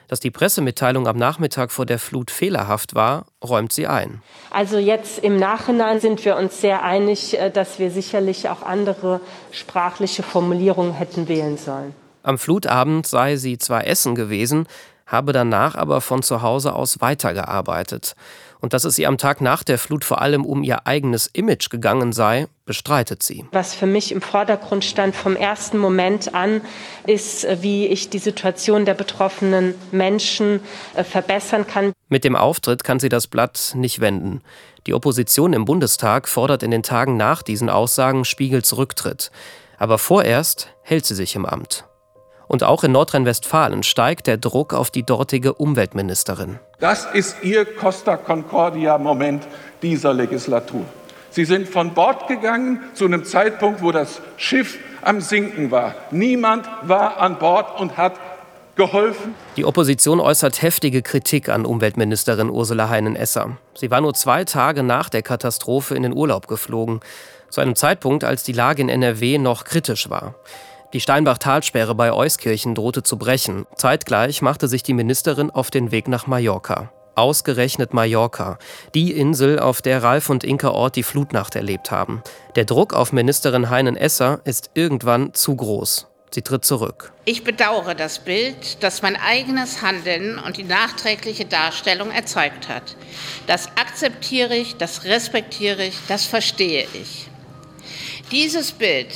Dass 0.08 0.20
die 0.20 0.32
Pressemitteilung 0.32 1.08
am 1.08 1.18
Nachmittag 1.18 1.72
vor 1.72 1.86
der 1.86 2.00
Flut 2.00 2.32
fehlerhaft 2.32 2.96
war, 2.96 3.28
räumt 3.44 3.72
sie 3.72 3.86
ein. 3.86 4.24
Also 4.50 4.80
jetzt 4.80 5.20
im 5.20 5.38
Nachhinein 5.38 6.00
sind 6.00 6.26
wir 6.26 6.36
uns 6.36 6.60
sehr 6.60 6.82
einig, 6.82 7.38
äh, 7.38 7.52
dass 7.52 7.78
wir 7.78 7.92
sicherlich 7.92 8.50
auch 8.50 8.64
andere 8.64 9.22
sprachliche 9.52 10.24
Formulierungen 10.24 10.94
hätten 10.94 11.28
wählen 11.28 11.58
sollen. 11.58 11.94
Am 12.24 12.40
Flutabend 12.40 13.06
sei 13.06 13.36
sie 13.36 13.60
zwar 13.60 13.86
essen 13.86 14.16
gewesen, 14.16 14.66
habe 15.06 15.32
danach 15.32 15.76
aber 15.76 16.02
von 16.02 16.24
zu 16.24 16.42
Hause 16.42 16.74
aus 16.74 17.02
weitergearbeitet. 17.02 18.16
Und 18.62 18.74
dass 18.74 18.84
es 18.84 19.00
ihr 19.00 19.08
am 19.08 19.18
Tag 19.18 19.42
nach 19.42 19.64
der 19.64 19.78
Flut 19.78 20.04
vor 20.04 20.22
allem 20.22 20.46
um 20.46 20.64
ihr 20.64 20.86
eigenes 20.86 21.28
Image 21.28 21.70
gegangen 21.70 22.12
sei, 22.12 22.48
bestreitet 22.66 23.24
sie. 23.24 23.46
Was 23.52 23.74
für 23.74 23.86
mich 23.86 24.12
im 24.12 24.22
Vordergrund 24.22 24.84
stand 24.84 25.16
vom 25.16 25.36
ersten 25.36 25.78
Moment 25.78 26.36
an, 26.36 26.62
ist, 27.08 27.46
äh, 27.46 27.58
wie 27.62 27.88
ich 27.88 28.10
die 28.10 28.20
Situation 28.20 28.86
der 28.86 28.94
betroffenen 28.94 29.76
Menschen 29.92 30.60
äh, 30.96 31.04
verbessern 31.04 31.66
kann. 31.66 31.94
Mit 32.10 32.24
dem 32.24 32.36
Auftritt 32.36 32.84
kann 32.84 33.00
sie 33.00 33.10
das 33.10 33.28
Blatt 33.28 33.74
nicht 33.76 34.02
wenden. 34.02 34.42
Die 34.88 34.94
Opposition 34.94 35.54
im 35.54 35.66
Bundestag 35.66 36.28
fordert 36.28 36.64
in 36.64 36.72
den 36.72 36.84
Tagen 36.84 37.18
nach 37.18 37.44
diesen 37.44 37.70
Aussagen 37.70 38.26
Spiegels 38.26 38.78
Rücktritt. 38.78 39.32
Aber 39.78 39.98
vorerst 39.98 40.68
hält 40.84 41.06
sie 41.06 41.16
sich 41.16 41.36
im 41.36 41.46
Amt. 41.46 41.89
Und 42.50 42.64
auch 42.64 42.84
in 42.84 42.92
Nordrhein-Westfalen 42.92 43.84
steigt 43.84 44.26
der 44.26 44.38
Druck 44.38 44.74
auf 44.74 44.90
die 44.90 45.04
dortige 45.04 45.54
Umweltministerin. 45.54 46.58
Das 46.80 47.06
ist 47.06 47.38
Ihr 47.44 47.64
Costa 47.64 48.18
Concordia-Moment 48.18 49.48
dieser 49.84 50.16
Legislatur. 50.16 50.84
Sie 51.30 51.46
sind 51.46 51.70
von 51.70 51.94
Bord 51.94 52.28
gegangen 52.28 52.80
zu 52.96 53.06
einem 53.06 53.24
Zeitpunkt, 53.24 53.84
wo 53.84 53.92
das 53.92 54.20
Schiff 54.38 54.80
am 55.04 55.22
Sinken 55.22 55.70
war. 55.70 55.94
Niemand 56.10 56.68
war 56.82 57.20
an 57.20 57.38
Bord 57.38 57.80
und 57.80 57.98
hat 57.98 58.14
geholfen. 58.76 59.36
Die 59.56 59.66
Opposition 59.66 60.20
äußert 60.20 60.64
heftige 60.64 61.04
Kritik 61.04 61.50
an 61.50 61.68
Umweltministerin 61.68 62.50
Ursula 62.50 62.90
Heinen-Esser. 62.90 63.58
Sie 63.76 63.92
war 63.92 64.02
nur 64.02 64.16
zwei 64.16 64.44
Tage 64.44 64.82
nach 64.82 65.10
der 65.10 65.22
Katastrophe 65.22 65.94
in 65.94 66.02
den 66.02 66.14
Urlaub 66.14 66.48
geflogen. 66.48 67.02
Zu 67.52 67.62
einem 67.62 67.76
Zeitpunkt, 67.76 68.24
als 68.24 68.42
die 68.42 68.54
Lage 68.54 68.82
in 68.82 68.90
NRW 68.90 69.38
noch 69.38 69.66
kritisch 69.66 70.10
war. 70.10 70.34
Die 70.92 71.02
Steinbach-Talsperre 71.02 71.94
bei 71.94 72.12
Euskirchen 72.12 72.74
drohte 72.74 73.04
zu 73.04 73.18
brechen. 73.18 73.68
Zeitgleich 73.76 74.42
machte 74.42 74.68
sich 74.68 74.82
die 74.82 74.96
Ministerin 74.96 75.52
auf 75.52 75.70
den 75.70 75.92
Weg 75.92 76.08
nach 76.08 76.26
Mallorca. 76.26 76.92
Ausgerechnet 77.14 77.94
Mallorca, 77.94 78.58
die 78.96 79.12
Insel, 79.12 79.60
auf 79.60 79.84
der 79.84 80.02
Ralf 80.02 80.32
und 80.32 80.44
Inka 80.44 80.70
Ort 80.70 80.96
die 80.96 81.04
Flutnacht 81.04 81.56
erlebt 81.56 81.92
haben. 81.92 82.24
Der 82.56 82.66
Druck 82.66 82.96
auf 82.96 83.14
Ministerin 83.14 83.70
Heinen-Esser 83.70 84.42
ist 84.46 84.72
irgendwann 84.74 85.36
zu 85.36 85.56
groß. 85.56 86.08
Sie 86.32 86.42
tritt 86.42 86.66
zurück. 86.66 87.12
Ich 87.26 87.44
bedauere 87.44 87.94
das 87.94 88.18
Bild, 88.18 88.82
das 88.82 89.04
mein 89.04 89.16
eigenes 89.16 89.84
Handeln 89.84 90.40
und 90.40 90.58
die 90.58 90.64
nachträgliche 90.64 91.46
Darstellung 91.46 92.10
erzeugt 92.10 92.68
hat. 92.68 92.96
Das 93.46 93.68
akzeptiere 93.78 94.56
ich, 94.56 94.78
das 94.78 95.04
respektiere 95.04 95.84
ich, 95.86 95.96
das 96.08 96.26
verstehe 96.26 96.88
ich. 96.94 97.28
Dieses 98.32 98.72
Bild 98.72 99.08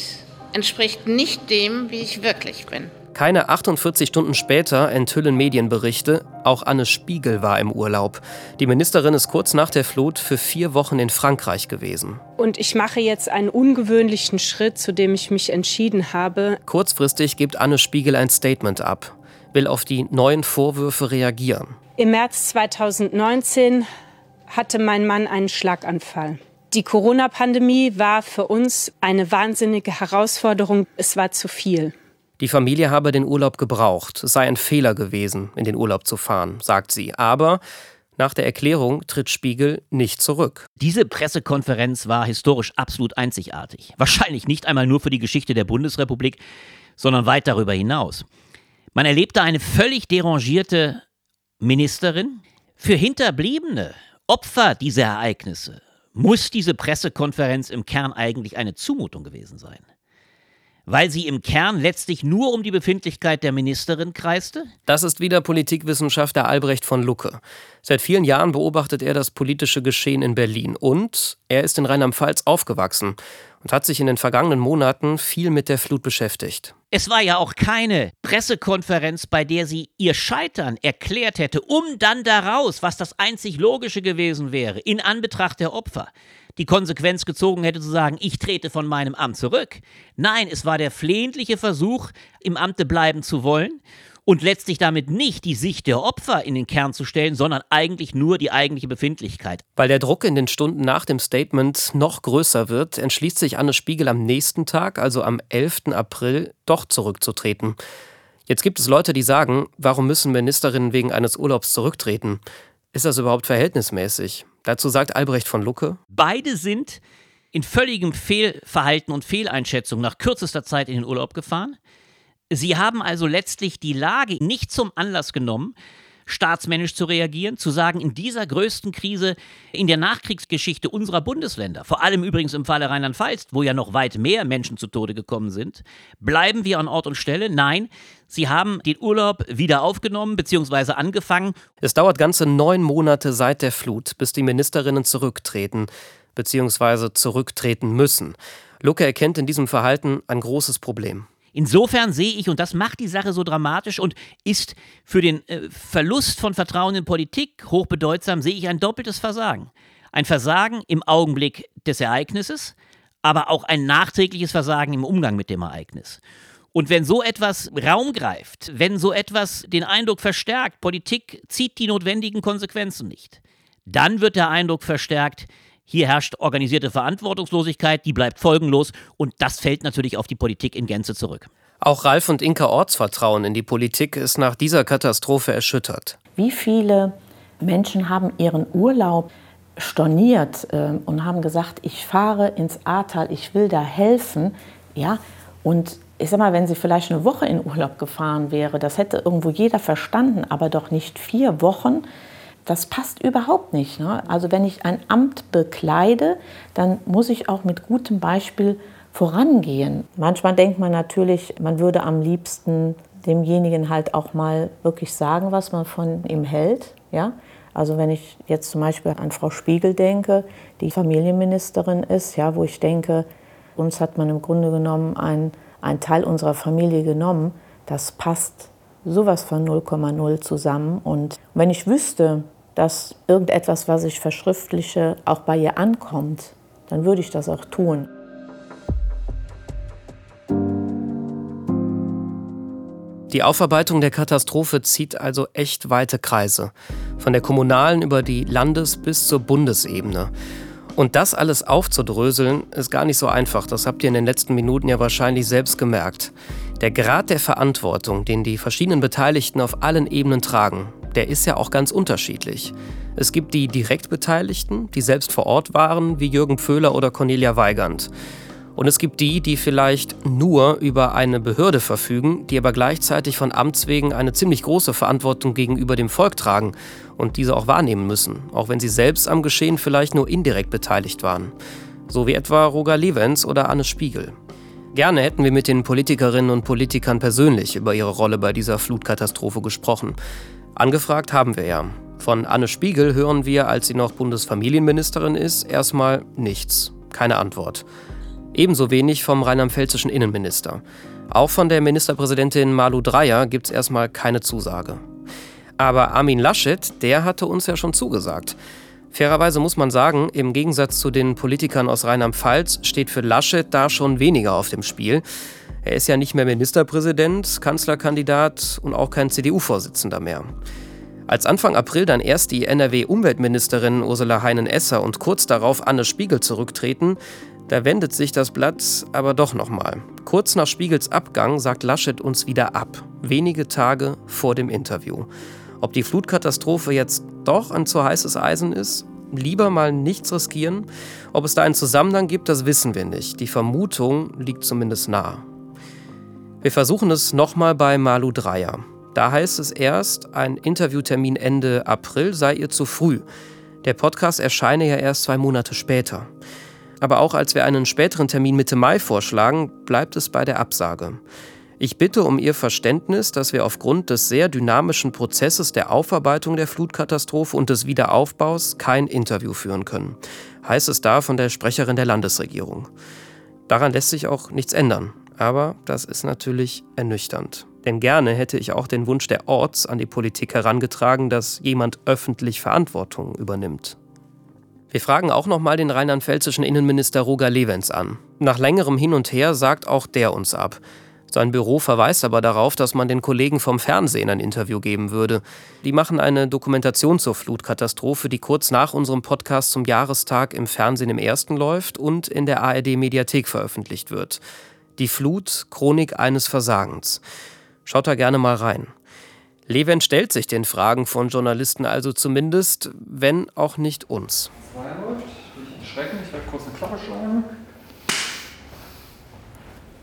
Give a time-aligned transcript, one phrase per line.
[0.53, 2.89] entspricht nicht dem, wie ich wirklich bin.
[3.13, 8.21] Keine 48 Stunden später enthüllen Medienberichte, auch Anne Spiegel war im Urlaub.
[8.59, 12.19] Die Ministerin ist kurz nach der Flut für vier Wochen in Frankreich gewesen.
[12.37, 16.57] Und ich mache jetzt einen ungewöhnlichen Schritt, zu dem ich mich entschieden habe.
[16.65, 19.15] Kurzfristig gibt Anne Spiegel ein Statement ab,
[19.53, 21.67] will auf die neuen Vorwürfe reagieren.
[21.97, 23.85] Im März 2019
[24.47, 26.39] hatte mein Mann einen Schlaganfall.
[26.73, 30.87] Die Corona-Pandemie war für uns eine wahnsinnige Herausforderung.
[30.97, 31.93] Es war zu viel.
[32.41, 34.23] Die Familie habe den Urlaub gebraucht.
[34.23, 37.13] Es sei ein Fehler gewesen, in den Urlaub zu fahren, sagt sie.
[37.13, 37.59] Aber
[38.17, 40.65] nach der Erklärung tritt Spiegel nicht zurück.
[40.81, 43.93] Diese Pressekonferenz war historisch absolut einzigartig.
[43.97, 46.37] Wahrscheinlich nicht einmal nur für die Geschichte der Bundesrepublik,
[46.95, 48.25] sondern weit darüber hinaus.
[48.93, 51.03] Man erlebte eine völlig derangierte
[51.59, 52.41] Ministerin.
[52.75, 53.93] Für Hinterbliebene,
[54.25, 55.83] Opfer dieser Ereignisse,
[56.13, 59.79] muss diese Pressekonferenz im Kern eigentlich eine Zumutung gewesen sein?
[60.85, 64.65] Weil sie im Kern letztlich nur um die Befindlichkeit der Ministerin kreiste?
[64.85, 67.39] Das ist wieder Politikwissenschaftler Albrecht von Lucke.
[67.81, 72.43] Seit vielen Jahren beobachtet er das politische Geschehen in Berlin und er ist in Rheinland-Pfalz
[72.45, 73.15] aufgewachsen
[73.63, 76.75] und hat sich in den vergangenen Monaten viel mit der Flut beschäftigt.
[76.91, 82.23] Es war ja auch keine Pressekonferenz, bei der sie ihr Scheitern erklärt hätte, um dann
[82.23, 86.09] daraus, was das einzig Logische gewesen wäre, in Anbetracht der Opfer,
[86.59, 89.79] die Konsequenz gezogen hätte zu sagen, ich trete von meinem Amt zurück.
[90.15, 92.11] Nein, es war der flehentliche Versuch,
[92.41, 93.81] im Amte bleiben zu wollen
[94.25, 98.15] und letztlich damit nicht die Sicht der Opfer in den Kern zu stellen, sondern eigentlich
[98.15, 99.63] nur die eigentliche Befindlichkeit.
[99.75, 103.73] Weil der Druck in den Stunden nach dem Statement noch größer wird, entschließt sich Anne
[103.73, 105.87] Spiegel am nächsten Tag, also am 11.
[105.87, 107.75] April, doch zurückzutreten.
[108.45, 112.39] Jetzt gibt es Leute, die sagen, warum müssen Ministerinnen wegen eines Urlaubs zurücktreten?
[112.91, 114.45] Ist das überhaupt verhältnismäßig?
[114.63, 115.97] Dazu sagt Albrecht von Lucke.
[116.09, 117.01] Beide sind
[117.51, 121.77] in völligem Fehlverhalten und Fehleinschätzung nach kürzester Zeit in den Urlaub gefahren.
[122.55, 125.75] Sie haben also letztlich die Lage nicht zum Anlass genommen,
[126.25, 129.35] staatsmännisch zu reagieren, zu sagen, in dieser größten Krise
[129.71, 134.17] in der Nachkriegsgeschichte unserer Bundesländer, vor allem übrigens im Falle Rheinland-Pfalz, wo ja noch weit
[134.17, 135.83] mehr Menschen zu Tode gekommen sind,
[136.19, 137.49] bleiben wir an Ort und Stelle?
[137.49, 137.89] Nein,
[138.27, 140.93] Sie haben den Urlaub wieder aufgenommen bzw.
[140.93, 141.53] angefangen.
[141.81, 145.87] Es dauert ganze neun Monate seit der Flut, bis die Ministerinnen zurücktreten
[146.35, 147.13] bzw.
[147.13, 148.35] zurücktreten müssen.
[148.81, 151.27] Lucke erkennt in diesem Verhalten ein großes Problem.
[151.53, 154.75] Insofern sehe ich, und das macht die Sache so dramatisch und ist
[155.05, 159.71] für den äh, Verlust von Vertrauen in Politik hochbedeutsam, sehe ich ein doppeltes Versagen.
[160.11, 162.75] Ein Versagen im Augenblick des Ereignisses,
[163.21, 166.21] aber auch ein nachträgliches Versagen im Umgang mit dem Ereignis.
[166.71, 171.85] Und wenn so etwas Raum greift, wenn so etwas den Eindruck verstärkt, Politik zieht die
[171.85, 173.41] notwendigen Konsequenzen nicht,
[173.85, 175.45] dann wird der Eindruck verstärkt,
[175.85, 180.85] hier herrscht organisierte Verantwortungslosigkeit, die bleibt folgenlos und das fällt natürlich auf die Politik in
[180.85, 181.49] Gänze zurück.
[181.79, 186.17] Auch Ralf und Inka Orts Vertrauen in die Politik ist nach dieser Katastrophe erschüttert.
[186.35, 187.13] Wie viele
[187.59, 189.31] Menschen haben ihren Urlaub
[189.77, 194.55] storniert äh, und haben gesagt, ich fahre ins Ahrtal, ich will da helfen,
[194.95, 195.17] ja,
[195.63, 199.23] und ich sag mal, wenn sie vielleicht eine Woche in Urlaub gefahren wäre, das hätte
[199.25, 202.03] irgendwo jeder verstanden, aber doch nicht vier Wochen.
[202.65, 203.99] Das passt überhaupt nicht.
[203.99, 204.23] Ne?
[204.29, 206.37] Also wenn ich ein Amt bekleide,
[206.73, 208.79] dann muss ich auch mit gutem Beispiel
[209.11, 210.07] vorangehen.
[210.15, 212.95] Manchmal denkt man natürlich, man würde am liebsten
[213.25, 216.93] demjenigen halt auch mal wirklich sagen, was man von ihm hält.
[217.11, 217.33] Ja?
[217.73, 220.43] Also wenn ich jetzt zum Beispiel an Frau Spiegel denke,
[220.81, 223.25] die Familienministerin ist, ja, wo ich denke,
[223.75, 225.51] uns hat man im Grunde genommen ein
[225.83, 227.53] ein Teil unserer Familie genommen,
[227.85, 228.69] das passt
[229.05, 231.01] sowas von 0,0 zusammen.
[231.03, 232.43] Und wenn ich wüsste,
[232.75, 236.53] dass irgendetwas, was ich verschriftliche, auch bei ihr ankommt,
[236.89, 238.07] dann würde ich das auch tun.
[243.33, 246.71] Die Aufarbeitung der Katastrophe zieht also echt weite Kreise,
[247.17, 250.29] von der kommunalen über die Landes- bis zur Bundesebene.
[250.95, 253.65] Und das alles aufzudröseln, ist gar nicht so einfach.
[253.65, 256.31] Das habt ihr in den letzten Minuten ja wahrscheinlich selbst gemerkt.
[256.81, 261.57] Der Grad der Verantwortung, den die verschiedenen Beteiligten auf allen Ebenen tragen, der ist ja
[261.57, 262.73] auch ganz unterschiedlich.
[263.15, 267.55] Es gibt die direkt Beteiligten, die selbst vor Ort waren, wie Jürgen Pföhler oder Cornelia
[267.55, 268.09] Weigand.
[268.75, 273.51] Und es gibt die, die vielleicht nur über eine Behörde verfügen, die aber gleichzeitig von
[273.51, 276.71] Amts wegen eine ziemlich große Verantwortung gegenüber dem Volk tragen
[277.15, 281.21] und diese auch wahrnehmen müssen, auch wenn sie selbst am Geschehen vielleicht nur indirekt beteiligt
[281.21, 281.51] waren.
[282.07, 284.33] So wie etwa Roger Levens oder Anne Spiegel.
[284.95, 289.61] Gerne hätten wir mit den Politikerinnen und Politikern persönlich über ihre Rolle bei dieser Flutkatastrophe
[289.61, 290.13] gesprochen.
[290.75, 291.85] Angefragt haben wir ja.
[292.17, 296.91] Von Anne Spiegel hören wir, als sie noch Bundesfamilienministerin ist, erstmal nichts.
[297.11, 297.85] Keine Antwort.
[298.55, 300.81] Ebenso wenig vom rheinland-pfälzischen Innenminister.
[301.29, 304.97] Auch von der Ministerpräsidentin Malu Dreyer gibt es erstmal keine Zusage.
[305.77, 308.55] Aber Armin Laschet, der hatte uns ja schon zugesagt.
[309.11, 313.91] Fairerweise muss man sagen, im Gegensatz zu den Politikern aus Rheinland-Pfalz steht für Laschet da
[313.91, 315.21] schon weniger auf dem Spiel.
[315.85, 320.43] Er ist ja nicht mehr Ministerpräsident, Kanzlerkandidat und auch kein CDU-Vorsitzender mehr.
[321.27, 327.17] Als Anfang April dann erst die NRW-Umweltministerin Ursula Heinen-Esser und kurz darauf Anne Spiegel zurücktreten,
[327.67, 330.01] da wendet sich das Blatt aber doch nochmal.
[330.25, 335.25] Kurz nach Spiegels Abgang sagt Laschet uns wieder ab, wenige Tage vor dem Interview.
[335.81, 339.05] Ob die Flutkatastrophe jetzt doch ein zu heißes Eisen ist?
[339.35, 340.85] Lieber mal nichts riskieren?
[341.33, 343.39] Ob es da einen Zusammenhang gibt, das wissen wir nicht.
[343.39, 345.43] Die Vermutung liegt zumindest nahe.
[346.63, 348.79] Wir versuchen es nochmal bei Malu Dreyer.
[349.13, 353.19] Da heißt es erst, ein Interviewtermin Ende April sei ihr zu früh.
[353.83, 356.25] Der Podcast erscheine ja erst zwei Monate später.
[357.01, 361.19] Aber auch als wir einen späteren Termin Mitte Mai vorschlagen, bleibt es bei der Absage.
[361.79, 366.67] Ich bitte um Ihr Verständnis, dass wir aufgrund des sehr dynamischen Prozesses der Aufarbeitung der
[366.67, 370.15] Flutkatastrophe und des Wiederaufbaus kein Interview führen können,
[370.65, 372.87] heißt es da von der Sprecherin der Landesregierung.
[373.67, 375.11] Daran lässt sich auch nichts ändern,
[375.43, 377.67] aber das ist natürlich ernüchternd.
[377.85, 381.99] Denn gerne hätte ich auch den Wunsch der Orts an die Politik herangetragen, dass jemand
[382.05, 383.97] öffentlich Verantwortung übernimmt.
[384.89, 388.19] Wir fragen auch nochmal den rheinland-pfälzischen Innenminister Roger Levens an.
[388.39, 390.79] Nach längerem Hin und Her sagt auch der uns ab.
[391.33, 395.41] Sein Büro verweist aber darauf, dass man den Kollegen vom Fernsehen ein Interview geben würde.
[395.83, 401.09] Die machen eine Dokumentation zur Flutkatastrophe, die kurz nach unserem Podcast zum Jahrestag im Fernsehen
[401.09, 404.41] im ersten läuft und in der ARD Mediathek veröffentlicht wird.
[404.99, 407.19] Die Flut, Chronik eines Versagens.
[407.83, 408.87] Schaut da gerne mal rein.
[409.65, 414.51] Leven stellt sich den Fragen von Journalisten also zumindest, wenn auch nicht uns.
[414.75, 415.25] läuft,
[415.57, 417.43] nicht erschrecken, ich werde kurz eine Klappe schlagen.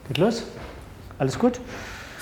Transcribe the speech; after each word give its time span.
Geht 0.09 0.19
los? 0.19 0.43
Alles 1.19 1.39
gut? 1.39 1.61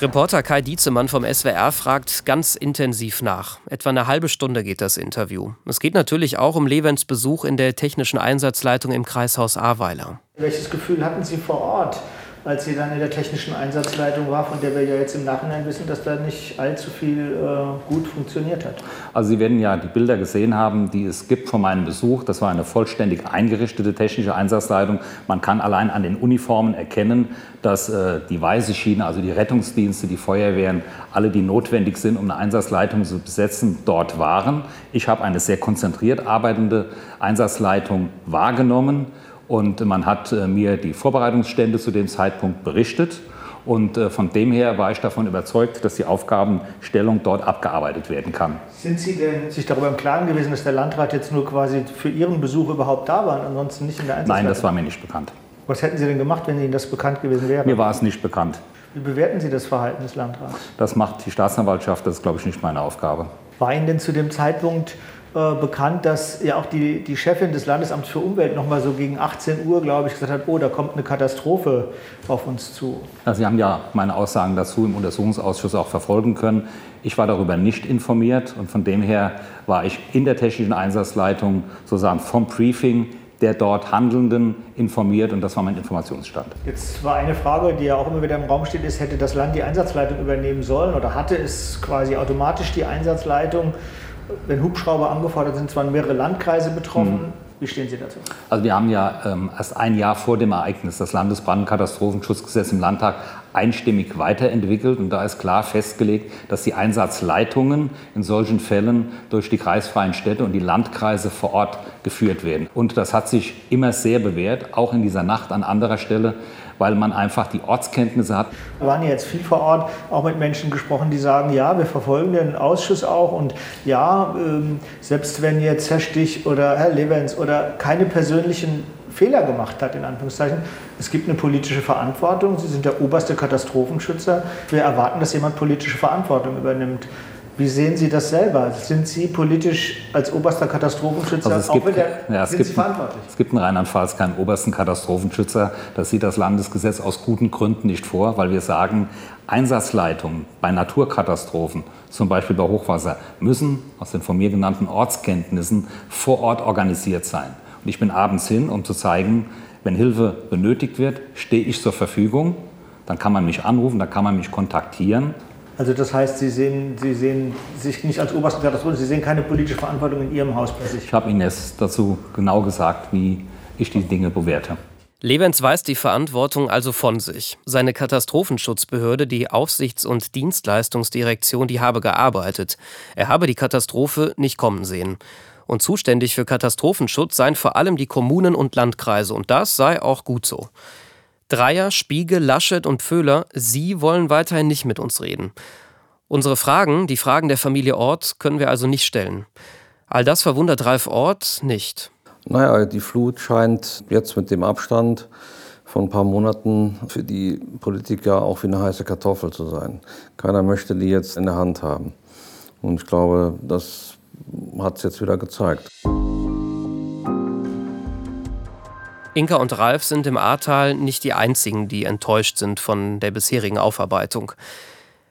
Reporter 0.01 0.43
Kai 0.43 0.61
Dietzemann 0.61 1.09
vom 1.09 1.25
SWR 1.25 1.73
fragt 1.73 2.27
ganz 2.27 2.55
intensiv 2.55 3.23
nach. 3.23 3.59
Etwa 3.69 3.91
eine 3.91 4.07
halbe 4.07 4.29
Stunde 4.29 4.63
geht 4.63 4.81
das 4.81 4.97
Interview. 4.97 5.55
Es 5.65 5.81
geht 5.81 5.95
natürlich 5.95 6.39
auch 6.39 6.55
um 6.55 6.67
Levens 6.67 7.05
Besuch 7.05 7.45
in 7.45 7.57
der 7.57 7.75
technischen 7.77 8.19
Einsatzleitung 8.19 8.93
im 8.93 9.05
Kreishaus 9.05 9.57
Ahrweiler. 9.57 10.21
Welches 10.37 10.71
Gefühl 10.71 11.05
hatten 11.05 11.25
Sie 11.25 11.37
vor 11.37 11.61
Ort? 11.61 12.01
Als 12.49 12.65
sie 12.65 12.75
dann 12.75 12.91
in 12.93 12.99
der 12.99 13.11
technischen 13.11 13.55
Einsatzleitung 13.55 14.31
war, 14.31 14.43
von 14.43 14.59
der 14.63 14.75
wir 14.75 14.83
ja 14.83 14.95
jetzt 14.95 15.15
im 15.15 15.27
Nachhinein 15.27 15.67
wissen, 15.67 15.87
dass 15.87 16.03
da 16.03 16.17
nicht 16.17 16.59
allzu 16.59 16.89
viel 16.89 17.19
äh, 17.19 17.93
gut 17.93 18.07
funktioniert 18.07 18.65
hat. 18.65 18.77
Also 19.13 19.29
Sie 19.29 19.39
werden 19.39 19.59
ja 19.59 19.77
die 19.77 19.87
Bilder 19.87 20.17
gesehen 20.17 20.55
haben, 20.55 20.91
die 20.91 21.05
es 21.05 21.29
gibt 21.29 21.51
von 21.51 21.61
meinem 21.61 21.85
Besuch. 21.85 22.25
Das 22.25 22.41
war 22.41 22.51
eine 22.51 22.65
vollständig 22.65 23.27
eingerichtete 23.31 23.95
technische 23.95 24.35
Einsatzleitung. 24.35 25.01
Man 25.27 25.43
kann 25.43 25.61
allein 25.61 25.91
an 25.91 26.03
den 26.03 26.17
Uniformen 26.17 26.73
erkennen, 26.73 27.29
dass 27.61 27.91
äh, 27.91 28.21
die 28.31 28.41
weiße 28.41 28.73
Schiene, 28.73 29.05
also 29.05 29.21
die 29.21 29.31
Rettungsdienste, 29.31 30.07
die 30.07 30.17
Feuerwehren, 30.17 30.81
alle, 31.13 31.29
die 31.29 31.43
notwendig 31.43 31.99
sind, 31.99 32.17
um 32.17 32.31
eine 32.31 32.37
Einsatzleitung 32.37 33.05
zu 33.05 33.19
besetzen, 33.19 33.81
dort 33.85 34.19
waren. 34.19 34.63
Ich 34.93 35.07
habe 35.07 35.23
eine 35.23 35.39
sehr 35.39 35.59
konzentriert 35.59 36.27
arbeitende 36.27 36.87
Einsatzleitung 37.21 38.09
wahrgenommen. 38.25 39.09
Und 39.49 39.85
man 39.85 40.05
hat 40.05 40.31
äh, 40.33 40.47
mir 40.47 40.77
die 40.77 40.93
Vorbereitungsstände 40.93 41.79
zu 41.79 41.91
dem 41.91 42.07
Zeitpunkt 42.07 42.65
berichtet. 42.65 43.21
Und 43.65 43.97
äh, 43.97 44.09
von 44.11 44.31
dem 44.31 44.53
her 44.53 44.79
war 44.79 44.91
ich 44.93 45.01
davon 45.01 45.27
überzeugt, 45.27 45.85
dass 45.85 45.97
die 45.97 46.05
Aufgabenstellung 46.05 47.21
dort 47.23 47.43
abgearbeitet 47.43 48.09
werden 48.09 48.33
kann. 48.33 48.57
Sind 48.71 49.01
Sie 49.01 49.17
denn 49.17 49.51
sich 49.51 49.67
darüber 49.67 49.89
im 49.89 49.97
Klaren 49.97 50.27
gewesen, 50.27 50.51
dass 50.51 50.65
der 50.65 50.73
Landrat 50.73 51.13
jetzt 51.13 51.33
nur 51.33 51.45
quasi 51.45 51.83
für 51.85 52.09
Ihren 52.09 52.41
Besuch 52.41 52.71
überhaupt 52.71 53.09
da 53.09 53.27
war 53.27 53.41
und 53.41 53.47
ansonsten 53.47 53.87
nicht 53.87 54.01
in 54.01 54.07
der 54.07 54.17
Einsatzleitung? 54.17 54.45
Nein, 54.45 54.55
das 54.55 54.63
war 54.63 54.73
mir 54.73 54.83
nicht 54.83 55.01
bekannt. 55.01 55.33
Was 55.67 55.83
hätten 55.83 55.99
Sie 55.99 56.07
denn 56.07 56.19
gemacht, 56.19 56.45
wenn 56.47 56.59
Ihnen 56.59 56.73
das 56.73 56.87
bekannt 56.87 57.21
gewesen 57.21 57.49
wäre? 57.49 57.67
Mir 57.67 57.77
war 57.77 57.91
es 57.91 58.01
nicht 58.01 58.23
bekannt. 58.23 58.59
Wie 58.95 59.01
bewerten 59.01 59.39
Sie 59.41 59.51
das 59.51 59.67
Verhalten 59.67 60.03
des 60.03 60.15
Landrats? 60.15 60.55
Das 60.79 60.97
macht 60.97 61.27
die 61.27 61.31
Staatsanwaltschaft, 61.31 62.07
das 62.07 62.17
ist, 62.17 62.23
glaube 62.23 62.39
ich, 62.39 62.47
nicht 62.47 62.63
meine 62.63 62.81
Aufgabe. 62.81 63.27
War 63.59 63.75
Ihnen 63.75 63.87
denn 63.87 63.99
zu 63.99 64.13
dem 64.13 64.31
Zeitpunkt 64.31 64.95
äh, 65.35 65.55
bekannt, 65.55 66.07
dass 66.07 66.43
ja 66.43 66.57
auch 66.57 66.67
die, 66.67 67.05
die 67.05 67.17
Chefin 67.17 67.53
des 67.53 67.67
Landesamts 67.67 68.09
für 68.09 68.19
Umwelt 68.19 68.57
noch 68.57 68.67
mal 68.67 68.81
so 68.81 68.93
gegen 68.93 69.19
18 69.19 69.67
Uhr, 69.67 69.83
glaube 69.83 70.09
ich, 70.09 70.15
gesagt 70.15 70.33
hat, 70.33 70.43
oh, 70.47 70.57
da 70.57 70.69
kommt 70.69 70.95
eine 70.95 71.03
Katastrophe 71.03 71.89
auf 72.29 72.47
uns 72.47 72.73
zu. 72.73 73.01
Sie 73.33 73.45
haben 73.45 73.59
ja 73.59 73.81
meine 73.93 74.15
Aussagen 74.15 74.57
dazu 74.57 74.87
im 74.87 74.97
Untersuchungsausschuss 74.97 75.75
auch 75.75 75.89
verfolgen 75.89 76.35
können. 76.35 76.69
Ich 77.03 77.19
war 77.19 77.27
darüber 77.27 77.59
nicht 77.59 77.85
informiert 77.85 78.55
und 78.59 78.71
von 78.71 78.85
dem 78.85 79.03
her 79.03 79.33
war 79.67 79.85
ich 79.85 79.99
in 80.15 80.25
der 80.25 80.37
technischen 80.37 80.73
Einsatzleitung 80.73 81.65
sozusagen 81.85 82.21
vom 82.21 82.47
Briefing 82.47 83.09
der 83.41 83.55
dort 83.55 83.93
Handelnden 83.93 84.57
informiert 84.77 85.33
und 85.33 85.41
das 85.41 85.55
war 85.57 85.63
mein 85.63 85.77
Informationsstand. 85.77 86.47
Jetzt 86.67 87.05
war 87.05 87.17
eine 87.17 87.35
Frage, 87.35 87.75
die 87.75 87.85
ja 87.85 87.95
auch 87.95 88.09
immer 88.09 88.21
wieder 88.21 88.35
im 88.35 88.45
Raum 88.45 88.65
steht, 88.65 88.83
ist, 88.83 88.99
hätte 88.99 89.17
das 89.17 89.35
Land 89.35 89.55
die 89.55 89.63
Einsatzleitung 89.63 90.19
übernehmen 90.19 90.63
sollen 90.63 90.95
oder 90.95 91.15
hatte 91.15 91.37
es 91.37 91.81
quasi 91.81 92.17
automatisch 92.17 92.73
die 92.73 92.85
Einsatzleitung? 92.85 93.75
Wenn 94.47 94.63
Hubschrauber 94.63 95.11
angefordert 95.11 95.57
sind, 95.57 95.75
waren 95.77 95.93
mehrere 95.93 96.13
Landkreise 96.13 96.71
betroffen. 96.71 97.13
Mhm. 97.13 97.33
Wie 97.61 97.67
stehen 97.67 97.89
Sie 97.89 97.97
dazu? 97.97 98.21
Also 98.49 98.63
wir 98.63 98.73
haben 98.73 98.89
ja 98.89 99.21
ähm, 99.25 99.51
erst 99.57 99.77
ein 99.77 99.99
Jahr 99.99 100.15
vor 100.15 100.39
dem 100.39 100.53
Ereignis 100.53 100.99
das 100.99 101.13
Landesbrandkatastrophenschutzgesetz 101.13 102.71
im 102.71 102.79
Landtag 102.79 103.17
einstimmig 103.53 104.17
weiterentwickelt. 104.17 104.99
Und 105.01 105.11
da 105.11 105.25
ist 105.25 105.41
klar 105.41 105.65
festgelegt, 105.65 106.33
dass 106.49 106.63
die 106.63 106.75
Einsatzleitungen 106.75 107.91
in 108.15 108.23
solchen 108.23 108.61
Fällen 108.61 109.09
durch 109.31 109.51
die 109.51 109.59
kreisfreien 109.59 110.15
Städte 110.15 110.45
und 110.45 110.53
die 110.53 110.61
Landkreise 110.61 111.31
vor 111.31 111.53
Ort 111.53 111.79
geführt 112.05 112.45
werden. 112.45 112.69
Und 112.75 112.97
das 112.97 113.13
hat 113.13 113.29
sich 113.29 113.55
immer 113.71 113.93
sehr 113.93 114.21
bewährt, 114.21 114.75
auch 114.75 114.93
in 114.93 115.03
dieser 115.03 115.25
Nacht 115.25 115.51
an 115.51 115.65
anderer 115.65 115.99
Stelle 115.99 116.35
weil 116.79 116.95
man 116.95 117.13
einfach 117.13 117.49
die 117.49 117.61
Ortskenntnisse 117.67 118.37
hat. 118.37 118.49
Wir 118.79 118.87
waren 118.87 119.03
jetzt 119.03 119.27
viel 119.27 119.41
vor 119.41 119.61
Ort, 119.61 119.91
auch 120.11 120.25
mit 120.25 120.39
Menschen 120.39 120.71
gesprochen, 120.71 121.11
die 121.11 121.19
sagen, 121.19 121.53
ja, 121.53 121.77
wir 121.77 121.87
verfolgen 121.87 122.33
den 122.33 122.57
Ausschuss 122.57 123.05
auch 123.05 123.33
und 123.33 123.55
ja, 123.85 124.35
ähm, 124.37 124.81
selbst 125.01 125.43
wenn 125.43 125.61
jetzt 125.61 125.91
Herr 125.91 126.01
Stich 126.01 126.47
oder 126.47 126.79
Herr 126.79 126.91
Levens 126.91 127.37
oder 127.37 127.75
keine 127.79 128.05
persönlichen 128.05 128.85
Fehler 129.19 129.43
gemacht 129.43 129.83
hat, 129.83 129.97
in 129.97 130.05
Anführungszeichen. 130.05 130.59
Es 130.99 131.11
gibt 131.11 131.29
eine 131.29 131.37
politische 131.37 131.81
Verantwortung. 131.81 132.57
Sie 132.59 132.69
sind 132.69 132.85
der 132.85 133.01
oberste 133.01 133.35
Katastrophenschützer. 133.35 134.45
Wir 134.71 134.83
erwarten, 134.83 135.19
dass 135.19 135.33
jemand 135.33 135.57
politische 135.57 135.99
Verantwortung 135.99 136.57
übernimmt. 136.57 137.09
Wie 137.59 137.67
sehen 137.67 137.97
Sie 137.97 138.09
das 138.09 138.31
selber? 138.31 138.71
Sind 138.71 139.09
Sie 139.09 139.27
politisch 139.27 140.01
als 140.13 140.33
oberster 140.33 140.69
Katastrophenschützer 140.69 141.51
also 141.51 141.73
es 141.73 141.85
gibt, 141.85 141.97
der, 141.97 142.21
ja, 142.29 142.45
es, 142.45 142.53
gibt, 142.53 142.79
es 143.29 143.37
gibt 143.37 143.53
in 143.53 143.59
Rheinland-Pfalz 143.59 144.17
keinen 144.17 144.37
obersten 144.37 144.71
Katastrophenschützer. 144.71 145.73
Das 145.97 146.11
sieht 146.11 146.23
das 146.23 146.37
Landesgesetz 146.37 147.01
aus 147.01 147.25
guten 147.25 147.51
Gründen 147.51 147.89
nicht 147.89 148.07
vor, 148.07 148.37
weil 148.37 148.53
wir 148.53 148.61
sagen, 148.61 149.09
Einsatzleitungen 149.49 150.45
bei 150.61 150.71
Naturkatastrophen, 150.71 151.83
zum 152.11 152.29
Beispiel 152.29 152.55
bei 152.55 152.63
Hochwasser, 152.63 153.17
müssen 153.41 153.83
aus 153.99 154.13
den 154.13 154.23
von 154.23 154.39
mir 154.39 154.51
genannten 154.51 154.87
Ortskenntnissen 154.87 155.89
vor 156.09 156.41
Ort 156.41 156.61
organisiert 156.61 157.25
sein. 157.25 157.57
Und 157.83 157.89
ich 157.89 157.99
bin 157.99 158.13
abends 158.13 158.47
hin, 158.47 158.69
um 158.69 158.85
zu 158.85 158.95
zeigen, 158.95 159.47
wenn 159.83 159.97
Hilfe 159.97 160.37
benötigt 160.49 161.01
wird, 161.01 161.21
stehe 161.35 161.65
ich 161.65 161.83
zur 161.83 161.93
Verfügung. 161.93 162.55
Dann 163.07 163.19
kann 163.19 163.33
man 163.33 163.45
mich 163.45 163.65
anrufen, 163.65 163.99
dann 163.99 164.11
kann 164.11 164.23
man 164.23 164.37
mich 164.37 164.53
kontaktieren. 164.53 165.35
Also 165.79 165.93
das 165.93 166.13
heißt, 166.13 166.39
Sie 166.39 166.51
sehen, 166.51 166.99
Sie 167.01 167.15
sehen 167.15 167.55
sich 167.79 168.03
nicht 168.05 168.19
als 168.19 168.35
obersten 168.35 168.61
Katastrophen, 168.61 168.97
Sie 168.97 169.07
sehen 169.07 169.23
keine 169.23 169.43
politische 169.43 169.79
Verantwortung 169.79 170.23
in 170.23 170.35
Ihrem 170.35 170.55
Haus 170.57 170.73
bei 170.73 170.85
sich. 170.85 171.05
Ich 171.05 171.13
habe 171.13 171.31
Ihnen 171.31 171.41
jetzt 171.41 171.81
dazu 171.81 172.19
genau 172.35 172.61
gesagt, 172.63 173.13
wie 173.13 173.45
ich 173.79 173.91
die 173.91 174.03
Dinge 174.03 174.29
bewerte. 174.29 174.77
Levens 175.21 175.63
weist 175.63 175.89
die 175.89 175.95
Verantwortung 175.95 176.71
also 176.71 176.93
von 176.93 177.19
sich. 177.19 177.59
Seine 177.65 177.93
Katastrophenschutzbehörde, 177.93 179.27
die 179.27 179.51
Aufsichts- 179.51 180.05
und 180.05 180.35
Dienstleistungsdirektion, 180.35 181.67
die 181.67 181.81
habe 181.81 182.01
gearbeitet. 182.01 182.77
Er 183.17 183.29
habe 183.29 183.47
die 183.47 183.57
Katastrophe 183.57 184.35
nicht 184.37 184.59
kommen 184.59 184.85
sehen. 184.85 185.17
Und 185.67 185.83
zuständig 185.83 186.35
für 186.35 186.45
Katastrophenschutz 186.45 187.37
seien 187.37 187.57
vor 187.57 187.77
allem 187.77 187.97
die 187.97 188.07
Kommunen 188.07 188.55
und 188.55 188.75
Landkreise. 188.75 189.35
Und 189.35 189.51
das 189.51 189.77
sei 189.77 190.01
auch 190.01 190.25
gut 190.25 190.47
so. 190.47 190.69
Dreier, 191.49 191.91
Spiegel, 191.91 192.43
Laschet 192.43 192.87
und 192.87 193.03
Föhler, 193.03 193.47
sie 193.55 194.01
wollen 194.01 194.29
weiterhin 194.29 194.67
nicht 194.67 194.85
mit 194.85 194.99
uns 194.99 195.23
reden. 195.23 195.53
Unsere 196.29 196.57
Fragen, 196.57 197.07
die 197.07 197.17
Fragen 197.17 197.49
der 197.49 197.57
Familie 197.57 197.97
Ort, 197.97 198.39
können 198.39 198.59
wir 198.59 198.69
also 198.69 198.87
nicht 198.87 199.05
stellen. 199.05 199.47
All 200.07 200.25
das 200.25 200.43
verwundert 200.43 200.85
Ralf 200.85 201.07
Ort 201.07 201.61
nicht. 201.63 202.11
Naja, 202.47 202.85
die 202.85 203.01
Flut 203.01 203.41
scheint 203.41 204.05
jetzt 204.11 204.37
mit 204.37 204.51
dem 204.51 204.63
Abstand 204.63 205.29
von 205.85 206.05
ein 206.05 206.11
paar 206.11 206.25
Monaten 206.25 206.99
für 207.09 207.25
die 207.25 207.61
Politiker 207.81 208.43
auch 208.43 208.63
wie 208.63 208.67
eine 208.67 208.81
heiße 208.81 209.05
Kartoffel 209.05 209.51
zu 209.51 209.67
sein. 209.69 210.01
Keiner 210.37 210.63
möchte 210.63 210.95
die 210.95 211.09
jetzt 211.09 211.39
in 211.39 211.45
der 211.45 211.57
Hand 211.57 211.83
haben. 211.83 212.13
Und 212.83 213.01
ich 213.01 213.07
glaube, 213.07 213.59
das 213.63 214.19
hat 214.79 214.99
es 214.99 215.03
jetzt 215.03 215.23
wieder 215.23 215.39
gezeigt. 215.39 215.89
Inka 219.39 219.57
und 219.57 219.79
Ralf 219.79 220.03
sind 220.03 220.27
im 220.27 220.37
Ahrtal 220.37 220.95
nicht 220.95 221.23
die 221.23 221.33
einzigen, 221.33 221.87
die 221.87 222.05
enttäuscht 222.05 222.59
sind 222.59 222.81
von 222.81 223.21
der 223.21 223.31
bisherigen 223.31 223.79
Aufarbeitung. 223.79 224.53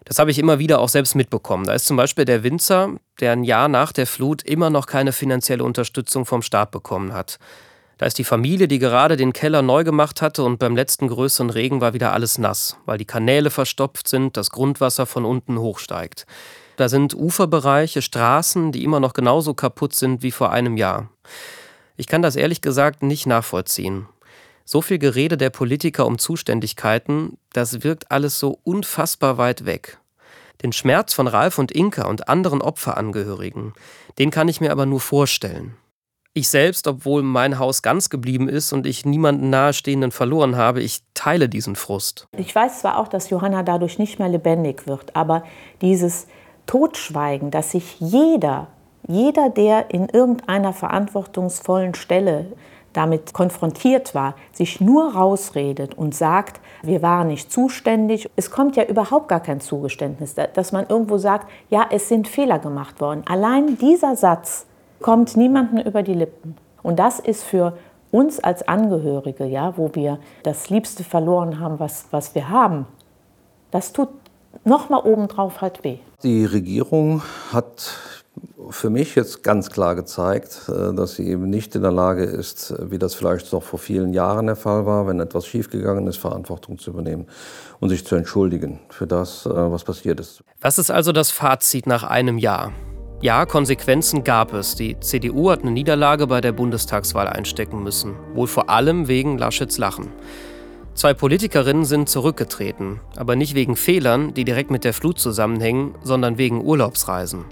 Das 0.06 0.18
habe 0.18 0.32
ich 0.32 0.40
immer 0.40 0.60
wieder 0.60 0.80
auch 0.80 0.88
selbst 0.88 1.16
mitbekommen. 1.16 1.66
Da 1.66 1.74
ist 1.74 1.86
zum 1.86 1.98
Beispiel 1.98 2.24
der 2.24 2.42
Winzer, 2.42 2.92
der 3.20 3.34
ein 3.34 3.44
Jahr 3.44 3.68
nach 3.68 3.92
der 3.92 4.08
Flut 4.08 4.42
immer 4.44 4.70
noch 4.70 4.86
keine 4.86 5.12
finanzielle 5.12 5.66
Unterstützung 5.66 6.26
vom 6.26 6.42
Staat 6.42 6.72
bekommen 6.72 7.12
hat. 7.12 7.38
Da 7.98 8.06
ist 8.06 8.18
die 8.18 8.24
Familie, 8.24 8.70
die 8.70 8.80
gerade 8.80 9.18
den 9.18 9.34
Keller 9.34 9.62
neu 9.62 9.84
gemacht 9.84 10.22
hatte 10.22 10.44
und 10.44 10.60
beim 10.60 10.78
letzten 10.78 11.10
größeren 11.10 11.50
Regen 11.50 11.82
war 11.82 11.94
wieder 11.94 12.14
alles 12.14 12.38
nass, 12.38 12.78
weil 12.86 12.98
die 12.98 13.06
Kanäle 13.06 13.50
verstopft 13.50 14.08
sind, 14.08 14.38
das 14.38 14.52
Grundwasser 14.52 15.06
von 15.06 15.26
unten 15.26 15.60
hochsteigt. 15.60 16.26
Da 16.78 16.88
sind 16.88 17.14
Uferbereiche, 17.14 18.02
Straßen, 18.02 18.72
die 18.72 18.86
immer 18.86 19.02
noch 19.02 19.12
genauso 19.12 19.54
kaputt 19.54 19.96
sind 19.96 20.24
wie 20.24 20.32
vor 20.32 20.52
einem 20.52 20.78
Jahr. 20.78 21.10
Ich 21.98 22.08
kann 22.08 22.22
das 22.22 22.36
ehrlich 22.36 22.62
gesagt 22.62 23.02
nicht 23.02 23.26
nachvollziehen. 23.26 24.08
So 24.64 24.82
viel 24.82 25.00
Gerede 25.00 25.36
der 25.38 25.50
Politiker 25.50 26.06
um 26.06 26.20
Zuständigkeiten, 26.20 27.38
das 27.54 27.84
wirkt 27.84 28.12
alles 28.12 28.38
so 28.38 28.60
unfassbar 28.64 29.38
weit 29.38 29.66
weg. 29.66 30.00
Den 30.62 30.74
Schmerz 30.74 31.14
von 31.14 31.28
Ralf 31.28 31.58
und 31.58 31.72
Inka 31.72 32.08
und 32.08 32.30
anderen 32.30 32.62
Opferangehörigen, 32.62 33.74
den 34.20 34.30
kann 34.30 34.48
ich 34.48 34.62
mir 34.62 34.72
aber 34.72 34.86
nur 34.86 35.00
vorstellen. 35.00 35.76
Ich 36.34 36.50
selbst, 36.50 36.88
obwohl 36.88 37.24
mein 37.24 37.58
Haus 37.58 37.82
ganz 37.82 38.12
geblieben 38.12 38.48
ist 38.48 38.72
und 38.72 38.86
ich 38.86 39.06
niemanden 39.06 39.50
nahestehenden 39.50 40.12
verloren 40.12 40.56
habe, 40.56 40.84
ich 40.84 41.02
teile 41.16 41.50
diesen 41.50 41.76
Frust. 41.76 42.28
Ich 42.38 42.54
weiß 42.54 42.82
zwar 42.82 43.00
auch, 43.00 43.08
dass 43.08 43.32
Johanna 43.32 43.64
dadurch 43.64 43.98
nicht 43.98 44.20
mehr 44.20 44.30
lebendig 44.30 44.86
wird, 44.86 45.16
aber 45.16 45.44
dieses 45.82 46.28
Totschweigen, 46.68 47.50
dass 47.50 47.72
sich 47.72 48.00
jeder 48.00 48.68
jeder, 49.08 49.50
der 49.50 49.92
in 49.92 50.10
irgendeiner 50.10 50.74
verantwortungsvollen 50.74 51.96
Stelle 51.96 52.48
damit 52.94 53.34
konfrontiert 53.34 54.16
war, 54.16 54.36
sich 54.52 54.82
nur 54.82 55.14
rausredet 55.14 55.96
und 55.96 56.16
sagt, 56.16 56.60
wir 56.82 57.02
waren 57.02 57.28
nicht 57.28 57.52
zuständig. 57.52 58.30
Es 58.36 58.50
kommt 58.50 58.76
ja 58.76 58.84
überhaupt 58.84 59.28
gar 59.28 59.40
kein 59.40 59.60
Zugeständnis, 59.60 60.36
dass 60.36 60.72
man 60.72 60.88
irgendwo 60.90 61.18
sagt, 61.18 61.48
ja, 61.70 61.86
es 61.92 62.10
sind 62.10 62.28
Fehler 62.28 62.60
gemacht 62.60 63.00
worden. 63.00 63.24
Allein 63.28 63.78
dieser 63.78 64.16
Satz 64.16 64.66
kommt 65.00 65.38
niemandem 65.38 65.86
über 65.86 66.02
die 66.02 66.16
Lippen. 66.16 66.56
Und 66.82 66.98
das 66.98 67.20
ist 67.20 67.44
für 67.44 67.78
uns 68.12 68.40
als 68.40 68.68
Angehörige, 68.68 69.46
ja, 69.46 69.78
wo 69.78 69.92
wir 69.94 70.18
das 70.44 70.70
Liebste 70.70 71.04
verloren 71.04 71.60
haben, 71.60 71.80
was, 71.80 72.08
was 72.12 72.34
wir 72.34 72.50
haben, 72.50 72.88
das 73.70 73.94
tut 73.94 74.10
nochmal 74.64 75.02
obendrauf 75.04 75.62
halt 75.62 75.84
weh. 75.84 75.98
Die 76.24 76.46
Regierung 76.46 77.22
hat 77.52 78.24
für 78.72 78.90
mich 78.90 79.16
jetzt 79.16 79.44
ganz 79.44 79.70
klar 79.70 79.96
gezeigt, 79.96 80.70
äh, 80.70 80.94
dass 80.94 81.16
sie 81.16 81.28
eben 81.28 81.50
nicht 81.50 81.76
in 81.76 81.82
der 81.82 81.92
Lage 81.92 82.24
ist, 82.24 82.74
wie 82.80 82.98
das 82.98 83.16
vielleicht 83.16 83.52
noch 83.54 83.64
vor 83.64 83.80
vielen 83.80 84.14
Jahren 84.14 84.48
der 84.48 84.56
Fall 84.56 84.86
war, 84.86 85.08
wenn 85.08 85.20
etwas 85.20 85.46
schiefgegangen 85.46 86.08
ist, 86.08 86.18
Verantwortung 86.18 86.78
zu 86.78 86.92
übernehmen 86.92 87.28
und 87.80 87.90
sich 87.90 88.06
zu 88.06 88.16
entschuldigen 88.16 88.80
für 88.90 89.08
das, 89.08 89.46
äh, 89.46 89.50
was 89.50 89.84
passiert 89.84 90.20
ist. 90.20 90.44
Was 90.62 90.78
ist 90.78 90.92
also 90.92 91.12
das 91.12 91.32
Fazit 91.32 91.88
nach 91.88 92.04
einem 92.04 92.38
Jahr? 92.38 92.72
Ja, 93.20 93.48
Konsequenzen 93.48 94.24
gab 94.24 94.54
es. 94.54 94.76
Die 94.76 95.00
CDU 95.00 95.50
hat 95.50 95.62
eine 95.62 95.72
Niederlage 95.72 96.28
bei 96.28 96.40
der 96.40 96.52
Bundestagswahl 96.52 97.28
einstecken 97.28 97.82
müssen. 97.82 98.16
Wohl 98.36 98.48
vor 98.48 98.70
allem 98.70 99.08
wegen 99.08 99.40
Laschets 99.40 99.80
Lachen. 99.80 100.10
Zwei 100.94 101.14
Politikerinnen 101.14 101.86
sind 101.86 102.10
zurückgetreten, 102.10 103.00
aber 103.16 103.36
nicht 103.36 103.56
wegen 103.56 103.76
Fehlern, 103.76 104.34
die 104.34 104.46
direkt 104.46 104.72
mit 104.72 104.84
der 104.84 104.94
Flut 104.94 105.20
zusammenhängen, 105.20 105.96
sondern 106.04 106.38
wegen 106.38 106.64
Urlaubsreisen. 106.64 107.46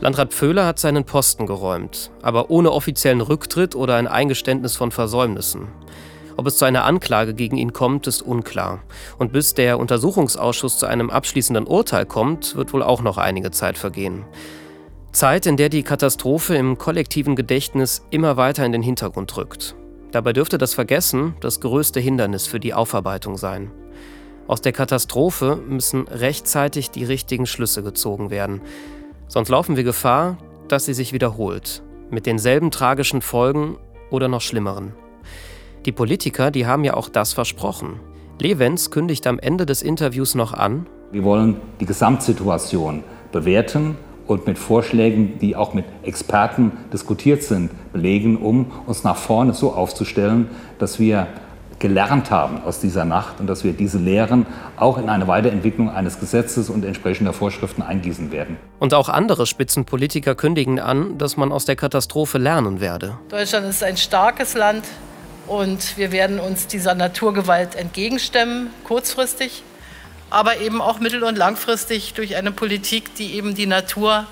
Landrat 0.00 0.32
Pföhler 0.32 0.66
hat 0.66 0.78
seinen 0.78 1.04
Posten 1.04 1.46
geräumt, 1.46 2.10
aber 2.20 2.50
ohne 2.50 2.72
offiziellen 2.72 3.20
Rücktritt 3.20 3.74
oder 3.74 3.96
ein 3.96 4.06
Eingeständnis 4.06 4.76
von 4.76 4.90
Versäumnissen. 4.90 5.68
Ob 6.36 6.46
es 6.46 6.56
zu 6.56 6.64
einer 6.64 6.84
Anklage 6.84 7.32
gegen 7.32 7.56
ihn 7.56 7.72
kommt, 7.72 8.06
ist 8.06 8.20
unklar. 8.20 8.82
Und 9.18 9.32
bis 9.32 9.54
der 9.54 9.78
Untersuchungsausschuss 9.78 10.78
zu 10.78 10.86
einem 10.86 11.10
abschließenden 11.10 11.66
Urteil 11.66 12.06
kommt, 12.06 12.56
wird 12.56 12.72
wohl 12.72 12.82
auch 12.82 13.02
noch 13.02 13.18
einige 13.18 13.52
Zeit 13.52 13.78
vergehen. 13.78 14.24
Zeit, 15.12 15.46
in 15.46 15.56
der 15.56 15.68
die 15.68 15.84
Katastrophe 15.84 16.56
im 16.56 16.76
kollektiven 16.76 17.36
Gedächtnis 17.36 18.04
immer 18.10 18.36
weiter 18.36 18.66
in 18.66 18.72
den 18.72 18.82
Hintergrund 18.82 19.36
rückt. 19.36 19.76
Dabei 20.10 20.32
dürfte 20.32 20.58
das 20.58 20.74
Vergessen 20.74 21.34
das 21.40 21.60
größte 21.60 22.00
Hindernis 22.00 22.48
für 22.48 22.58
die 22.58 22.74
Aufarbeitung 22.74 23.36
sein. 23.36 23.70
Aus 24.48 24.60
der 24.60 24.72
Katastrophe 24.72 25.56
müssen 25.56 26.08
rechtzeitig 26.08 26.90
die 26.90 27.04
richtigen 27.04 27.46
Schlüsse 27.46 27.82
gezogen 27.82 28.30
werden. 28.30 28.60
Sonst 29.26 29.48
laufen 29.48 29.76
wir 29.76 29.84
Gefahr, 29.84 30.38
dass 30.68 30.84
sie 30.84 30.94
sich 30.94 31.12
wiederholt, 31.12 31.82
mit 32.10 32.26
denselben 32.26 32.70
tragischen 32.70 33.22
Folgen 33.22 33.76
oder 34.10 34.28
noch 34.28 34.40
schlimmeren. 34.40 34.92
Die 35.86 35.92
Politiker, 35.92 36.50
die 36.50 36.66
haben 36.66 36.84
ja 36.84 36.94
auch 36.94 37.08
das 37.08 37.32
versprochen. 37.32 38.00
Levens 38.40 38.90
kündigt 38.90 39.26
am 39.26 39.38
Ende 39.38 39.66
des 39.66 39.82
Interviews 39.82 40.34
noch 40.34 40.52
an, 40.52 40.86
wir 41.14 41.22
wollen 41.22 41.58
die 41.78 41.86
Gesamtsituation 41.86 43.04
bewerten 43.30 43.96
und 44.26 44.48
mit 44.48 44.58
Vorschlägen, 44.58 45.38
die 45.38 45.54
auch 45.54 45.72
mit 45.72 45.84
Experten 46.02 46.72
diskutiert 46.92 47.44
sind, 47.44 47.70
belegen, 47.92 48.36
um 48.36 48.72
uns 48.86 49.04
nach 49.04 49.16
vorne 49.16 49.54
so 49.54 49.72
aufzustellen, 49.72 50.48
dass 50.80 50.98
wir 50.98 51.28
gelernt 51.84 52.30
haben 52.30 52.62
aus 52.64 52.80
dieser 52.80 53.04
Nacht 53.04 53.40
und 53.40 53.46
dass 53.46 53.62
wir 53.62 53.74
diese 53.74 53.98
Lehren 53.98 54.46
auch 54.78 54.96
in 54.96 55.10
eine 55.10 55.28
Weiterentwicklung 55.28 55.90
eines 55.90 56.18
Gesetzes 56.18 56.70
und 56.70 56.82
entsprechender 56.82 57.34
Vorschriften 57.34 57.82
eingießen 57.82 58.32
werden. 58.32 58.56
Und 58.78 58.94
auch 58.94 59.10
andere 59.10 59.44
Spitzenpolitiker 59.44 60.34
kündigen 60.34 60.80
an, 60.80 61.18
dass 61.18 61.36
man 61.36 61.52
aus 61.52 61.66
der 61.66 61.76
Katastrophe 61.76 62.38
lernen 62.38 62.80
werde. 62.80 63.18
Deutschland 63.28 63.66
ist 63.66 63.84
ein 63.84 63.98
starkes 63.98 64.54
Land 64.54 64.86
und 65.46 65.98
wir 65.98 66.10
werden 66.10 66.40
uns 66.40 66.66
dieser 66.68 66.94
Naturgewalt 66.94 67.74
entgegenstemmen, 67.74 68.68
kurzfristig, 68.84 69.62
aber 70.30 70.56
eben 70.60 70.80
auch 70.80 71.00
mittel- 71.00 71.22
und 71.22 71.36
langfristig 71.36 72.14
durch 72.14 72.36
eine 72.36 72.50
Politik, 72.50 73.14
die 73.16 73.34
eben 73.34 73.54
die 73.54 73.66
Natur 73.66 74.24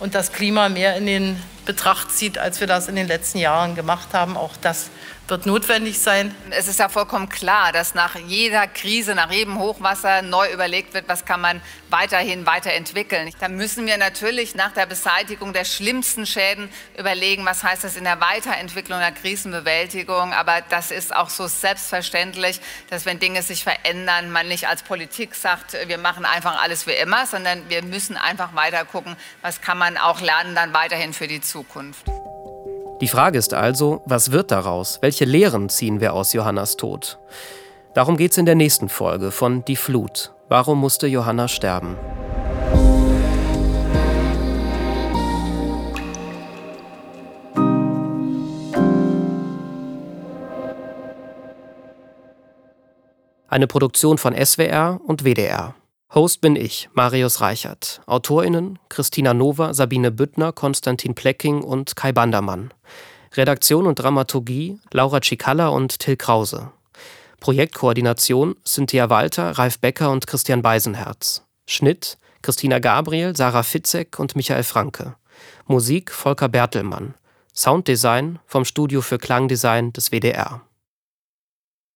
und 0.00 0.14
das 0.14 0.32
Klima 0.32 0.68
mehr 0.68 0.96
in 0.96 1.06
den 1.06 1.36
Betracht 1.64 2.10
zieht, 2.10 2.38
als 2.38 2.60
wir 2.60 2.66
das 2.66 2.88
in 2.88 2.96
den 2.96 3.06
letzten 3.06 3.38
Jahren 3.38 3.74
gemacht 3.74 4.08
haben. 4.12 4.36
Auch 4.36 4.56
das 4.60 4.90
wird 5.30 5.46
notwendig 5.46 5.98
sein. 6.00 6.34
Es 6.50 6.66
ist 6.66 6.80
ja 6.80 6.88
vollkommen 6.88 7.28
klar, 7.28 7.72
dass 7.72 7.94
nach 7.94 8.16
jeder 8.16 8.66
Krise, 8.66 9.14
nach 9.14 9.30
jedem 9.30 9.58
Hochwasser 9.58 10.22
neu 10.22 10.50
überlegt 10.52 10.92
wird, 10.92 11.08
was 11.08 11.24
kann 11.24 11.40
man 11.40 11.62
weiterhin 11.88 12.46
weiterentwickeln. 12.46 13.32
Da 13.38 13.48
müssen 13.48 13.86
wir 13.86 13.96
natürlich 13.96 14.54
nach 14.54 14.72
der 14.72 14.86
Beseitigung 14.86 15.52
der 15.52 15.64
schlimmsten 15.64 16.26
Schäden 16.26 16.68
überlegen, 16.98 17.46
was 17.46 17.62
heißt 17.62 17.84
das 17.84 17.96
in 17.96 18.04
der 18.04 18.20
Weiterentwicklung 18.20 18.98
der 18.98 19.12
Krisenbewältigung. 19.12 20.32
Aber 20.32 20.62
das 20.68 20.90
ist 20.90 21.14
auch 21.14 21.30
so 21.30 21.46
selbstverständlich, 21.46 22.60
dass 22.90 23.06
wenn 23.06 23.20
Dinge 23.20 23.42
sich 23.42 23.62
verändern, 23.62 24.32
man 24.32 24.48
nicht 24.48 24.66
als 24.66 24.82
Politik 24.82 25.34
sagt, 25.36 25.76
wir 25.86 25.98
machen 25.98 26.24
einfach 26.24 26.60
alles 26.60 26.86
wie 26.86 26.92
immer, 26.92 27.26
sondern 27.26 27.68
wir 27.68 27.82
müssen 27.82 28.16
einfach 28.16 28.54
weiter 28.56 28.84
gucken, 28.84 29.16
was 29.42 29.60
kann 29.60 29.78
man 29.78 29.96
auch 29.96 30.20
lernen 30.20 30.54
dann 30.54 30.74
weiterhin 30.74 31.12
für 31.12 31.28
die 31.28 31.40
Zukunft. 31.40 31.49
Die 33.00 33.08
Frage 33.08 33.38
ist 33.38 33.54
also, 33.54 34.02
was 34.04 34.30
wird 34.30 34.50
daraus? 34.50 34.98
Welche 35.00 35.24
Lehren 35.24 35.68
ziehen 35.68 36.00
wir 36.00 36.12
aus 36.12 36.32
Johannas 36.32 36.76
Tod? 36.76 37.18
Darum 37.94 38.16
geht 38.16 38.32
es 38.32 38.38
in 38.38 38.46
der 38.46 38.54
nächsten 38.54 38.88
Folge 38.88 39.30
von 39.30 39.64
Die 39.64 39.76
Flut. 39.76 40.32
Warum 40.48 40.78
musste 40.78 41.06
Johanna 41.06 41.48
sterben? 41.48 41.96
Eine 53.48 53.66
Produktion 53.66 54.18
von 54.18 54.32
SWR 54.34 55.00
und 55.04 55.24
WDR. 55.24 55.74
Host 56.12 56.40
bin 56.40 56.56
ich, 56.56 56.88
Marius 56.92 57.40
Reichert. 57.40 58.00
AutorInnen 58.06 58.80
Christina 58.88 59.32
Nova, 59.32 59.74
Sabine 59.74 60.10
Büttner, 60.10 60.50
Konstantin 60.50 61.14
Plecking 61.14 61.62
und 61.62 61.94
Kai 61.94 62.10
Bandermann. 62.10 62.74
Redaktion 63.34 63.86
und 63.86 63.94
Dramaturgie 64.00 64.80
Laura 64.92 65.20
Cicalla 65.22 65.68
und 65.68 66.00
Till 66.00 66.16
Krause. 66.16 66.72
Projektkoordination 67.38 68.56
Cynthia 68.66 69.08
Walter, 69.08 69.52
Ralf 69.52 69.78
Becker 69.78 70.10
und 70.10 70.26
Christian 70.26 70.62
Beisenherz. 70.62 71.44
Schnitt 71.68 72.18
Christina 72.42 72.80
Gabriel, 72.80 73.36
Sarah 73.36 73.62
Fitzek 73.62 74.18
und 74.18 74.34
Michael 74.34 74.64
Franke. 74.64 75.14
Musik 75.68 76.10
Volker 76.10 76.48
Bertelmann. 76.48 77.14
Sounddesign 77.54 78.40
vom 78.46 78.64
Studio 78.64 79.00
für 79.00 79.18
Klangdesign 79.18 79.92
des 79.92 80.10
WDR. 80.10 80.60